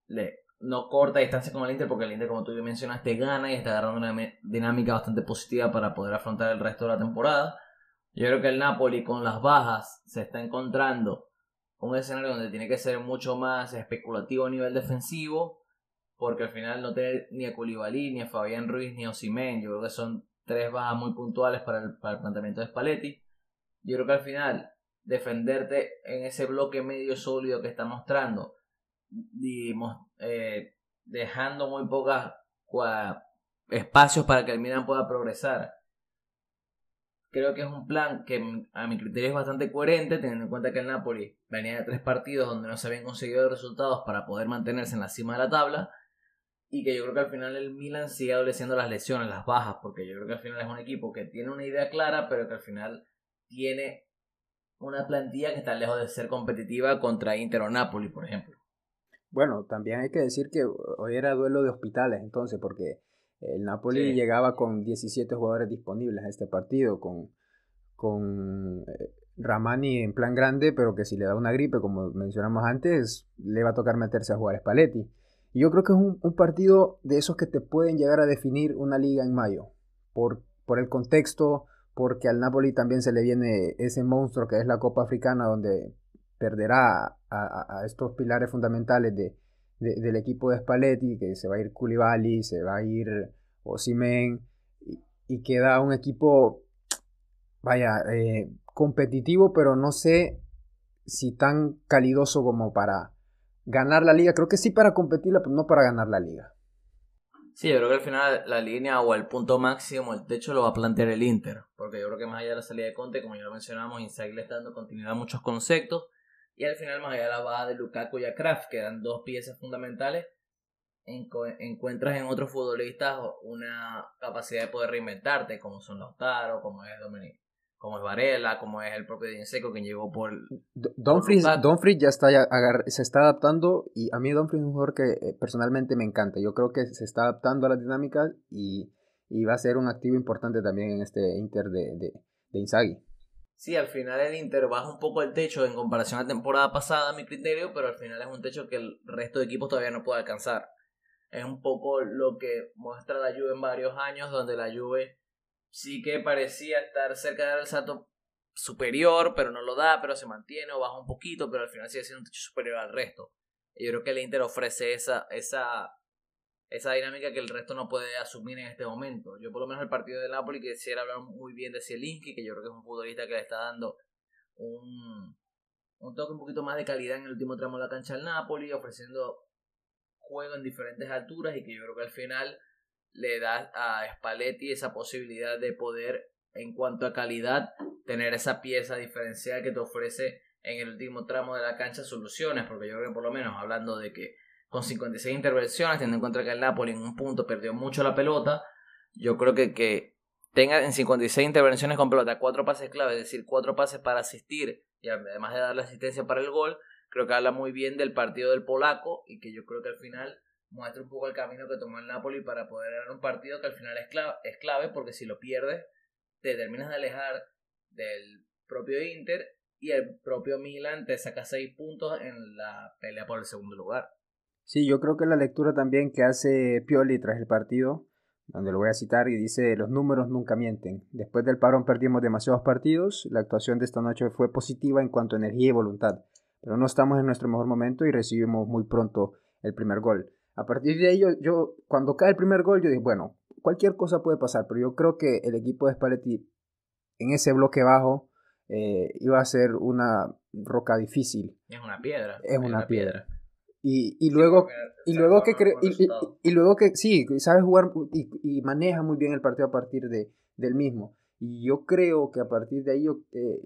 Le, 0.08 0.46
no 0.60 0.88
corta 0.88 1.20
distancia 1.20 1.52
con 1.52 1.66
el 1.66 1.72
Inter 1.72 1.88
porque 1.88 2.06
el 2.06 2.12
Inter, 2.12 2.28
como 2.28 2.44
tú 2.44 2.52
mencionaste, 2.64 3.16
gana 3.16 3.52
y 3.52 3.56
está 3.56 3.72
agarrando 3.72 3.98
una 3.98 4.34
dinámica 4.44 4.94
bastante 4.94 5.24
positiva 5.24 5.72
para 5.72 5.94
poder 5.94 6.14
afrontar 6.14 6.52
el 6.52 6.60
resto 6.60 6.86
de 6.86 6.92
la 6.92 7.00
temporada. 7.00 7.58
Yo 8.14 8.28
creo 8.28 8.42
que 8.42 8.50
el 8.50 8.60
Napoli 8.60 9.04
con 9.04 9.24
las 9.24 9.42
bajas 9.42 10.04
se 10.06 10.22
está 10.22 10.42
encontrando 10.42 11.26
un 11.86 11.96
escenario 11.96 12.30
donde 12.30 12.50
tiene 12.50 12.68
que 12.68 12.78
ser 12.78 13.00
mucho 13.00 13.36
más 13.36 13.74
especulativo 13.74 14.46
a 14.46 14.50
nivel 14.50 14.74
defensivo, 14.74 15.62
porque 16.18 16.44
al 16.44 16.50
final 16.50 16.82
no 16.82 16.94
tener 16.94 17.28
ni 17.32 17.46
a 17.46 17.54
Koulibaly, 17.54 18.12
ni 18.12 18.22
a 18.22 18.28
Fabián 18.28 18.68
Ruiz, 18.68 18.96
ni 18.96 19.06
a 19.06 19.10
Osimen, 19.10 19.62
yo 19.62 19.70
creo 19.70 19.82
que 19.82 19.90
son 19.90 20.28
tres 20.46 20.72
bajas 20.72 20.98
muy 20.98 21.14
puntuales 21.14 21.62
para 21.62 21.84
el, 21.84 21.98
planteamiento 21.98 22.62
de 22.62 22.68
Spalletti. 22.68 23.22
Yo 23.84 23.98
creo 23.98 24.08
que 24.08 24.14
al 24.14 24.22
final 24.22 24.72
defenderte 25.04 25.92
en 26.06 26.26
ese 26.26 26.46
bloque 26.46 26.82
medio 26.82 27.16
sólido 27.16 27.62
que 27.62 27.68
está 27.68 27.86
mostrando, 27.86 28.56
digamos, 29.10 29.98
eh, 30.20 30.76
dejando 31.04 31.70
muy 31.70 31.88
pocos 31.88 32.32
espacios 33.70 34.26
para 34.26 34.46
que 34.46 34.52
el 34.52 34.60
Milan 34.60 34.86
pueda 34.86 35.08
progresar 35.08 35.75
creo 37.36 37.54
que 37.54 37.64
es 37.64 37.68
un 37.68 37.86
plan 37.86 38.24
que 38.24 38.66
a 38.72 38.88
mi 38.88 38.98
criterio 38.98 39.28
es 39.28 39.36
bastante 39.36 39.70
coherente, 39.70 40.20
teniendo 40.20 40.46
en 40.46 40.50
cuenta 40.50 40.72
que 40.72 40.80
el 40.80 40.88
Napoli 40.88 41.38
venía 41.50 41.78
de 41.78 41.84
tres 41.84 42.00
partidos 42.00 42.48
donde 42.48 42.70
no 42.70 42.78
se 42.78 42.88
habían 42.88 43.04
conseguido 43.04 43.50
resultados 43.50 44.04
para 44.06 44.26
poder 44.26 44.48
mantenerse 44.48 44.96
en 44.96 45.02
la 45.02 45.10
cima 45.10 45.34
de 45.34 45.40
la 45.40 45.50
tabla. 45.50 45.90
Y 46.70 46.86
que 46.86 46.96
yo 46.96 47.04
creo 47.04 47.14
que 47.14 47.20
al 47.20 47.30
final 47.30 47.58
el 47.58 47.74
Milan 47.74 48.10
sigue 48.10 48.34
adoleciendo 48.34 48.78
las 48.78 48.90
lesiones, 48.90 49.28
las 49.28 49.46
bajas, 49.46 49.76
porque 49.82 50.08
yo 50.08 50.16
creo 50.16 50.28
que 50.28 50.34
al 50.36 50.40
final 50.40 50.62
es 50.62 50.68
un 50.68 50.80
equipo 50.80 51.12
que 51.12 51.26
tiene 51.26 51.52
una 51.52 51.66
idea 51.66 51.90
clara, 51.90 52.30
pero 52.30 52.48
que 52.48 52.54
al 52.54 52.62
final 52.62 53.06
tiene 53.50 54.08
una 54.80 55.06
plantilla 55.06 55.52
que 55.52 55.60
está 55.60 55.76
lejos 55.76 56.00
de 56.00 56.08
ser 56.08 56.30
competitiva 56.30 57.02
contra 57.02 57.36
Inter 57.36 57.64
o 57.64 57.70
Napoli, 57.70 58.08
por 58.08 58.24
ejemplo. 58.24 58.56
Bueno, 59.30 59.66
también 59.66 60.00
hay 60.00 60.10
que 60.10 60.20
decir 60.20 60.46
que 60.50 60.64
hoy 60.64 61.18
era 61.18 61.34
duelo 61.34 61.64
de 61.64 61.70
hospitales, 61.70 62.22
entonces, 62.24 62.60
porque 62.62 63.02
el 63.42 63.64
Napoli 63.64 64.14
llegaba 64.14 64.56
con 64.56 64.84
17 64.84 65.34
jugadores 65.36 65.70
disponibles 65.70 66.24
a 66.24 66.30
este 66.30 66.48
partido, 66.48 67.00
con, 67.00 67.30
con 67.96 68.82
eh, 68.82 69.14
Ramani 69.38 70.04
en 70.04 70.14
plan 70.14 70.36
grande, 70.36 70.74
pero 70.74 70.96
que 70.96 71.06
si 71.06 71.18
le 71.18 71.26
da 71.26 71.36
una 71.36 71.52
gripe, 71.52 71.80
como 71.80 72.12
mencionamos 72.12 72.64
antes, 72.66 73.28
le 73.38 73.64
va 73.64 73.72
a 73.72 73.76
tocar 73.76 73.98
meterse 73.98 74.34
a 74.34 74.38
jugar 74.38 74.60
Spalletti. 74.60 75.10
Y 75.54 75.62
yo 75.62 75.72
creo 75.72 75.84
que 75.84 75.94
es 75.94 76.00
un, 76.00 76.20
un, 76.22 76.36
partido 76.36 77.00
de 77.04 77.18
esos 77.18 77.38
que 77.38 77.46
te 77.46 77.62
pueden 77.62 77.98
llegar 77.98 78.20
a 78.20 78.26
definir 78.26 78.76
una 78.76 78.98
liga 78.98 79.24
en 79.24 79.34
mayo, 79.34 79.68
por, 80.14 80.42
por 80.66 80.80
el 80.80 80.90
contexto, 80.90 81.66
porque 81.94 82.28
al 82.28 82.40
Napoli 82.40 82.74
también 82.74 83.02
se 83.02 83.14
le 83.14 83.22
viene 83.24 83.76
ese 83.78 84.04
monstruo 84.04 84.48
que 84.48 84.60
es 84.60 84.66
la 84.66 84.80
Copa 84.80 85.04
Africana, 85.04 85.46
donde 85.46 85.94
perderá 86.38 87.18
a, 87.30 87.84
estos 87.86 88.14
pilares 88.16 88.52
fundamentales 88.52 89.16
de, 89.16 89.36
del 89.80 90.16
equipo 90.16 90.52
de 90.52 90.60
Spalletti, 90.60 91.18
que 91.18 91.36
se 91.36 91.48
va 91.48 91.56
a 91.56 91.60
ir 91.60 91.74
Koulibaly, 91.74 92.44
se 92.44 92.64
va 92.64 92.78
a 92.78 92.84
ir 92.84 93.08
Osimen, 93.64 94.42
y, 95.28 95.42
queda 95.42 95.80
un 95.82 95.92
equipo, 95.92 96.64
vaya, 97.62 98.02
eh, 98.14 98.50
competitivo, 98.66 99.54
pero 99.54 99.76
no 99.76 99.92
sé 99.92 100.40
si 101.06 101.36
tan 101.36 101.80
calidoso 101.88 102.44
como 102.44 102.74
para 102.74 103.12
ganar 103.66 104.04
la 104.04 104.14
liga. 104.14 104.34
Creo 104.34 104.48
que 104.48 104.58
sí 104.58 104.72
para 104.72 104.94
competirla, 104.94 105.40
pero 105.40 105.56
no 105.56 105.66
para 105.66 105.84
ganar 105.84 106.08
la 106.08 106.20
liga. 106.20 106.54
Sí, 107.56 107.70
yo 107.70 107.78
creo 107.78 107.88
que 107.88 107.96
al 107.96 108.02
final 108.02 108.44
la 108.48 108.60
línea 108.60 109.00
o 109.00 109.16
el 109.16 109.28
punto 109.28 109.60
máximo, 109.60 110.14
el 110.14 110.26
techo 110.26 110.54
lo 110.54 110.64
va 110.64 110.70
a 110.70 110.74
plantear 110.74 111.08
el 111.08 111.24
Inter, 111.24 111.64
porque 111.78 112.02
yo 112.02 112.08
creo 112.08 112.18
que 112.18 112.28
más 112.28 112.42
allá 112.42 112.50
de 112.50 112.56
la 112.58 112.62
salida 112.62 112.86
de 112.86 112.94
Conte, 112.94 113.22
como 113.22 113.36
ya 113.36 113.44
lo 113.44 113.52
mencionamos, 113.52 114.02
Inzaghi 114.02 114.38
está 114.38 114.56
dando 114.56 114.74
continuidad 114.74 115.12
a 115.12 115.16
muchos 115.16 115.42
conceptos, 115.42 116.04
y 116.56 116.66
al 116.66 116.76
final 116.76 117.02
más 117.02 117.14
allá 117.14 117.24
de 117.24 117.30
la 117.30 117.42
baja 117.42 117.68
de 117.68 117.76
Lukaku 117.76 118.20
y 118.20 118.26
a 118.26 118.36
Kraft, 118.36 118.70
que 118.70 118.78
eran 118.78 119.04
dos 119.04 119.24
piezas 119.26 119.60
fundamentales, 119.60 120.26
encuentras 121.06 122.18
en 122.18 122.26
otros 122.26 122.52
futbolistas 122.52 123.20
una 123.44 124.06
capacidad 124.20 124.62
de 124.62 124.68
poder 124.70 124.90
reinventarte, 124.90 125.60
como 125.60 125.80
son 125.80 126.00
Lautaro, 126.00 126.62
como 126.62 126.84
es 126.84 127.00
Dominic, 127.00 127.40
como 127.78 127.98
es 127.98 128.04
Varela, 128.04 128.58
como 128.60 128.82
es 128.82 128.94
el 128.96 129.06
propio 129.06 129.30
Dinseco 129.30 129.72
que 129.72 129.82
llegó 129.82 130.12
por... 130.12 130.32
Donfries, 130.74 131.44
ya 132.00 132.08
está 132.08 132.28
se 132.88 133.02
está 133.02 133.20
adaptando 133.20 133.86
y 133.94 134.10
a 134.14 134.20
mí 134.20 134.32
Donfries 134.32 134.62
es 134.62 134.66
un 134.66 134.74
jugador 134.74 134.96
que 134.96 135.04
eh, 135.04 135.38
personalmente 135.40 135.96
me 135.96 136.06
encanta. 136.06 136.40
Yo 136.42 136.54
creo 136.54 136.72
que 136.72 136.86
se 136.86 137.04
está 137.04 137.24
adaptando 137.24 137.68
a 137.68 137.70
las 137.70 137.80
dinámicas 137.80 138.32
y, 138.50 138.90
va 139.46 139.54
a 139.54 139.58
ser 139.58 139.78
un 139.78 139.88
activo 139.88 140.16
importante 140.16 140.62
también 140.62 140.92
en 140.92 141.02
este 141.02 141.20
Inter 141.38 141.66
de, 141.66 141.98
de, 141.98 142.14
de 142.52 142.60
Inzaghi. 142.60 143.05
Sí, 143.56 143.76
al 143.76 143.88
final 143.88 144.20
el 144.20 144.36
Inter 144.36 144.68
baja 144.68 144.90
un 144.90 145.00
poco 145.00 145.22
el 145.22 145.34
techo 145.34 145.66
en 145.66 145.74
comparación 145.74 146.20
a 146.20 146.24
la 146.24 146.28
temporada 146.28 146.72
pasada, 146.72 147.10
a 147.10 147.14
mi 147.14 147.26
criterio, 147.26 147.74
pero 147.74 147.88
al 147.88 147.96
final 147.96 148.22
es 148.22 148.28
un 148.28 148.42
techo 148.42 148.68
que 148.68 148.76
el 148.76 149.00
resto 149.06 149.40
de 149.40 149.46
equipos 149.46 149.70
todavía 149.70 149.92
no 149.92 150.04
puede 150.04 150.20
alcanzar. 150.20 150.70
Es 151.32 151.44
un 151.44 151.62
poco 151.62 152.02
lo 152.02 152.38
que 152.38 152.72
muestra 152.76 153.18
la 153.18 153.34
Juve 153.34 153.54
en 153.54 153.62
varios 153.62 153.98
años, 153.98 154.30
donde 154.32 154.58
la 154.58 154.72
Juve 154.72 155.20
sí 155.70 156.02
que 156.02 156.20
parecía 156.20 156.80
estar 156.80 157.16
cerca 157.16 157.56
del 157.56 157.66
salto 157.66 158.10
superior, 158.54 159.34
pero 159.36 159.52
no 159.52 159.62
lo 159.62 159.76
da, 159.76 160.00
pero 160.02 160.16
se 160.16 160.26
mantiene 160.26 160.72
o 160.72 160.80
baja 160.80 161.00
un 161.00 161.06
poquito, 161.06 161.50
pero 161.50 161.64
al 161.64 161.70
final 161.70 161.90
sigue 161.90 162.04
siendo 162.04 162.20
un 162.20 162.26
techo 162.26 162.42
superior 162.42 162.78
al 162.78 162.94
resto. 162.94 163.34
Y 163.74 163.86
yo 163.86 163.92
creo 163.92 164.04
que 164.04 164.12
el 164.12 164.20
Inter 164.20 164.42
ofrece 164.42 164.94
esa, 164.94 165.28
esa, 165.30 165.92
esa 166.70 166.94
dinámica 166.94 167.32
que 167.32 167.40
el 167.40 167.50
resto 167.50 167.74
no 167.76 167.88
puede 167.88 168.18
asumir 168.18 168.60
en 168.60 168.68
este 168.68 168.86
momento. 168.86 169.38
Yo 169.40 169.52
por 169.52 169.62
lo 169.62 169.68
menos 169.68 169.84
el 169.84 169.90
partido 169.90 170.22
de 170.22 170.30
Napoli 170.30 170.60
quisiera 170.60 171.02
hablar 171.02 171.20
muy 171.20 171.54
bien 171.54 171.72
de 171.72 171.82
Zielinski, 171.82 172.36
que 172.36 172.46
yo 172.46 172.54
creo 172.54 172.64
que 172.64 172.70
es 172.70 172.76
un 172.76 172.84
futbolista 172.84 173.28
que 173.28 173.34
le 173.34 173.42
está 173.42 173.58
dando 173.58 173.98
un, 174.56 175.38
un 176.00 176.16
toque 176.16 176.34
un 176.34 176.40
poquito 176.40 176.64
más 176.64 176.78
de 176.78 176.86
calidad 176.86 177.18
en 177.18 177.26
el 177.26 177.32
último 177.32 177.56
tramo 177.56 177.78
de 177.78 177.84
la 177.84 177.90
cancha 177.90 178.16
al 178.16 178.24
Napoli, 178.24 178.72
ofreciendo 178.72 179.38
juego 180.18 180.56
en 180.56 180.64
diferentes 180.64 181.10
alturas 181.10 181.56
y 181.56 181.64
que 181.64 181.76
yo 181.76 181.84
creo 181.84 181.96
que 181.96 182.04
al 182.04 182.12
final 182.12 182.58
le 183.14 183.40
da 183.40 183.72
a 183.74 184.06
Spalletti 184.16 184.72
esa 184.72 184.94
posibilidad 184.94 185.60
de 185.60 185.74
poder, 185.74 186.32
en 186.54 186.74
cuanto 186.74 187.06
a 187.06 187.14
calidad, 187.14 187.70
tener 188.06 188.34
esa 188.34 188.62
pieza 188.62 188.96
diferencial 188.96 189.64
que 189.64 189.72
te 189.72 189.80
ofrece 189.80 190.42
en 190.64 190.80
el 190.80 190.90
último 190.90 191.26
tramo 191.26 191.56
de 191.56 191.62
la 191.62 191.78
cancha 191.78 192.04
soluciones, 192.04 192.66
porque 192.68 192.88
yo 192.88 192.96
creo 192.96 193.10
que 193.10 193.14
por 193.14 193.24
lo 193.24 193.32
menos 193.32 193.54
hablando 193.56 193.98
de 193.98 194.12
que 194.12 194.36
con 194.76 194.84
56 194.84 195.34
intervenciones, 195.34 196.00
teniendo 196.00 196.16
en 196.16 196.20
cuenta 196.20 196.44
que 196.44 196.52
el 196.52 196.60
Napoli 196.60 196.92
en 196.92 196.98
un 196.98 197.16
punto 197.16 197.48
perdió 197.48 197.74
mucho 197.74 198.04
la 198.04 198.14
pelota, 198.14 198.62
yo 199.14 199.38
creo 199.38 199.56
que, 199.56 199.74
que 199.74 200.18
tenga 200.54 200.84
en 200.84 200.92
56 200.92 201.48
intervenciones 201.48 201.96
con 201.96 202.10
pelota 202.10 202.40
cuatro 202.40 202.66
pases 202.66 202.90
clave, 202.90 203.14
es 203.14 203.20
decir, 203.20 203.46
cuatro 203.46 203.78
pases 203.78 204.02
para 204.02 204.20
asistir 204.20 204.86
y 205.00 205.08
además 205.08 205.54
de 205.54 205.62
dar 205.62 205.78
la 205.78 205.84
asistencia 205.84 206.26
para 206.26 206.42
el 206.42 206.52
gol, 206.52 206.78
creo 207.08 207.26
que 207.26 207.34
habla 207.34 207.52
muy 207.52 207.72
bien 207.72 207.96
del 207.96 208.12
partido 208.12 208.52
del 208.52 208.66
polaco 208.66 209.24
y 209.28 209.40
que 209.40 209.54
yo 209.54 209.66
creo 209.66 209.82
que 209.82 209.90
al 209.90 209.98
final 209.98 210.42
muestra 210.72 211.04
un 211.04 211.08
poco 211.08 211.30
el 211.30 211.34
camino 211.34 211.70
que 211.70 211.78
tomó 211.78 212.00
el 212.00 212.08
Napoli 212.08 212.42
para 212.42 212.68
poder 212.68 212.92
ganar 212.92 213.12
un 213.12 213.22
partido 213.22 213.62
que 213.62 213.68
al 213.68 213.76
final 213.76 213.98
es 213.98 214.10
clave, 214.10 214.34
es 214.44 214.58
clave 214.58 214.90
porque 214.90 215.14
si 215.14 215.26
lo 215.26 215.40
pierdes 215.40 215.86
te 216.42 216.56
terminas 216.56 216.90
de 216.90 216.96
alejar 216.96 217.46
del 217.92 218.46
propio 218.68 219.02
Inter 219.02 219.56
y 219.80 219.92
el 219.92 220.20
propio 220.20 220.60
Milan 220.60 221.06
te 221.06 221.18
saca 221.18 221.46
seis 221.46 221.74
puntos 221.78 222.20
en 222.20 222.58
la 222.58 222.98
pelea 223.00 223.26
por 223.26 223.40
el 223.40 223.46
segundo 223.46 223.78
lugar. 223.78 224.10
Sí, 224.66 224.88
yo 224.88 225.00
creo 225.00 225.16
que 225.16 225.26
la 225.26 225.36
lectura 225.36 225.74
también 225.74 226.12
que 226.12 226.24
hace 226.24 226.84
Pioli 226.86 227.20
tras 227.20 227.38
el 227.38 227.46
partido, 227.46 228.08
donde 228.48 228.72
lo 228.72 228.80
voy 228.80 228.90
a 228.90 228.94
citar 228.94 229.30
y 229.30 229.38
dice, 229.38 229.76
los 229.76 229.90
números 229.90 230.28
nunca 230.28 230.56
mienten. 230.56 231.08
Después 231.12 231.46
del 231.46 231.60
parón 231.60 231.86
perdimos 231.86 232.22
demasiados 232.22 232.64
partidos, 232.64 233.28
la 233.32 233.42
actuación 233.42 233.80
de 233.80 233.86
esta 233.86 234.02
noche 234.02 234.30
fue 234.32 234.52
positiva 234.52 235.02
en 235.02 235.10
cuanto 235.10 235.36
a 235.36 235.40
energía 235.40 235.70
y 235.70 235.72
voluntad, 235.72 236.26
pero 236.62 236.78
no 236.78 236.86
estamos 236.86 237.20
en 237.20 237.28
nuestro 237.28 237.48
mejor 237.48 237.68
momento 237.68 238.06
y 238.06 238.12
recibimos 238.12 238.68
muy 238.68 238.86
pronto 238.86 239.34
el 239.62 239.74
primer 239.74 240.00
gol. 240.00 240.32
A 240.56 240.66
partir 240.66 240.98
de 240.98 241.10
ahí, 241.10 241.20
yo, 241.20 241.76
cuando 241.88 242.16
cae 242.16 242.30
el 242.30 242.36
primer 242.36 242.64
gol, 242.64 242.82
yo 242.82 242.90
dije, 242.90 243.02
bueno, 243.02 243.38
cualquier 243.62 243.96
cosa 243.96 244.24
puede 244.24 244.38
pasar, 244.38 244.66
pero 244.68 244.80
yo 244.80 244.96
creo 244.96 245.18
que 245.18 245.42
el 245.44 245.56
equipo 245.56 245.88
de 245.88 245.94
Spalletti 245.94 246.50
en 247.20 247.32
ese 247.32 247.54
bloque 247.54 247.84
bajo 247.84 248.30
eh, 248.68 249.12
iba 249.20 249.40
a 249.40 249.46
ser 249.46 249.76
una 249.76 250.34
roca 250.54 250.98
difícil. 250.98 251.58
Es 251.68 251.80
una 251.80 252.00
piedra. 252.02 252.40
Es 252.44 252.58
una, 252.58 252.88
piedra. 252.88 253.28
Y, 253.88 254.18
y, 254.20 254.32
luego, 254.32 254.66
y 255.06 255.14
luego 255.14 255.44
que 255.44 255.52
y, 256.42 256.52
luego 256.52 256.76
que 256.76 256.90
sí, 256.96 257.24
sabe 257.38 257.62
jugar 257.62 257.92
y, 258.42 258.62
maneja 258.64 259.04
muy 259.04 259.16
bien 259.16 259.32
el 259.32 259.42
partido 259.42 259.68
a 259.68 259.72
partir 259.72 260.10
de, 260.10 260.34
del 260.58 260.74
mismo. 260.74 261.16
Y 261.40 261.68
yo 261.68 261.86
creo 261.86 262.32
que 262.32 262.40
a 262.40 262.48
partir 262.48 262.84
de 262.84 262.94
ahí 262.94 263.04
yo, 263.04 263.20
eh, 263.32 263.62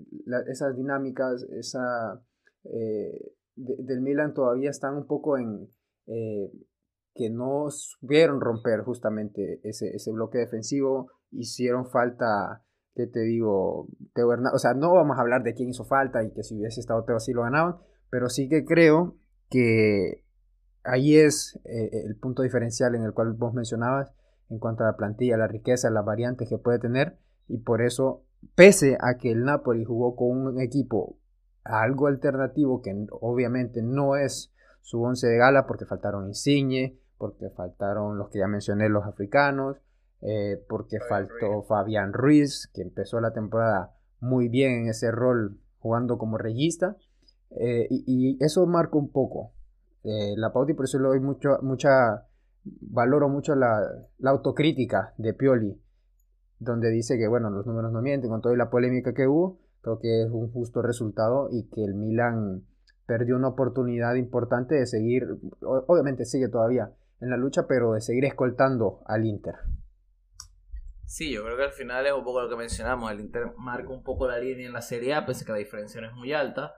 esas 0.51 0.75
dinámicas, 0.75 1.43
esa 1.57 2.21
eh, 2.65 3.31
del 3.55 4.01
Milan 4.01 4.33
todavía 4.33 4.71
están 4.71 4.97
un 4.97 5.07
poco 5.07 5.37
en 5.37 5.69
que 6.05 7.29
no 7.29 7.69
supieron 7.69 8.41
romper 8.41 8.81
justamente 8.81 9.61
ese, 9.63 9.87
ese 9.95 10.11
bloque 10.11 10.39
defensivo, 10.39 11.11
hicieron 11.31 11.89
falta, 11.89 12.65
¿qué 12.93 13.07
te 13.07 13.21
digo? 13.21 13.87
Teo 14.13 14.27
o 14.27 14.59
sea, 14.59 14.73
no 14.73 14.95
vamos 14.95 15.17
a 15.17 15.21
hablar 15.21 15.43
de 15.43 15.53
quién 15.53 15.69
hizo 15.69 15.85
falta 15.85 16.25
y 16.25 16.33
que 16.33 16.43
si 16.43 16.57
hubiese 16.57 16.81
estado 16.81 17.05
Teo 17.05 17.15
así 17.15 17.31
lo 17.31 17.43
ganaban, 17.43 17.77
pero 18.09 18.27
sí 18.27 18.49
que 18.49 18.65
creo 18.65 19.15
que 19.49 20.23
ahí 20.83 21.17
es 21.17 21.59
eh, 21.65 22.03
el 22.05 22.15
punto 22.15 22.43
diferencial 22.43 22.95
en 22.95 23.03
el 23.03 23.13
cual 23.13 23.33
vos 23.33 23.53
mencionabas 23.53 24.11
en 24.49 24.59
cuanto 24.59 24.83
a 24.83 24.87
la 24.87 24.97
plantilla, 24.97 25.37
la 25.37 25.47
riqueza, 25.47 25.89
las 25.89 26.05
variantes 26.05 26.49
que 26.49 26.57
puede 26.57 26.79
tener 26.79 27.17
y 27.47 27.57
por 27.57 27.81
eso, 27.81 28.23
pese 28.55 28.97
a 29.01 29.17
que 29.17 29.31
el 29.31 29.43
Napoli 29.43 29.83
jugó 29.83 30.15
con 30.15 30.29
un 30.29 30.61
equipo 30.61 31.17
algo 31.63 32.07
alternativo 32.07 32.81
que 32.81 32.95
obviamente 33.11 33.81
no 33.81 34.15
es 34.15 34.53
su 34.81 35.01
once 35.01 35.27
de 35.27 35.37
gala 35.37 35.67
porque 35.67 35.85
faltaron 35.85 36.27
Insigne, 36.27 36.97
porque 37.17 37.49
faltaron 37.49 38.17
los 38.17 38.29
que 38.29 38.39
ya 38.39 38.47
mencioné, 38.47 38.89
los 38.89 39.05
africanos, 39.05 39.77
eh, 40.21 40.63
porque 40.67 40.99
faltó 41.07 41.63
Fabián 41.63 42.13
Ruiz, 42.13 42.69
que 42.73 42.81
empezó 42.81 43.19
la 43.19 43.33
temporada 43.33 43.93
muy 44.19 44.47
bien 44.47 44.81
en 44.81 44.87
ese 44.89 45.11
rol 45.11 45.59
jugando 45.79 46.17
como 46.17 46.37
regista, 46.37 46.97
eh, 47.51 47.87
y, 47.89 48.37
eso 48.43 48.65
marca 48.67 48.97
un 48.97 49.11
poco 49.11 49.53
eh, 50.03 50.35
la 50.37 50.53
pauta 50.53 50.71
y 50.71 50.75
por 50.75 50.85
eso 50.85 50.99
le 50.99 51.07
doy 51.07 51.19
mucho, 51.19 51.59
mucha, 51.61 52.27
valoro 52.63 53.29
mucho 53.29 53.55
la, 53.55 53.81
la, 54.17 54.31
autocrítica 54.31 55.13
de 55.17 55.33
Pioli, 55.33 55.81
donde 56.59 56.89
dice 56.89 57.17
que 57.17 57.27
bueno, 57.27 57.49
los 57.49 57.65
números 57.65 57.91
no 57.91 58.01
mienten, 58.01 58.29
con 58.29 58.41
toda 58.41 58.55
la 58.55 58.69
polémica 58.69 59.13
que 59.13 59.27
hubo, 59.27 59.59
creo 59.81 59.99
que 59.99 60.23
es 60.23 60.29
un 60.29 60.51
justo 60.51 60.81
resultado 60.81 61.49
y 61.51 61.69
que 61.69 61.83
el 61.83 61.95
Milan 61.95 62.63
perdió 63.05 63.35
una 63.35 63.47
oportunidad 63.47 64.15
importante 64.15 64.75
de 64.75 64.85
seguir, 64.85 65.27
obviamente 65.61 66.25
sigue 66.25 66.47
todavía 66.47 66.91
en 67.19 67.29
la 67.29 67.37
lucha, 67.37 67.65
pero 67.67 67.93
de 67.93 68.01
seguir 68.01 68.25
escoltando 68.25 69.01
al 69.05 69.25
Inter. 69.25 69.55
Sí, 71.05 71.33
yo 71.33 71.43
creo 71.43 71.57
que 71.57 71.63
al 71.63 71.71
final 71.71 72.05
es 72.05 72.13
un 72.13 72.23
poco 72.23 72.41
lo 72.41 72.49
que 72.49 72.55
mencionamos, 72.55 73.11
el 73.11 73.19
Inter 73.19 73.51
marca 73.57 73.89
un 73.89 74.03
poco 74.03 74.27
la 74.27 74.37
línea 74.37 74.67
en 74.67 74.73
la 74.73 74.83
Serie 74.83 75.15
A, 75.15 75.25
pese 75.25 75.43
a 75.43 75.45
que 75.47 75.51
la 75.53 75.57
diferencia 75.57 76.05
es 76.05 76.13
muy 76.13 76.33
alta. 76.33 76.75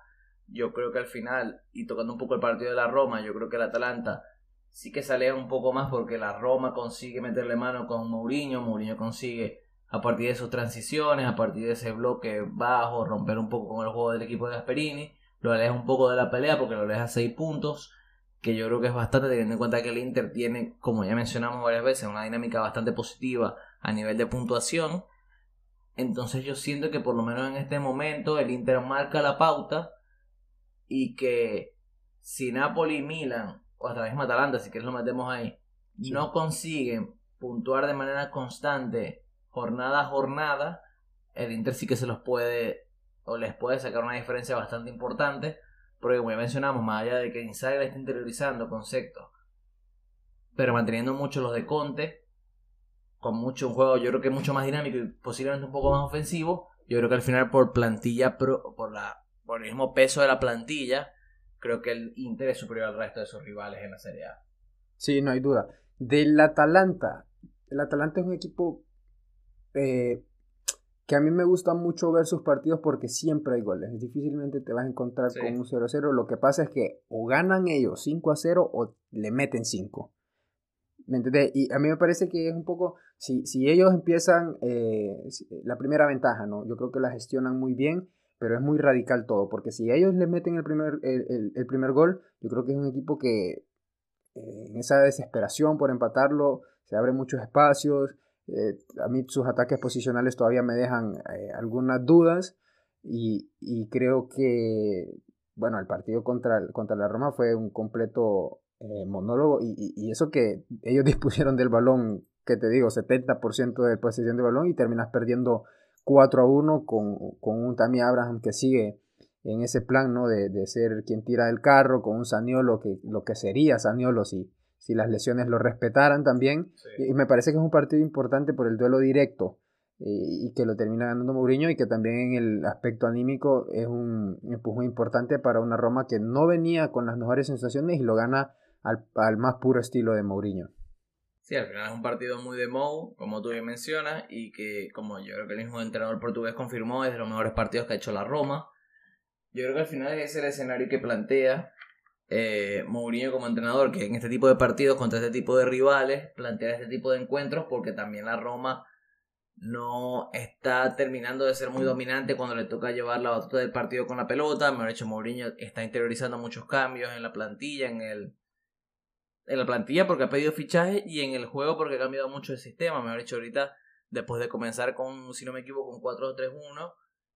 Yo 0.51 0.73
creo 0.73 0.91
que 0.91 0.99
al 0.99 1.05
final, 1.05 1.61
y 1.71 1.87
tocando 1.87 2.13
un 2.13 2.19
poco 2.19 2.35
el 2.35 2.41
partido 2.41 2.71
de 2.71 2.75
la 2.75 2.87
Roma, 2.87 3.21
yo 3.21 3.33
creo 3.33 3.49
que 3.49 3.55
el 3.55 3.61
Atalanta 3.63 4.23
sí 4.69 4.91
que 4.91 5.03
sale 5.03 5.31
un 5.31 5.47
poco 5.47 5.73
más 5.73 5.89
porque 5.89 6.17
la 6.17 6.37
Roma 6.37 6.73
consigue 6.73 7.21
meterle 7.21 7.55
mano 7.55 7.87
con 7.87 8.09
Mourinho, 8.09 8.61
Mourinho 8.61 8.97
consigue 8.97 9.63
a 9.87 10.01
partir 10.01 10.29
de 10.29 10.35
sus 10.35 10.49
transiciones, 10.49 11.27
a 11.27 11.35
partir 11.35 11.65
de 11.65 11.73
ese 11.73 11.91
bloque 11.91 12.45
bajo, 12.45 13.05
romper 13.05 13.37
un 13.37 13.49
poco 13.49 13.75
con 13.75 13.85
el 13.85 13.91
juego 13.91 14.11
del 14.11 14.21
equipo 14.21 14.47
de 14.47 14.55
Gasperini, 14.55 15.13
lo 15.41 15.51
aleja 15.51 15.73
un 15.73 15.85
poco 15.85 16.09
de 16.09 16.15
la 16.15 16.31
pelea 16.31 16.57
porque 16.57 16.75
lo 16.75 16.81
aleja 16.81 17.03
a 17.03 17.07
6 17.07 17.33
puntos, 17.33 17.91
que 18.39 18.55
yo 18.55 18.67
creo 18.67 18.81
que 18.81 18.87
es 18.87 18.93
bastante 18.93 19.27
teniendo 19.27 19.53
en 19.53 19.57
cuenta 19.59 19.83
que 19.83 19.89
el 19.89 19.97
Inter 19.97 20.31
tiene, 20.31 20.75
como 20.79 21.03
ya 21.03 21.15
mencionamos 21.15 21.63
varias 21.63 21.83
veces, 21.83 22.07
una 22.07 22.23
dinámica 22.23 22.61
bastante 22.61 22.93
positiva 22.93 23.55
a 23.81 23.91
nivel 23.91 24.17
de 24.17 24.25
puntuación. 24.25 25.03
Entonces 25.97 26.45
yo 26.45 26.55
siento 26.55 26.89
que 26.89 27.01
por 27.01 27.15
lo 27.15 27.23
menos 27.23 27.49
en 27.49 27.57
este 27.57 27.79
momento 27.79 28.39
el 28.39 28.49
Inter 28.49 28.79
marca 28.79 29.21
la 29.21 29.37
pauta 29.37 29.91
y 30.93 31.15
que 31.15 31.73
si 32.19 32.51
Napoli 32.51 32.97
y 32.97 33.01
Milan, 33.01 33.63
o 33.77 33.87
hasta 33.87 34.01
la 34.01 34.07
misma 34.07 34.25
Atalanta, 34.25 34.59
si 34.59 34.69
quieres 34.69 34.85
lo 34.85 34.91
metemos 34.91 35.31
ahí, 35.31 35.57
no 35.97 36.33
consiguen 36.33 37.15
puntuar 37.39 37.87
de 37.87 37.93
manera 37.93 38.29
constante 38.29 39.23
jornada 39.47 40.01
a 40.01 40.05
jornada, 40.05 40.81
el 41.33 41.53
Inter 41.53 41.75
sí 41.75 41.87
que 41.87 41.95
se 41.95 42.05
los 42.05 42.19
puede 42.19 42.89
o 43.23 43.37
les 43.37 43.53
puede 43.55 43.79
sacar 43.79 44.03
una 44.03 44.15
diferencia 44.15 44.57
bastante 44.57 44.89
importante 44.89 45.59
porque 46.01 46.17
como 46.17 46.31
ya 46.31 46.37
mencionamos, 46.37 46.83
más 46.83 47.03
allá 47.03 47.17
de 47.17 47.31
que 47.31 47.41
Inzaghi 47.41 47.85
está 47.85 47.97
interiorizando 47.97 48.67
conceptos, 48.67 49.29
pero 50.57 50.73
manteniendo 50.73 51.13
mucho 51.13 51.39
los 51.39 51.53
de 51.53 51.65
Conte, 51.65 52.27
con 53.17 53.35
mucho 53.35 53.69
un 53.69 53.75
juego 53.75 53.95
yo 53.95 54.09
creo 54.09 54.19
que 54.19 54.29
mucho 54.29 54.53
más 54.53 54.65
dinámico 54.65 54.97
y 54.97 55.07
posiblemente 55.07 55.67
un 55.67 55.71
poco 55.71 55.91
más 55.91 56.01
ofensivo, 56.01 56.69
yo 56.85 56.97
creo 56.97 57.07
que 57.07 57.15
al 57.15 57.21
final 57.21 57.49
por 57.49 57.71
plantilla, 57.71 58.37
por, 58.37 58.91
la, 58.91 59.20
por 59.45 59.61
el 59.61 59.67
mismo 59.67 59.93
peso 59.93 60.21
de 60.21 60.27
la 60.27 60.39
plantilla, 60.39 61.13
creo 61.59 61.81
que 61.81 61.91
el 61.91 62.13
Inter 62.15 62.49
es 62.49 62.57
superior 62.57 62.87
al 62.87 62.97
resto 62.97 63.19
de 63.19 63.25
sus 63.25 63.43
rivales 63.43 63.79
en 63.83 63.91
la 63.91 63.97
Serie 63.97 64.25
A. 64.25 64.43
Sí, 64.97 65.21
no 65.21 65.31
hay 65.31 65.39
duda. 65.39 65.67
Del 65.97 66.39
Atalanta, 66.39 67.25
el 67.69 67.79
Atalanta 67.79 68.21
es 68.21 68.27
un 68.27 68.33
equipo 68.33 68.83
eh, 69.73 70.23
que 71.11 71.15
a 71.15 71.19
mí 71.19 71.29
me 71.29 71.43
gusta 71.43 71.73
mucho 71.73 72.11
ver 72.11 72.25
sus 72.25 72.41
partidos 72.41 72.79
porque 72.81 73.07
siempre 73.07 73.55
hay 73.55 73.61
goles. 73.61 73.91
Difícilmente 73.99 74.61
te 74.61 74.73
vas 74.73 74.85
a 74.85 74.89
encontrar 74.89 75.29
con 75.37 75.57
un 75.57 75.65
0-0. 75.65 76.13
Lo 76.13 76.25
que 76.25 76.37
pasa 76.37 76.63
es 76.63 76.69
que 76.69 77.01
o 77.09 77.25
ganan 77.25 77.67
ellos 77.67 78.07
5-0 78.07 78.69
o 78.71 78.95
le 79.11 79.31
meten 79.31 79.65
5. 79.65 80.13
¿Me 81.07 81.17
entendés? 81.17 81.51
Y 81.53 81.71
a 81.73 81.79
mí 81.79 81.89
me 81.89 81.97
parece 81.97 82.29
que 82.29 82.47
es 82.47 82.55
un 82.55 82.63
poco, 82.63 82.95
si, 83.17 83.45
si 83.45 83.69
ellos 83.69 83.93
empiezan 83.93 84.55
eh, 84.61 85.17
la 85.63 85.77
primera 85.77 86.07
ventaja, 86.07 86.45
¿no? 86.45 86.65
Yo 86.65 86.77
creo 86.77 86.91
que 86.91 86.99
la 86.99 87.11
gestionan 87.11 87.59
muy 87.59 87.73
bien, 87.73 88.07
pero 88.41 88.55
es 88.55 88.61
muy 88.61 88.79
radical 88.79 89.27
todo, 89.27 89.49
porque 89.49 89.69
si 89.71 89.91
ellos 89.91 90.15
le 90.15 90.25
meten 90.25 90.55
el 90.55 90.63
primer, 90.63 90.97
el, 91.03 91.51
el, 91.53 91.65
primer 91.67 91.91
gol, 91.91 92.23
yo 92.41 92.49
creo 92.49 92.65
que 92.65 92.71
es 92.71 92.77
un 92.79 92.87
equipo 92.87 93.19
que 93.19 93.51
eh, 94.33 94.65
en 94.67 94.77
esa 94.77 94.97
desesperación 94.97 95.77
por 95.77 95.91
empatarlo, 95.91 96.61
se 96.85 96.95
abre 96.95 97.11
muchos 97.11 97.39
espacios, 97.39 98.15
eh, 98.47 98.79
a 99.05 99.09
mí 99.09 99.23
sus 99.27 99.45
ataques 99.45 99.77
posicionales 99.79 100.35
todavía 100.35 100.63
me 100.63 100.73
dejan 100.73 101.13
eh, 101.17 101.51
algunas 101.53 102.03
dudas 102.03 102.57
y, 103.03 103.47
creo 103.91 104.27
que, 104.27 105.19
bueno, 105.53 105.77
el 105.79 105.85
partido 105.85 106.23
contra, 106.23 106.67
contra 106.73 106.95
la 106.95 107.07
Roma 107.07 107.33
fue 107.33 107.53
un 107.53 107.69
completo 107.69 108.61
monólogo 109.05 109.59
y, 109.61 110.09
eso 110.09 110.31
que 110.31 110.65
ellos 110.81 111.05
dispusieron 111.05 111.55
del 111.57 111.69
balón, 111.69 112.25
que 112.43 112.57
te 112.57 112.69
digo, 112.69 112.87
70% 112.87 113.87
de 113.87 113.97
posesión 113.97 114.35
de 114.35 114.41
balón 114.41 114.65
y 114.65 114.73
terminas 114.73 115.09
perdiendo 115.13 115.65
4 116.03 116.41
a 116.41 116.45
1 116.45 116.85
con, 116.85 117.31
con 117.39 117.63
un 117.63 117.75
Tammy 117.75 118.01
Abraham 118.01 118.41
que 118.41 118.53
sigue 118.53 118.99
en 119.43 119.61
ese 119.61 119.81
plan, 119.81 120.13
¿no? 120.13 120.27
De, 120.27 120.49
de, 120.49 120.67
ser 120.67 121.03
quien 121.05 121.23
tira 121.23 121.49
el 121.49 121.61
carro, 121.61 122.01
con 122.01 122.17
un 122.17 122.25
Saniolo, 122.25 122.79
que 122.79 122.99
lo 123.03 123.23
que 123.23 123.35
sería 123.35 123.79
Saniolo 123.79 124.23
si, 124.25 124.51
si 124.81 124.95
las 124.95 125.09
lesiones 125.09 125.47
lo 125.47 125.59
respetaran 125.59 126.23
también. 126.23 126.71
Y, 126.97 127.13
me 127.13 127.25
parece 127.25 127.51
que 127.51 127.57
es 127.57 127.63
un 127.63 127.69
partido 127.69 128.01
importante 128.01 128.53
por 128.53 128.67
el 128.67 128.77
duelo 128.77 128.99
directo 128.99 129.59
y, 129.99 130.51
que 130.55 130.65
lo 130.65 130.75
termina 130.75 131.05
ganando 131.05 131.33
Mourinho 131.33 131.69
y 131.69 131.75
que 131.75 131.85
también 131.85 132.33
en 132.33 132.33
el 132.33 132.65
aspecto 132.65 133.05
anímico 133.05 133.67
es 133.71 133.85
un 133.85 134.39
empujón 134.43 134.85
importante 134.85 135.37
para 135.37 135.59
una 135.59 135.77
Roma 135.77 136.07
que 136.07 136.19
no 136.19 136.47
venía 136.47 136.91
con 136.91 137.05
las 137.05 137.17
mejores 137.17 137.47
sensaciones 137.47 137.99
y 137.99 138.03
lo 138.03 138.15
gana 138.15 138.53
al, 138.81 139.05
al 139.15 139.37
más 139.37 139.55
puro 139.61 139.79
estilo 139.79 140.13
de 140.13 140.23
Mourinho. 140.23 140.69
Sí, 141.41 141.55
al 141.55 141.67
final 141.67 141.87
es 141.87 141.93
un 141.93 142.01
partido 142.01 142.41
muy 142.41 142.57
de 142.57 142.67
Mou, 142.67 143.15
como 143.15 143.41
tú 143.41 143.49
bien 143.49 143.65
mencionas, 143.65 144.25
y 144.29 144.51
que, 144.51 144.89
como 144.93 145.19
yo 145.19 145.33
creo 145.33 145.47
que 145.47 145.53
el 145.53 145.63
mismo 145.63 145.81
entrenador 145.81 146.19
portugués 146.19 146.53
confirmó, 146.53 147.03
es 147.03 147.11
de 147.11 147.17
los 147.17 147.27
mejores 147.27 147.53
partidos 147.53 147.87
que 147.87 147.93
ha 147.93 147.97
hecho 147.97 148.11
la 148.11 148.23
Roma. 148.23 148.69
Yo 149.51 149.63
creo 149.63 149.73
que 149.73 149.81
al 149.81 149.87
final 149.87 150.17
es 150.19 150.35
el 150.35 150.45
escenario 150.45 150.87
que 150.87 150.99
plantea 150.99 151.73
eh, 152.29 152.85
Mourinho 152.87 153.31
como 153.31 153.47
entrenador 153.47 153.91
que 153.91 154.05
en 154.05 154.15
este 154.15 154.29
tipo 154.29 154.47
de 154.47 154.55
partidos 154.55 154.97
contra 154.97 155.19
este 155.19 155.31
tipo 155.31 155.57
de 155.57 155.65
rivales 155.65 156.29
plantea 156.37 156.75
este 156.75 156.87
tipo 156.87 157.11
de 157.11 157.19
encuentros 157.19 157.65
porque 157.69 157.91
también 157.91 158.23
la 158.23 158.37
Roma 158.37 158.85
no 159.57 160.29
está 160.31 160.95
terminando 160.95 161.43
de 161.43 161.53
ser 161.53 161.71
muy 161.71 161.83
dominante 161.83 162.37
cuando 162.37 162.55
le 162.55 162.63
toca 162.63 162.91
llevar 162.91 163.19
la 163.19 163.31
batuta 163.31 163.57
del 163.57 163.71
partido 163.71 164.07
con 164.07 164.17
la 164.17 164.27
pelota. 164.27 164.71
Mejor 164.71 164.87
dicho, 164.87 165.05
Mourinho 165.05 165.47
está 165.57 165.83
interiorizando 165.83 166.37
muchos 166.37 166.65
cambios 166.65 167.11
en 167.13 167.21
la 167.21 167.33
plantilla, 167.33 167.89
en 167.89 168.01
el 168.01 168.33
en 169.45 169.57
la 169.57 169.65
plantilla 169.65 170.07
porque 170.07 170.23
ha 170.23 170.29
pedido 170.29 170.51
fichaje 170.51 171.03
y 171.05 171.21
en 171.21 171.33
el 171.33 171.45
juego 171.45 171.77
porque 171.77 171.95
ha 171.95 171.99
cambiado 171.99 172.29
mucho 172.29 172.53
el 172.53 172.59
sistema. 172.59 173.01
Mejor 173.01 173.19
dicho, 173.19 173.35
ahorita 173.35 173.75
después 174.09 174.41
de 174.41 174.49
comenzar 174.49 174.93
con, 174.93 175.33
si 175.33 175.45
no 175.45 175.53
me 175.53 175.61
equivoco, 175.61 175.99
con 175.99 176.17
4-3-1, 176.17 176.93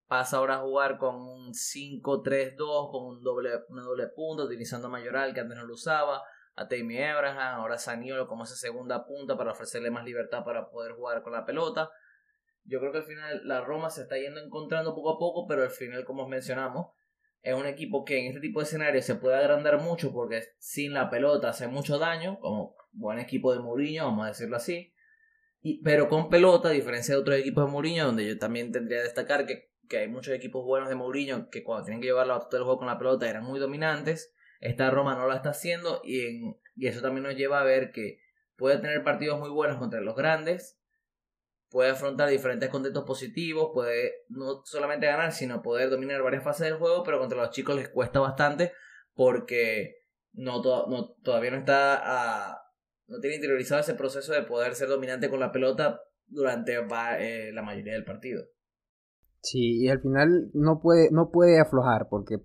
pasa 0.08 0.38
ahora 0.38 0.56
a 0.56 0.60
jugar 0.60 0.98
con 0.98 1.16
un 1.16 1.54
5-3-2, 1.54 2.92
con 2.92 3.06
un 3.06 3.24
doble, 3.24 3.52
una 3.70 3.84
doble 3.84 4.08
punta, 4.08 4.44
utilizando 4.44 4.88
a 4.88 4.92
Mayoral, 4.92 5.34
que 5.34 5.40
antes 5.40 5.58
no 5.58 5.66
lo 5.66 5.74
usaba, 5.74 6.22
a 6.56 6.68
Tammy 6.68 7.02
Abraham, 7.02 7.60
ahora 7.60 7.78
Saniolo 7.78 8.28
como 8.28 8.44
esa 8.44 8.56
segunda 8.56 9.06
punta 9.06 9.38
para 9.38 9.52
ofrecerle 9.52 9.92
más 9.92 10.06
libertad 10.06 10.44
para 10.44 10.70
poder 10.70 10.94
jugar 10.94 11.22
con 11.22 11.34
la 11.34 11.46
pelota. 11.46 11.90
Yo 12.64 12.80
creo 12.80 12.92
que 12.92 13.00
al 13.00 13.04
final 13.04 13.42
la 13.46 13.62
Roma 13.62 13.90
se 13.90 14.04
está 14.04 14.18
yendo 14.18 14.40
encontrando 14.40 14.96
poco 14.96 15.12
a 15.12 15.20
poco, 15.20 15.46
pero 15.48 15.64
al 15.64 15.70
final, 15.70 16.04
como 16.06 16.24
os 16.24 16.30
mencionamos, 16.30 16.88
es 17.46 17.56
un 17.56 17.66
equipo 17.66 18.04
que 18.04 18.20
en 18.20 18.28
este 18.28 18.42
tipo 18.42 18.60
de 18.60 18.66
escenarios 18.66 19.06
se 19.06 19.16
puede 19.16 19.38
agrandar 19.38 19.80
mucho 19.80 20.12
porque 20.12 20.44
sin 20.60 20.94
la 20.94 21.10
pelota 21.10 21.50
hace 21.50 21.68
mucho 21.68 21.98
daño, 21.98 22.40
como 22.40 22.76
buen 22.92 23.20
equipo 23.20 23.54
de 23.54 23.60
Mourinho, 23.60 24.06
vamos 24.06 24.26
a 24.26 24.30
decirlo 24.30 24.58
así. 24.58 24.94
Y, 25.62 25.82
pero 25.82 26.10
con 26.10 26.30
pelota, 26.30 26.70
a 26.70 26.72
diferencia 26.72 27.16
de 27.16 27.22
otros 27.22 27.38
equipos 27.38 27.66
de 27.66 27.72
Mourinho, 27.72 28.06
donde 28.06 28.28
yo 28.28 28.38
también 28.38 28.72
tendría 28.72 29.00
que 29.00 29.04
destacar 29.04 29.46
que 29.46 29.76
que 29.88 30.00
hay 30.00 30.08
muchos 30.08 30.34
equipos 30.34 30.66
buenos 30.66 30.90
de 30.90 30.96
Mourinho 30.96 31.50
que 31.50 31.64
cuando 31.64 31.86
tienen 31.86 32.02
que 32.02 32.08
llevar 32.08 32.28
la 32.28 32.40
del 32.52 32.64
juego 32.64 32.78
con 32.78 32.88
la 32.88 32.98
pelota 32.98 33.30
eran 33.30 33.44
muy 33.44 33.60
dominantes. 33.60 34.34
Esta 34.60 34.90
Roma 34.90 35.16
no 35.16 35.28
la 35.28 35.36
está 35.36 35.50
haciendo 35.50 36.02
y, 36.04 36.56
y 36.76 36.88
eso 36.88 37.02
también 37.02 37.24
nos 37.24 37.36
lleva 37.36 37.62
a 37.62 37.64
ver 37.64 37.92
que 37.92 38.20
puede 38.56 38.78
tener 38.78 39.04
partidos 39.04 39.40
muy 39.40 39.50
buenos 39.50 39.78
contra 39.78 40.02
los 40.02 40.16
grandes, 40.16 40.80
puede 41.76 41.90
afrontar 41.90 42.30
diferentes 42.30 42.70
contextos 42.70 43.04
positivos, 43.04 43.72
puede 43.74 44.14
no 44.30 44.62
solamente 44.64 45.08
ganar, 45.08 45.34
sino 45.34 45.62
poder 45.62 45.90
dominar 45.90 46.22
varias 46.22 46.42
fases 46.42 46.68
del 46.68 46.78
juego, 46.78 47.04
pero 47.04 47.20
contra 47.20 47.38
los 47.38 47.50
chicos 47.50 47.76
les 47.76 47.90
cuesta 47.90 48.22
bastante 48.22 48.72
porque 49.14 49.98
no, 50.32 50.64
no 50.64 51.16
todavía 51.22 51.52
no 51.52 51.58
está 51.58 52.00
a, 52.02 52.62
no 53.08 53.20
tiene 53.20 53.36
interiorizado 53.36 53.82
ese 53.82 53.94
proceso 53.94 54.32
de 54.32 54.44
poder 54.44 54.74
ser 54.74 54.88
dominante 54.88 55.30
con 55.30 55.42
la 55.42 55.52
pelota 55.52 56.00
durante 56.28 56.76
eh, 56.76 57.52
la 57.52 57.62
mayoría 57.62 57.92
del 57.92 58.06
partido. 58.06 58.46
Sí, 59.42 59.82
y 59.84 59.90
al 59.90 60.00
final 60.00 60.52
no 60.54 60.80
puede, 60.80 61.10
no 61.12 61.30
puede 61.30 61.60
aflojar 61.60 62.08
porque 62.10 62.38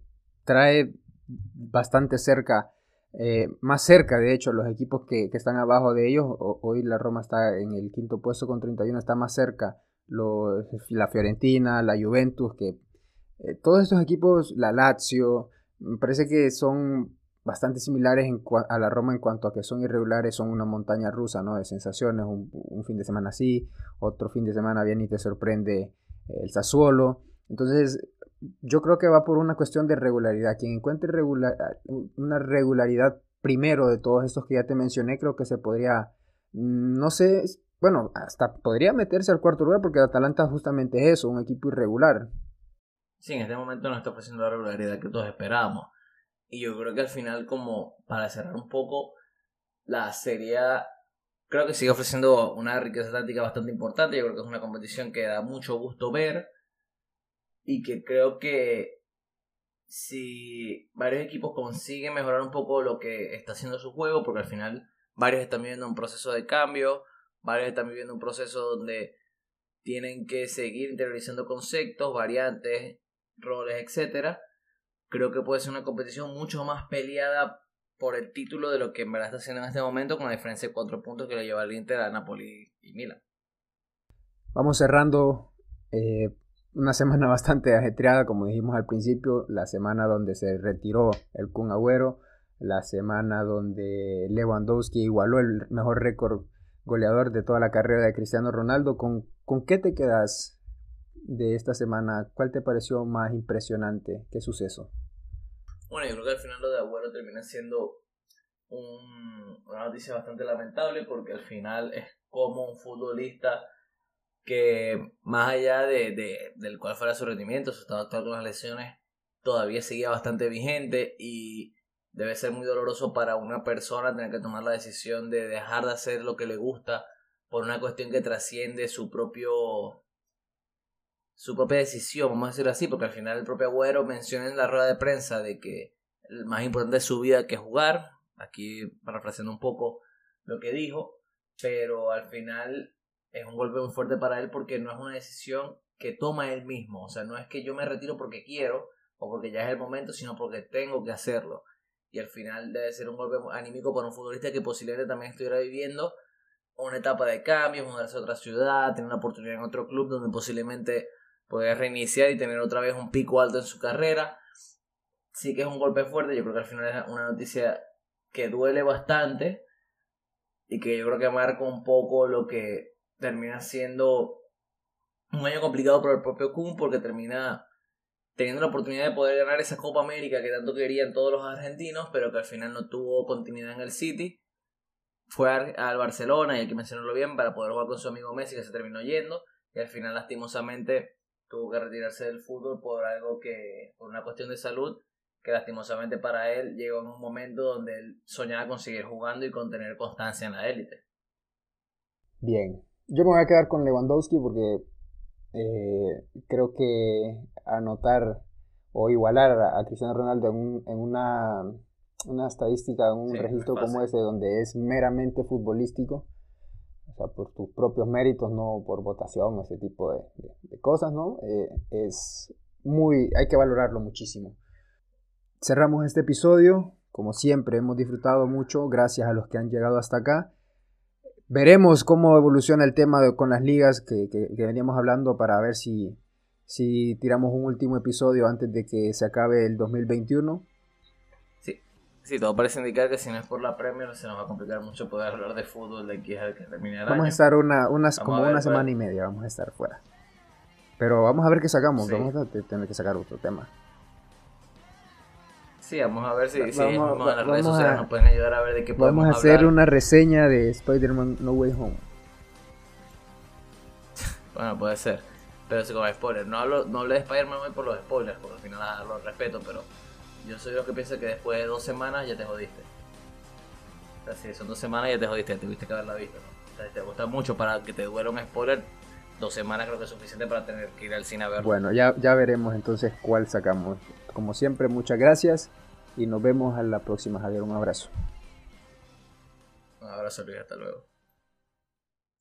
trae 0.42 0.92
bastante 1.28 2.18
cerca, 2.18 2.72
eh, 3.12 3.48
más 3.60 3.82
cerca 3.82 4.18
de 4.18 4.32
hecho 4.32 4.52
los 4.52 4.68
equipos 4.68 5.06
que, 5.06 5.30
están 5.32 5.56
abajo 5.56 5.94
de 5.94 6.08
ellos. 6.08 6.26
hoy 6.38 6.82
la 6.82 6.98
Roma 6.98 7.20
está 7.20 7.58
en 7.58 7.72
el 7.72 7.90
quinto 7.92 8.20
puesto 8.20 8.46
con 8.46 8.60
31, 8.60 8.98
está 8.98 9.14
más 9.14 9.34
cerca 9.34 9.78
la 10.88 11.08
Fiorentina, 11.08 11.82
la 11.82 11.94
Juventus, 12.00 12.54
que 12.56 12.80
eh, 13.38 13.54
todos 13.62 13.82
estos 13.82 14.02
equipos, 14.02 14.52
la 14.56 14.72
Lazio, 14.72 15.50
me 15.78 15.98
parece 15.98 16.26
que 16.26 16.50
son 16.50 17.16
bastante 17.44 17.80
similares 17.80 18.30
a 18.68 18.78
la 18.78 18.90
Roma 18.90 19.14
en 19.14 19.20
cuanto 19.20 19.48
a 19.48 19.52
que 19.52 19.62
son 19.62 19.82
irregulares, 19.82 20.34
son 20.34 20.50
una 20.50 20.64
montaña 20.64 21.10
rusa, 21.10 21.42
¿no? 21.42 21.56
De 21.56 21.64
sensaciones, 21.64 22.26
un, 22.26 22.50
un 22.52 22.84
fin 22.84 22.98
de 22.98 23.04
semana 23.04 23.30
así, 23.30 23.68
otro 23.98 24.28
fin 24.28 24.44
de 24.44 24.52
semana 24.52 24.82
bien 24.84 25.00
y 25.00 25.08
te 25.08 25.18
sorprende 25.18 25.94
el 26.28 26.50
Sassuolo. 26.50 27.22
Entonces, 27.48 27.98
yo 28.60 28.82
creo 28.82 28.98
que 28.98 29.08
va 29.08 29.24
por 29.24 29.38
una 29.38 29.54
cuestión 29.54 29.86
de 29.86 29.96
regularidad. 29.96 30.56
Quien 30.58 30.74
encuentre 30.74 31.22
una 31.22 32.38
regularidad 32.38 33.20
primero 33.40 33.88
de 33.88 33.98
todos 33.98 34.24
estos 34.24 34.46
que 34.46 34.54
ya 34.54 34.64
te 34.64 34.74
mencioné, 34.74 35.18
creo 35.18 35.36
que 35.36 35.44
se 35.44 35.58
podría, 35.58 36.12
no 36.52 37.10
sé, 37.10 37.44
bueno, 37.80 38.12
hasta 38.14 38.54
podría 38.54 38.92
meterse 38.92 39.32
al 39.32 39.40
cuarto 39.40 39.64
lugar 39.64 39.80
porque 39.80 40.00
Atalanta 40.00 40.46
justamente 40.46 40.98
es 40.98 41.18
eso, 41.18 41.28
un 41.28 41.40
equipo 41.40 41.68
irregular. 41.68 42.28
Sí, 43.18 43.34
en 43.34 43.42
este 43.42 43.56
momento 43.56 43.88
no 43.90 43.96
está 43.96 44.10
ofreciendo 44.10 44.42
la 44.42 44.50
regularidad 44.50 44.98
que 44.98 45.08
todos 45.08 45.26
esperábamos. 45.26 45.88
Y 46.48 46.62
yo 46.62 46.78
creo 46.78 46.94
que 46.94 47.02
al 47.02 47.08
final, 47.08 47.46
como 47.46 47.96
para 48.06 48.28
cerrar 48.28 48.54
un 48.54 48.68
poco, 48.68 49.12
la 49.84 50.12
Serie 50.12 50.58
creo 51.48 51.66
que 51.66 51.74
sigue 51.74 51.90
ofreciendo 51.90 52.54
una 52.54 52.80
riqueza 52.80 53.12
táctica 53.12 53.42
bastante 53.42 53.72
importante. 53.72 54.16
Yo 54.16 54.24
creo 54.24 54.36
que 54.36 54.42
es 54.42 54.48
una 54.48 54.60
competición 54.60 55.12
que 55.12 55.26
da 55.26 55.42
mucho 55.42 55.78
gusto 55.78 56.10
ver. 56.10 56.48
Y 57.72 57.82
que 57.82 58.02
creo 58.02 58.40
que 58.40 59.00
si 59.86 60.90
varios 60.92 61.22
equipos 61.22 61.52
consiguen 61.54 62.14
mejorar 62.14 62.42
un 62.42 62.50
poco 62.50 62.82
lo 62.82 62.98
que 62.98 63.36
está 63.36 63.52
haciendo 63.52 63.78
su 63.78 63.92
juego, 63.92 64.24
porque 64.24 64.40
al 64.40 64.48
final 64.48 64.90
varios 65.14 65.40
están 65.40 65.62
viviendo 65.62 65.86
un 65.86 65.94
proceso 65.94 66.32
de 66.32 66.46
cambio, 66.46 67.04
varios 67.42 67.68
están 67.68 67.86
viviendo 67.86 68.12
un 68.12 68.18
proceso 68.18 68.74
donde 68.74 69.14
tienen 69.84 70.26
que 70.26 70.48
seguir 70.48 70.90
interiorizando 70.90 71.46
conceptos, 71.46 72.12
variantes, 72.12 72.98
roles, 73.36 73.80
etcétera. 73.80 74.40
Creo 75.08 75.30
que 75.30 75.42
puede 75.42 75.60
ser 75.60 75.70
una 75.70 75.84
competición 75.84 76.34
mucho 76.34 76.64
más 76.64 76.88
peleada 76.90 77.60
por 77.98 78.16
el 78.16 78.32
título 78.32 78.70
de 78.70 78.80
lo 78.80 78.92
que 78.92 79.02
en 79.02 79.12
verdad 79.12 79.28
está 79.28 79.36
haciendo 79.36 79.62
en 79.62 79.68
este 79.68 79.80
momento, 79.80 80.16
con 80.16 80.26
la 80.26 80.32
diferencia 80.32 80.66
de 80.66 80.74
cuatro 80.74 81.04
puntos 81.04 81.28
que 81.28 81.36
le 81.36 81.44
lleva 81.44 81.62
el 81.62 81.70
Inter 81.70 82.00
a 82.00 82.10
Napoli 82.10 82.72
y 82.80 82.94
Milan. 82.94 83.22
Vamos 84.54 84.78
cerrando 84.78 85.52
eh, 85.92 86.34
una 86.74 86.92
semana 86.92 87.26
bastante 87.28 87.76
ajetreada, 87.76 88.26
como 88.26 88.46
dijimos 88.46 88.76
al 88.76 88.86
principio, 88.86 89.46
la 89.48 89.66
semana 89.66 90.06
donde 90.06 90.34
se 90.34 90.58
retiró 90.58 91.10
el 91.34 91.50
Kun 91.50 91.70
Agüero, 91.70 92.20
la 92.58 92.82
semana 92.82 93.42
donde 93.42 94.28
Lewandowski 94.30 95.04
igualó 95.04 95.38
el 95.40 95.66
mejor 95.70 96.02
récord 96.02 96.44
goleador 96.84 97.32
de 97.32 97.42
toda 97.42 97.60
la 97.60 97.70
carrera 97.70 98.04
de 98.04 98.12
Cristiano 98.12 98.50
Ronaldo. 98.50 98.96
¿Con, 98.96 99.26
¿Con 99.44 99.64
qué 99.64 99.78
te 99.78 99.94
quedas 99.94 100.60
de 101.14 101.54
esta 101.54 101.72
semana? 101.74 102.28
¿Cuál 102.34 102.50
te 102.52 102.60
pareció 102.60 103.04
más 103.04 103.32
impresionante? 103.32 104.26
¿Qué 104.30 104.40
suceso? 104.40 104.90
Bueno, 105.88 106.08
yo 106.08 106.14
creo 106.14 106.24
que 106.24 106.32
al 106.32 106.38
final 106.38 106.60
lo 106.60 106.70
de 106.70 106.78
Agüero 106.78 107.10
termina 107.10 107.42
siendo 107.42 107.96
una 108.68 109.86
noticia 109.86 110.14
bastante 110.14 110.44
lamentable 110.44 111.04
porque 111.04 111.32
al 111.32 111.40
final 111.40 111.92
es 111.92 112.04
como 112.28 112.70
un 112.70 112.78
futbolista 112.78 113.60
que 114.44 115.12
más 115.22 115.50
allá 115.50 115.82
de, 115.82 116.12
de, 116.12 116.52
del 116.56 116.78
cual 116.78 116.96
fuera 116.96 117.14
su 117.14 117.24
rendimiento, 117.24 117.72
su 117.72 117.82
estado 117.82 118.00
actual 118.00 118.24
con 118.24 118.32
las 118.32 118.44
lesiones, 118.44 118.98
todavía 119.42 119.82
seguía 119.82 120.10
bastante 120.10 120.48
vigente 120.48 121.16
y 121.18 121.74
debe 122.12 122.34
ser 122.34 122.52
muy 122.52 122.66
doloroso 122.66 123.12
para 123.12 123.36
una 123.36 123.64
persona 123.64 124.14
tener 124.14 124.30
que 124.30 124.40
tomar 124.40 124.62
la 124.62 124.72
decisión 124.72 125.30
de 125.30 125.48
dejar 125.48 125.84
de 125.84 125.92
hacer 125.92 126.22
lo 126.22 126.36
que 126.36 126.46
le 126.46 126.56
gusta 126.56 127.06
por 127.48 127.64
una 127.64 127.80
cuestión 127.80 128.10
que 128.10 128.20
trasciende 128.20 128.88
su 128.88 129.10
propio 129.10 130.04
su 131.34 131.56
propia 131.56 131.78
decisión, 131.78 132.28
vamos 132.28 132.48
a 132.48 132.50
decirlo 132.50 132.70
así, 132.70 132.86
porque 132.86 133.06
al 133.06 133.12
final 133.12 133.38
el 133.38 133.44
propio 133.44 133.68
Agüero 133.68 134.04
menciona 134.04 134.46
en 134.46 134.58
la 134.58 134.66
rueda 134.66 134.86
de 134.86 134.96
prensa 134.96 135.42
de 135.42 135.58
que 135.58 135.96
el 136.24 136.44
más 136.44 136.62
importante 136.64 136.96
de 136.96 137.00
su 137.00 137.18
vida 137.20 137.46
que 137.46 137.56
jugar, 137.56 138.10
aquí 138.36 138.86
parafraseando 139.04 139.50
un 139.50 139.58
poco 139.58 140.02
lo 140.44 140.60
que 140.60 140.70
dijo, 140.72 141.22
pero 141.60 142.12
al 142.12 142.28
final 142.28 142.94
es 143.32 143.46
un 143.46 143.56
golpe 143.56 143.80
muy 143.80 143.90
fuerte 143.90 144.16
para 144.16 144.40
él 144.40 144.50
porque 144.50 144.78
no 144.78 144.92
es 144.92 144.98
una 144.98 145.14
decisión 145.14 145.76
que 145.98 146.12
toma 146.12 146.52
él 146.52 146.64
mismo, 146.64 147.04
o 147.04 147.08
sea, 147.08 147.24
no 147.24 147.36
es 147.36 147.46
que 147.46 147.62
yo 147.62 147.74
me 147.74 147.84
retiro 147.84 148.16
porque 148.16 148.42
quiero 148.42 148.88
o 149.18 149.30
porque 149.30 149.50
ya 149.50 149.64
es 149.64 149.70
el 149.70 149.78
momento, 149.78 150.12
sino 150.12 150.34
porque 150.34 150.62
tengo 150.62 151.04
que 151.04 151.12
hacerlo. 151.12 151.64
Y 152.10 152.18
al 152.18 152.28
final 152.28 152.72
debe 152.72 152.92
ser 152.92 153.08
un 153.08 153.16
golpe 153.16 153.36
anímico 153.52 153.94
para 153.94 154.08
un 154.08 154.14
futbolista 154.14 154.50
que 154.50 154.62
posiblemente 154.62 155.06
también 155.06 155.30
estuviera 155.30 155.58
viviendo 155.58 156.12
una 156.76 156.96
etapa 156.96 157.26
de 157.26 157.42
cambio, 157.42 157.84
mudarse 157.84 158.16
a 158.16 158.20
otra 158.20 158.34
ciudad, 158.34 158.94
tener 158.94 159.06
una 159.06 159.16
oportunidad 159.16 159.56
en 159.56 159.62
otro 159.62 159.86
club 159.86 160.08
donde 160.08 160.32
posiblemente 160.32 161.08
pueda 161.46 161.74
reiniciar 161.74 162.30
y 162.30 162.38
tener 162.38 162.58
otra 162.58 162.80
vez 162.80 162.94
un 162.94 163.10
pico 163.10 163.40
alto 163.40 163.58
en 163.58 163.64
su 163.64 163.78
carrera. 163.78 164.38
Sí 165.34 165.54
que 165.54 165.62
es 165.62 165.66
un 165.66 165.78
golpe 165.78 166.04
fuerte, 166.04 166.34
yo 166.34 166.42
creo 166.42 166.54
que 166.54 166.60
al 166.60 166.66
final 166.66 166.86
es 166.86 167.12
una 167.12 167.30
noticia 167.30 167.82
que 168.32 168.48
duele 168.48 168.82
bastante 168.82 169.66
y 170.68 170.80
que 170.80 170.96
yo 170.96 171.06
creo 171.06 171.18
que 171.18 171.30
marca 171.30 171.62
un 171.64 171.84
poco 171.84 172.26
lo 172.26 172.46
que 172.46 172.94
termina 173.20 173.60
siendo 173.60 174.40
un 175.32 175.46
año 175.46 175.60
complicado 175.60 176.02
para 176.02 176.14
el 176.14 176.22
propio 176.22 176.52
Kun 176.52 176.76
porque 176.76 176.98
termina 176.98 177.66
teniendo 178.34 178.62
la 178.62 178.68
oportunidad 178.68 179.08
de 179.08 179.14
poder 179.14 179.38
ganar 179.44 179.60
esa 179.60 179.76
Copa 179.76 180.02
América 180.02 180.42
que 180.42 180.50
tanto 180.50 180.74
querían 180.74 181.12
todos 181.12 181.30
los 181.32 181.44
argentinos, 181.44 182.08
pero 182.12 182.32
que 182.32 182.38
al 182.38 182.44
final 182.44 182.72
no 182.72 182.88
tuvo 182.88 183.26
continuidad 183.26 183.74
en 183.74 183.82
el 183.82 183.92
City. 183.92 184.42
Fue 185.28 185.50
al 185.50 185.98
Barcelona, 185.98 186.56
y 186.56 186.60
hay 186.60 186.68
que 186.68 186.74
mencionarlo 186.74 187.14
bien, 187.14 187.36
para 187.36 187.54
poder 187.54 187.72
jugar 187.72 187.86
con 187.86 187.98
su 187.98 188.08
amigo 188.08 188.34
Messi, 188.34 188.56
que 188.56 188.64
se 188.64 188.72
terminó 188.72 189.00
yendo, 189.00 189.44
y 189.74 189.80
al 189.80 189.86
final 189.86 190.14
lastimosamente 190.14 191.18
tuvo 191.48 191.70
que 191.70 191.80
retirarse 191.80 192.24
del 192.24 192.40
fútbol 192.40 192.80
por 192.80 193.04
algo 193.04 193.38
que, 193.38 193.94
por 193.98 194.08
una 194.08 194.24
cuestión 194.24 194.48
de 194.48 194.56
salud, 194.56 195.02
que 195.42 195.52
lastimosamente 195.52 196.18
para 196.18 196.52
él 196.52 196.76
llegó 196.76 197.00
en 197.00 197.08
un 197.08 197.20
momento 197.20 197.62
donde 197.62 197.98
él 197.98 198.22
soñaba 198.24 198.66
con 198.66 198.78
seguir 198.78 199.04
jugando 199.04 199.46
y 199.46 199.50
con 199.50 199.70
tener 199.70 199.96
constancia 199.96 200.46
en 200.46 200.52
la 200.52 200.68
élite. 200.68 201.04
Bien, 202.40 202.82
yo 203.10 203.24
me 203.24 203.30
voy 203.30 203.42
a 203.42 203.46
quedar 203.46 203.68
con 203.68 203.84
Lewandowski 203.84 204.38
porque 204.38 204.84
eh, 205.52 206.24
creo 206.48 206.74
que 206.74 207.40
anotar 207.66 208.42
o 208.92 209.10
igualar 209.10 209.52
a, 209.60 209.84
Cristiano 209.84 210.14
Ronaldo 210.14 210.48
en, 210.48 210.98
una, 210.98 211.62
una, 212.26 212.46
estadística, 212.46 213.08
en 213.08 213.18
un 213.18 213.34
registro 213.36 213.74
como 213.74 214.02
ese, 214.02 214.16
donde 214.18 214.62
es 214.62 214.74
meramente 214.76 215.44
futbolístico, 215.44 216.26
o 217.08 217.14
sea, 217.14 217.28
por 217.28 217.52
tus 217.52 217.70
propios 217.70 218.06
méritos, 218.08 218.50
no 218.50 218.82
por 218.86 219.02
votación, 219.02 219.60
ese 219.60 219.76
tipo 219.78 220.12
de, 220.12 220.80
cosas, 220.80 221.12
¿no? 221.12 221.38
Eh, 221.42 221.68
es 221.90 222.52
muy, 222.82 223.30
hay 223.36 223.46
que 223.48 223.56
valorarlo 223.56 224.00
muchísimo. 224.00 224.56
Cerramos 225.62 226.04
este 226.04 226.20
episodio, 226.20 226.94
como 227.12 227.32
siempre, 227.32 227.78
hemos 227.78 227.96
disfrutado 227.96 228.46
mucho, 228.46 228.88
gracias 228.88 229.28
a 229.28 229.32
los 229.32 229.48
que 229.48 229.58
han 229.58 229.68
llegado 229.68 229.98
hasta 229.98 230.18
acá. 230.18 230.52
Veremos 231.52 232.04
cómo 232.04 232.36
evoluciona 232.36 232.84
el 232.84 232.94
tema 232.94 233.18
con 233.34 233.50
las 233.50 233.60
ligas 233.60 234.00
que, 234.00 234.28
que, 234.30 234.64
veníamos 234.64 234.96
hablando 234.96 235.36
para 235.36 235.60
ver 235.60 235.74
si, 235.74 236.16
si 236.64 237.16
tiramos 237.16 237.50
un 237.52 237.64
último 237.64 237.96
episodio 237.96 238.46
antes 238.46 238.72
de 238.72 238.86
que 238.86 239.12
se 239.12 239.26
acabe 239.26 239.66
el 239.66 239.76
2021. 239.76 240.64
Sí, 241.58 241.80
sí, 242.22 242.38
todo 242.38 242.54
parece 242.54 242.78
indicar 242.78 243.10
que 243.10 243.18
si 243.18 243.30
no 243.30 243.38
es 243.38 243.46
por 243.48 243.60
la 243.60 243.76
Premier 243.76 244.14
se 244.14 244.28
nos 244.28 244.38
va 244.38 244.42
a 244.42 244.46
complicar 244.46 244.80
mucho 244.80 245.08
poder 245.08 245.32
hablar 245.32 245.54
de 245.54 245.64
fútbol 245.64 246.06
de 246.06 246.18
aquí 246.18 246.36
a 246.36 246.54
que 246.54 246.62
termine 246.66 247.04
Vamos 247.04 247.26
a 247.26 247.28
estar 247.28 247.52
una, 247.54 247.88
unas, 247.88 248.20
como 248.20 248.40
una 248.40 248.62
semana 248.62 248.88
y 248.88 248.94
media, 248.94 249.24
vamos 249.24 249.42
a 249.42 249.48
estar 249.48 249.72
fuera. 249.72 250.00
Pero 251.00 251.24
vamos 251.24 251.44
a 251.44 251.50
ver 251.50 251.58
qué 251.60 251.68
sacamos, 251.68 252.08
vamos 252.08 252.36
a 252.36 252.44
tener 252.46 252.86
que 252.86 252.94
sacar 252.94 253.16
otro 253.16 253.38
tema. 253.38 253.68
Sí, 255.90 256.00
vamos 256.00 256.24
a 256.24 256.34
ver 256.34 256.48
si, 256.48 256.60
vamos, 256.60 257.28
a 257.28 257.34
las 257.34 257.44
redes 257.44 257.66
sociales 257.66 257.96
nos 257.96 258.06
pueden 258.06 258.24
ayudar 258.24 258.54
a 258.54 258.60
ver 258.60 258.74
de 258.76 258.84
qué 258.84 258.94
podemos 258.94 259.24
Vamos 259.24 259.34
a 259.34 259.38
hacer 259.40 259.66
una 259.66 259.84
reseña 259.86 260.46
de 260.46 260.70
Spider-Man 260.70 261.38
No 261.40 261.50
Way 261.50 261.72
Home. 261.72 261.96
bueno, 264.54 264.78
puede 264.78 264.96
ser. 264.96 265.18
Pero 265.68 265.84
si 265.84 265.92
como 265.92 266.06
spoiler. 266.06 266.46
No 266.46 266.58
hablo, 266.58 266.84
no 266.84 267.00
hablé 267.00 267.14
de 267.14 267.20
Spider-Man 267.22 267.58
hoy 267.66 267.72
por 267.72 267.86
los 267.86 267.98
spoilers, 267.98 268.38
porque 268.38 268.54
al 268.54 268.62
final 268.62 269.08
lo 269.08 269.18
respeto, 269.18 269.60
pero 269.66 269.82
yo 270.46 270.60
soy 270.60 270.74
lo 270.74 270.86
que 270.86 270.92
piensa 270.92 271.18
que 271.18 271.26
después 271.26 271.58
de 271.58 271.66
dos 271.66 271.82
semanas 271.82 272.24
ya 272.28 272.36
te 272.36 272.44
jodiste. 272.44 272.82
O 274.22 274.24
sea, 274.26 274.34
si 274.36 274.54
son 274.54 274.68
dos 274.68 274.78
semanas 274.78 275.10
ya 275.10 275.18
te 275.18 275.26
jodiste, 275.26 275.56
tuviste 275.56 275.88
que 275.88 275.92
haberla 275.92 276.14
visto, 276.14 276.38
¿no? 276.38 276.72
O 276.72 276.76
sea, 276.76 276.86
si 276.86 276.94
te 276.94 277.00
gusta 277.00 277.26
mucho 277.26 277.56
para 277.56 277.82
que 277.82 277.92
te 277.92 278.04
duela 278.04 278.30
un 278.30 278.38
spoiler, 278.38 278.80
dos 279.40 279.52
semanas 279.52 279.88
creo 279.88 279.98
que 279.98 280.04
es 280.04 280.10
suficiente 280.10 280.46
para 280.46 280.64
tener 280.64 280.90
que 280.90 281.06
ir 281.06 281.14
al 281.14 281.24
cine 281.24 281.42
a 281.42 281.48
verlo. 281.48 281.64
Bueno, 281.64 281.90
ya, 281.90 282.14
ya 282.16 282.36
veremos 282.36 282.76
entonces 282.76 283.12
cuál 283.20 283.48
sacamos. 283.48 283.98
Como 284.32 284.54
siempre, 284.54 284.86
muchas 284.86 285.18
gracias 285.18 285.68
y 286.16 286.26
nos 286.26 286.42
vemos 286.42 286.78
a 286.78 286.82
la 286.82 287.00
próxima, 287.00 287.40
Javier. 287.40 287.62
Un 287.62 287.72
abrazo. 287.72 288.08
Un 290.00 290.08
abrazo, 290.08 290.44
Luis. 290.44 290.58
Hasta 290.58 290.76
luego. 290.76 291.09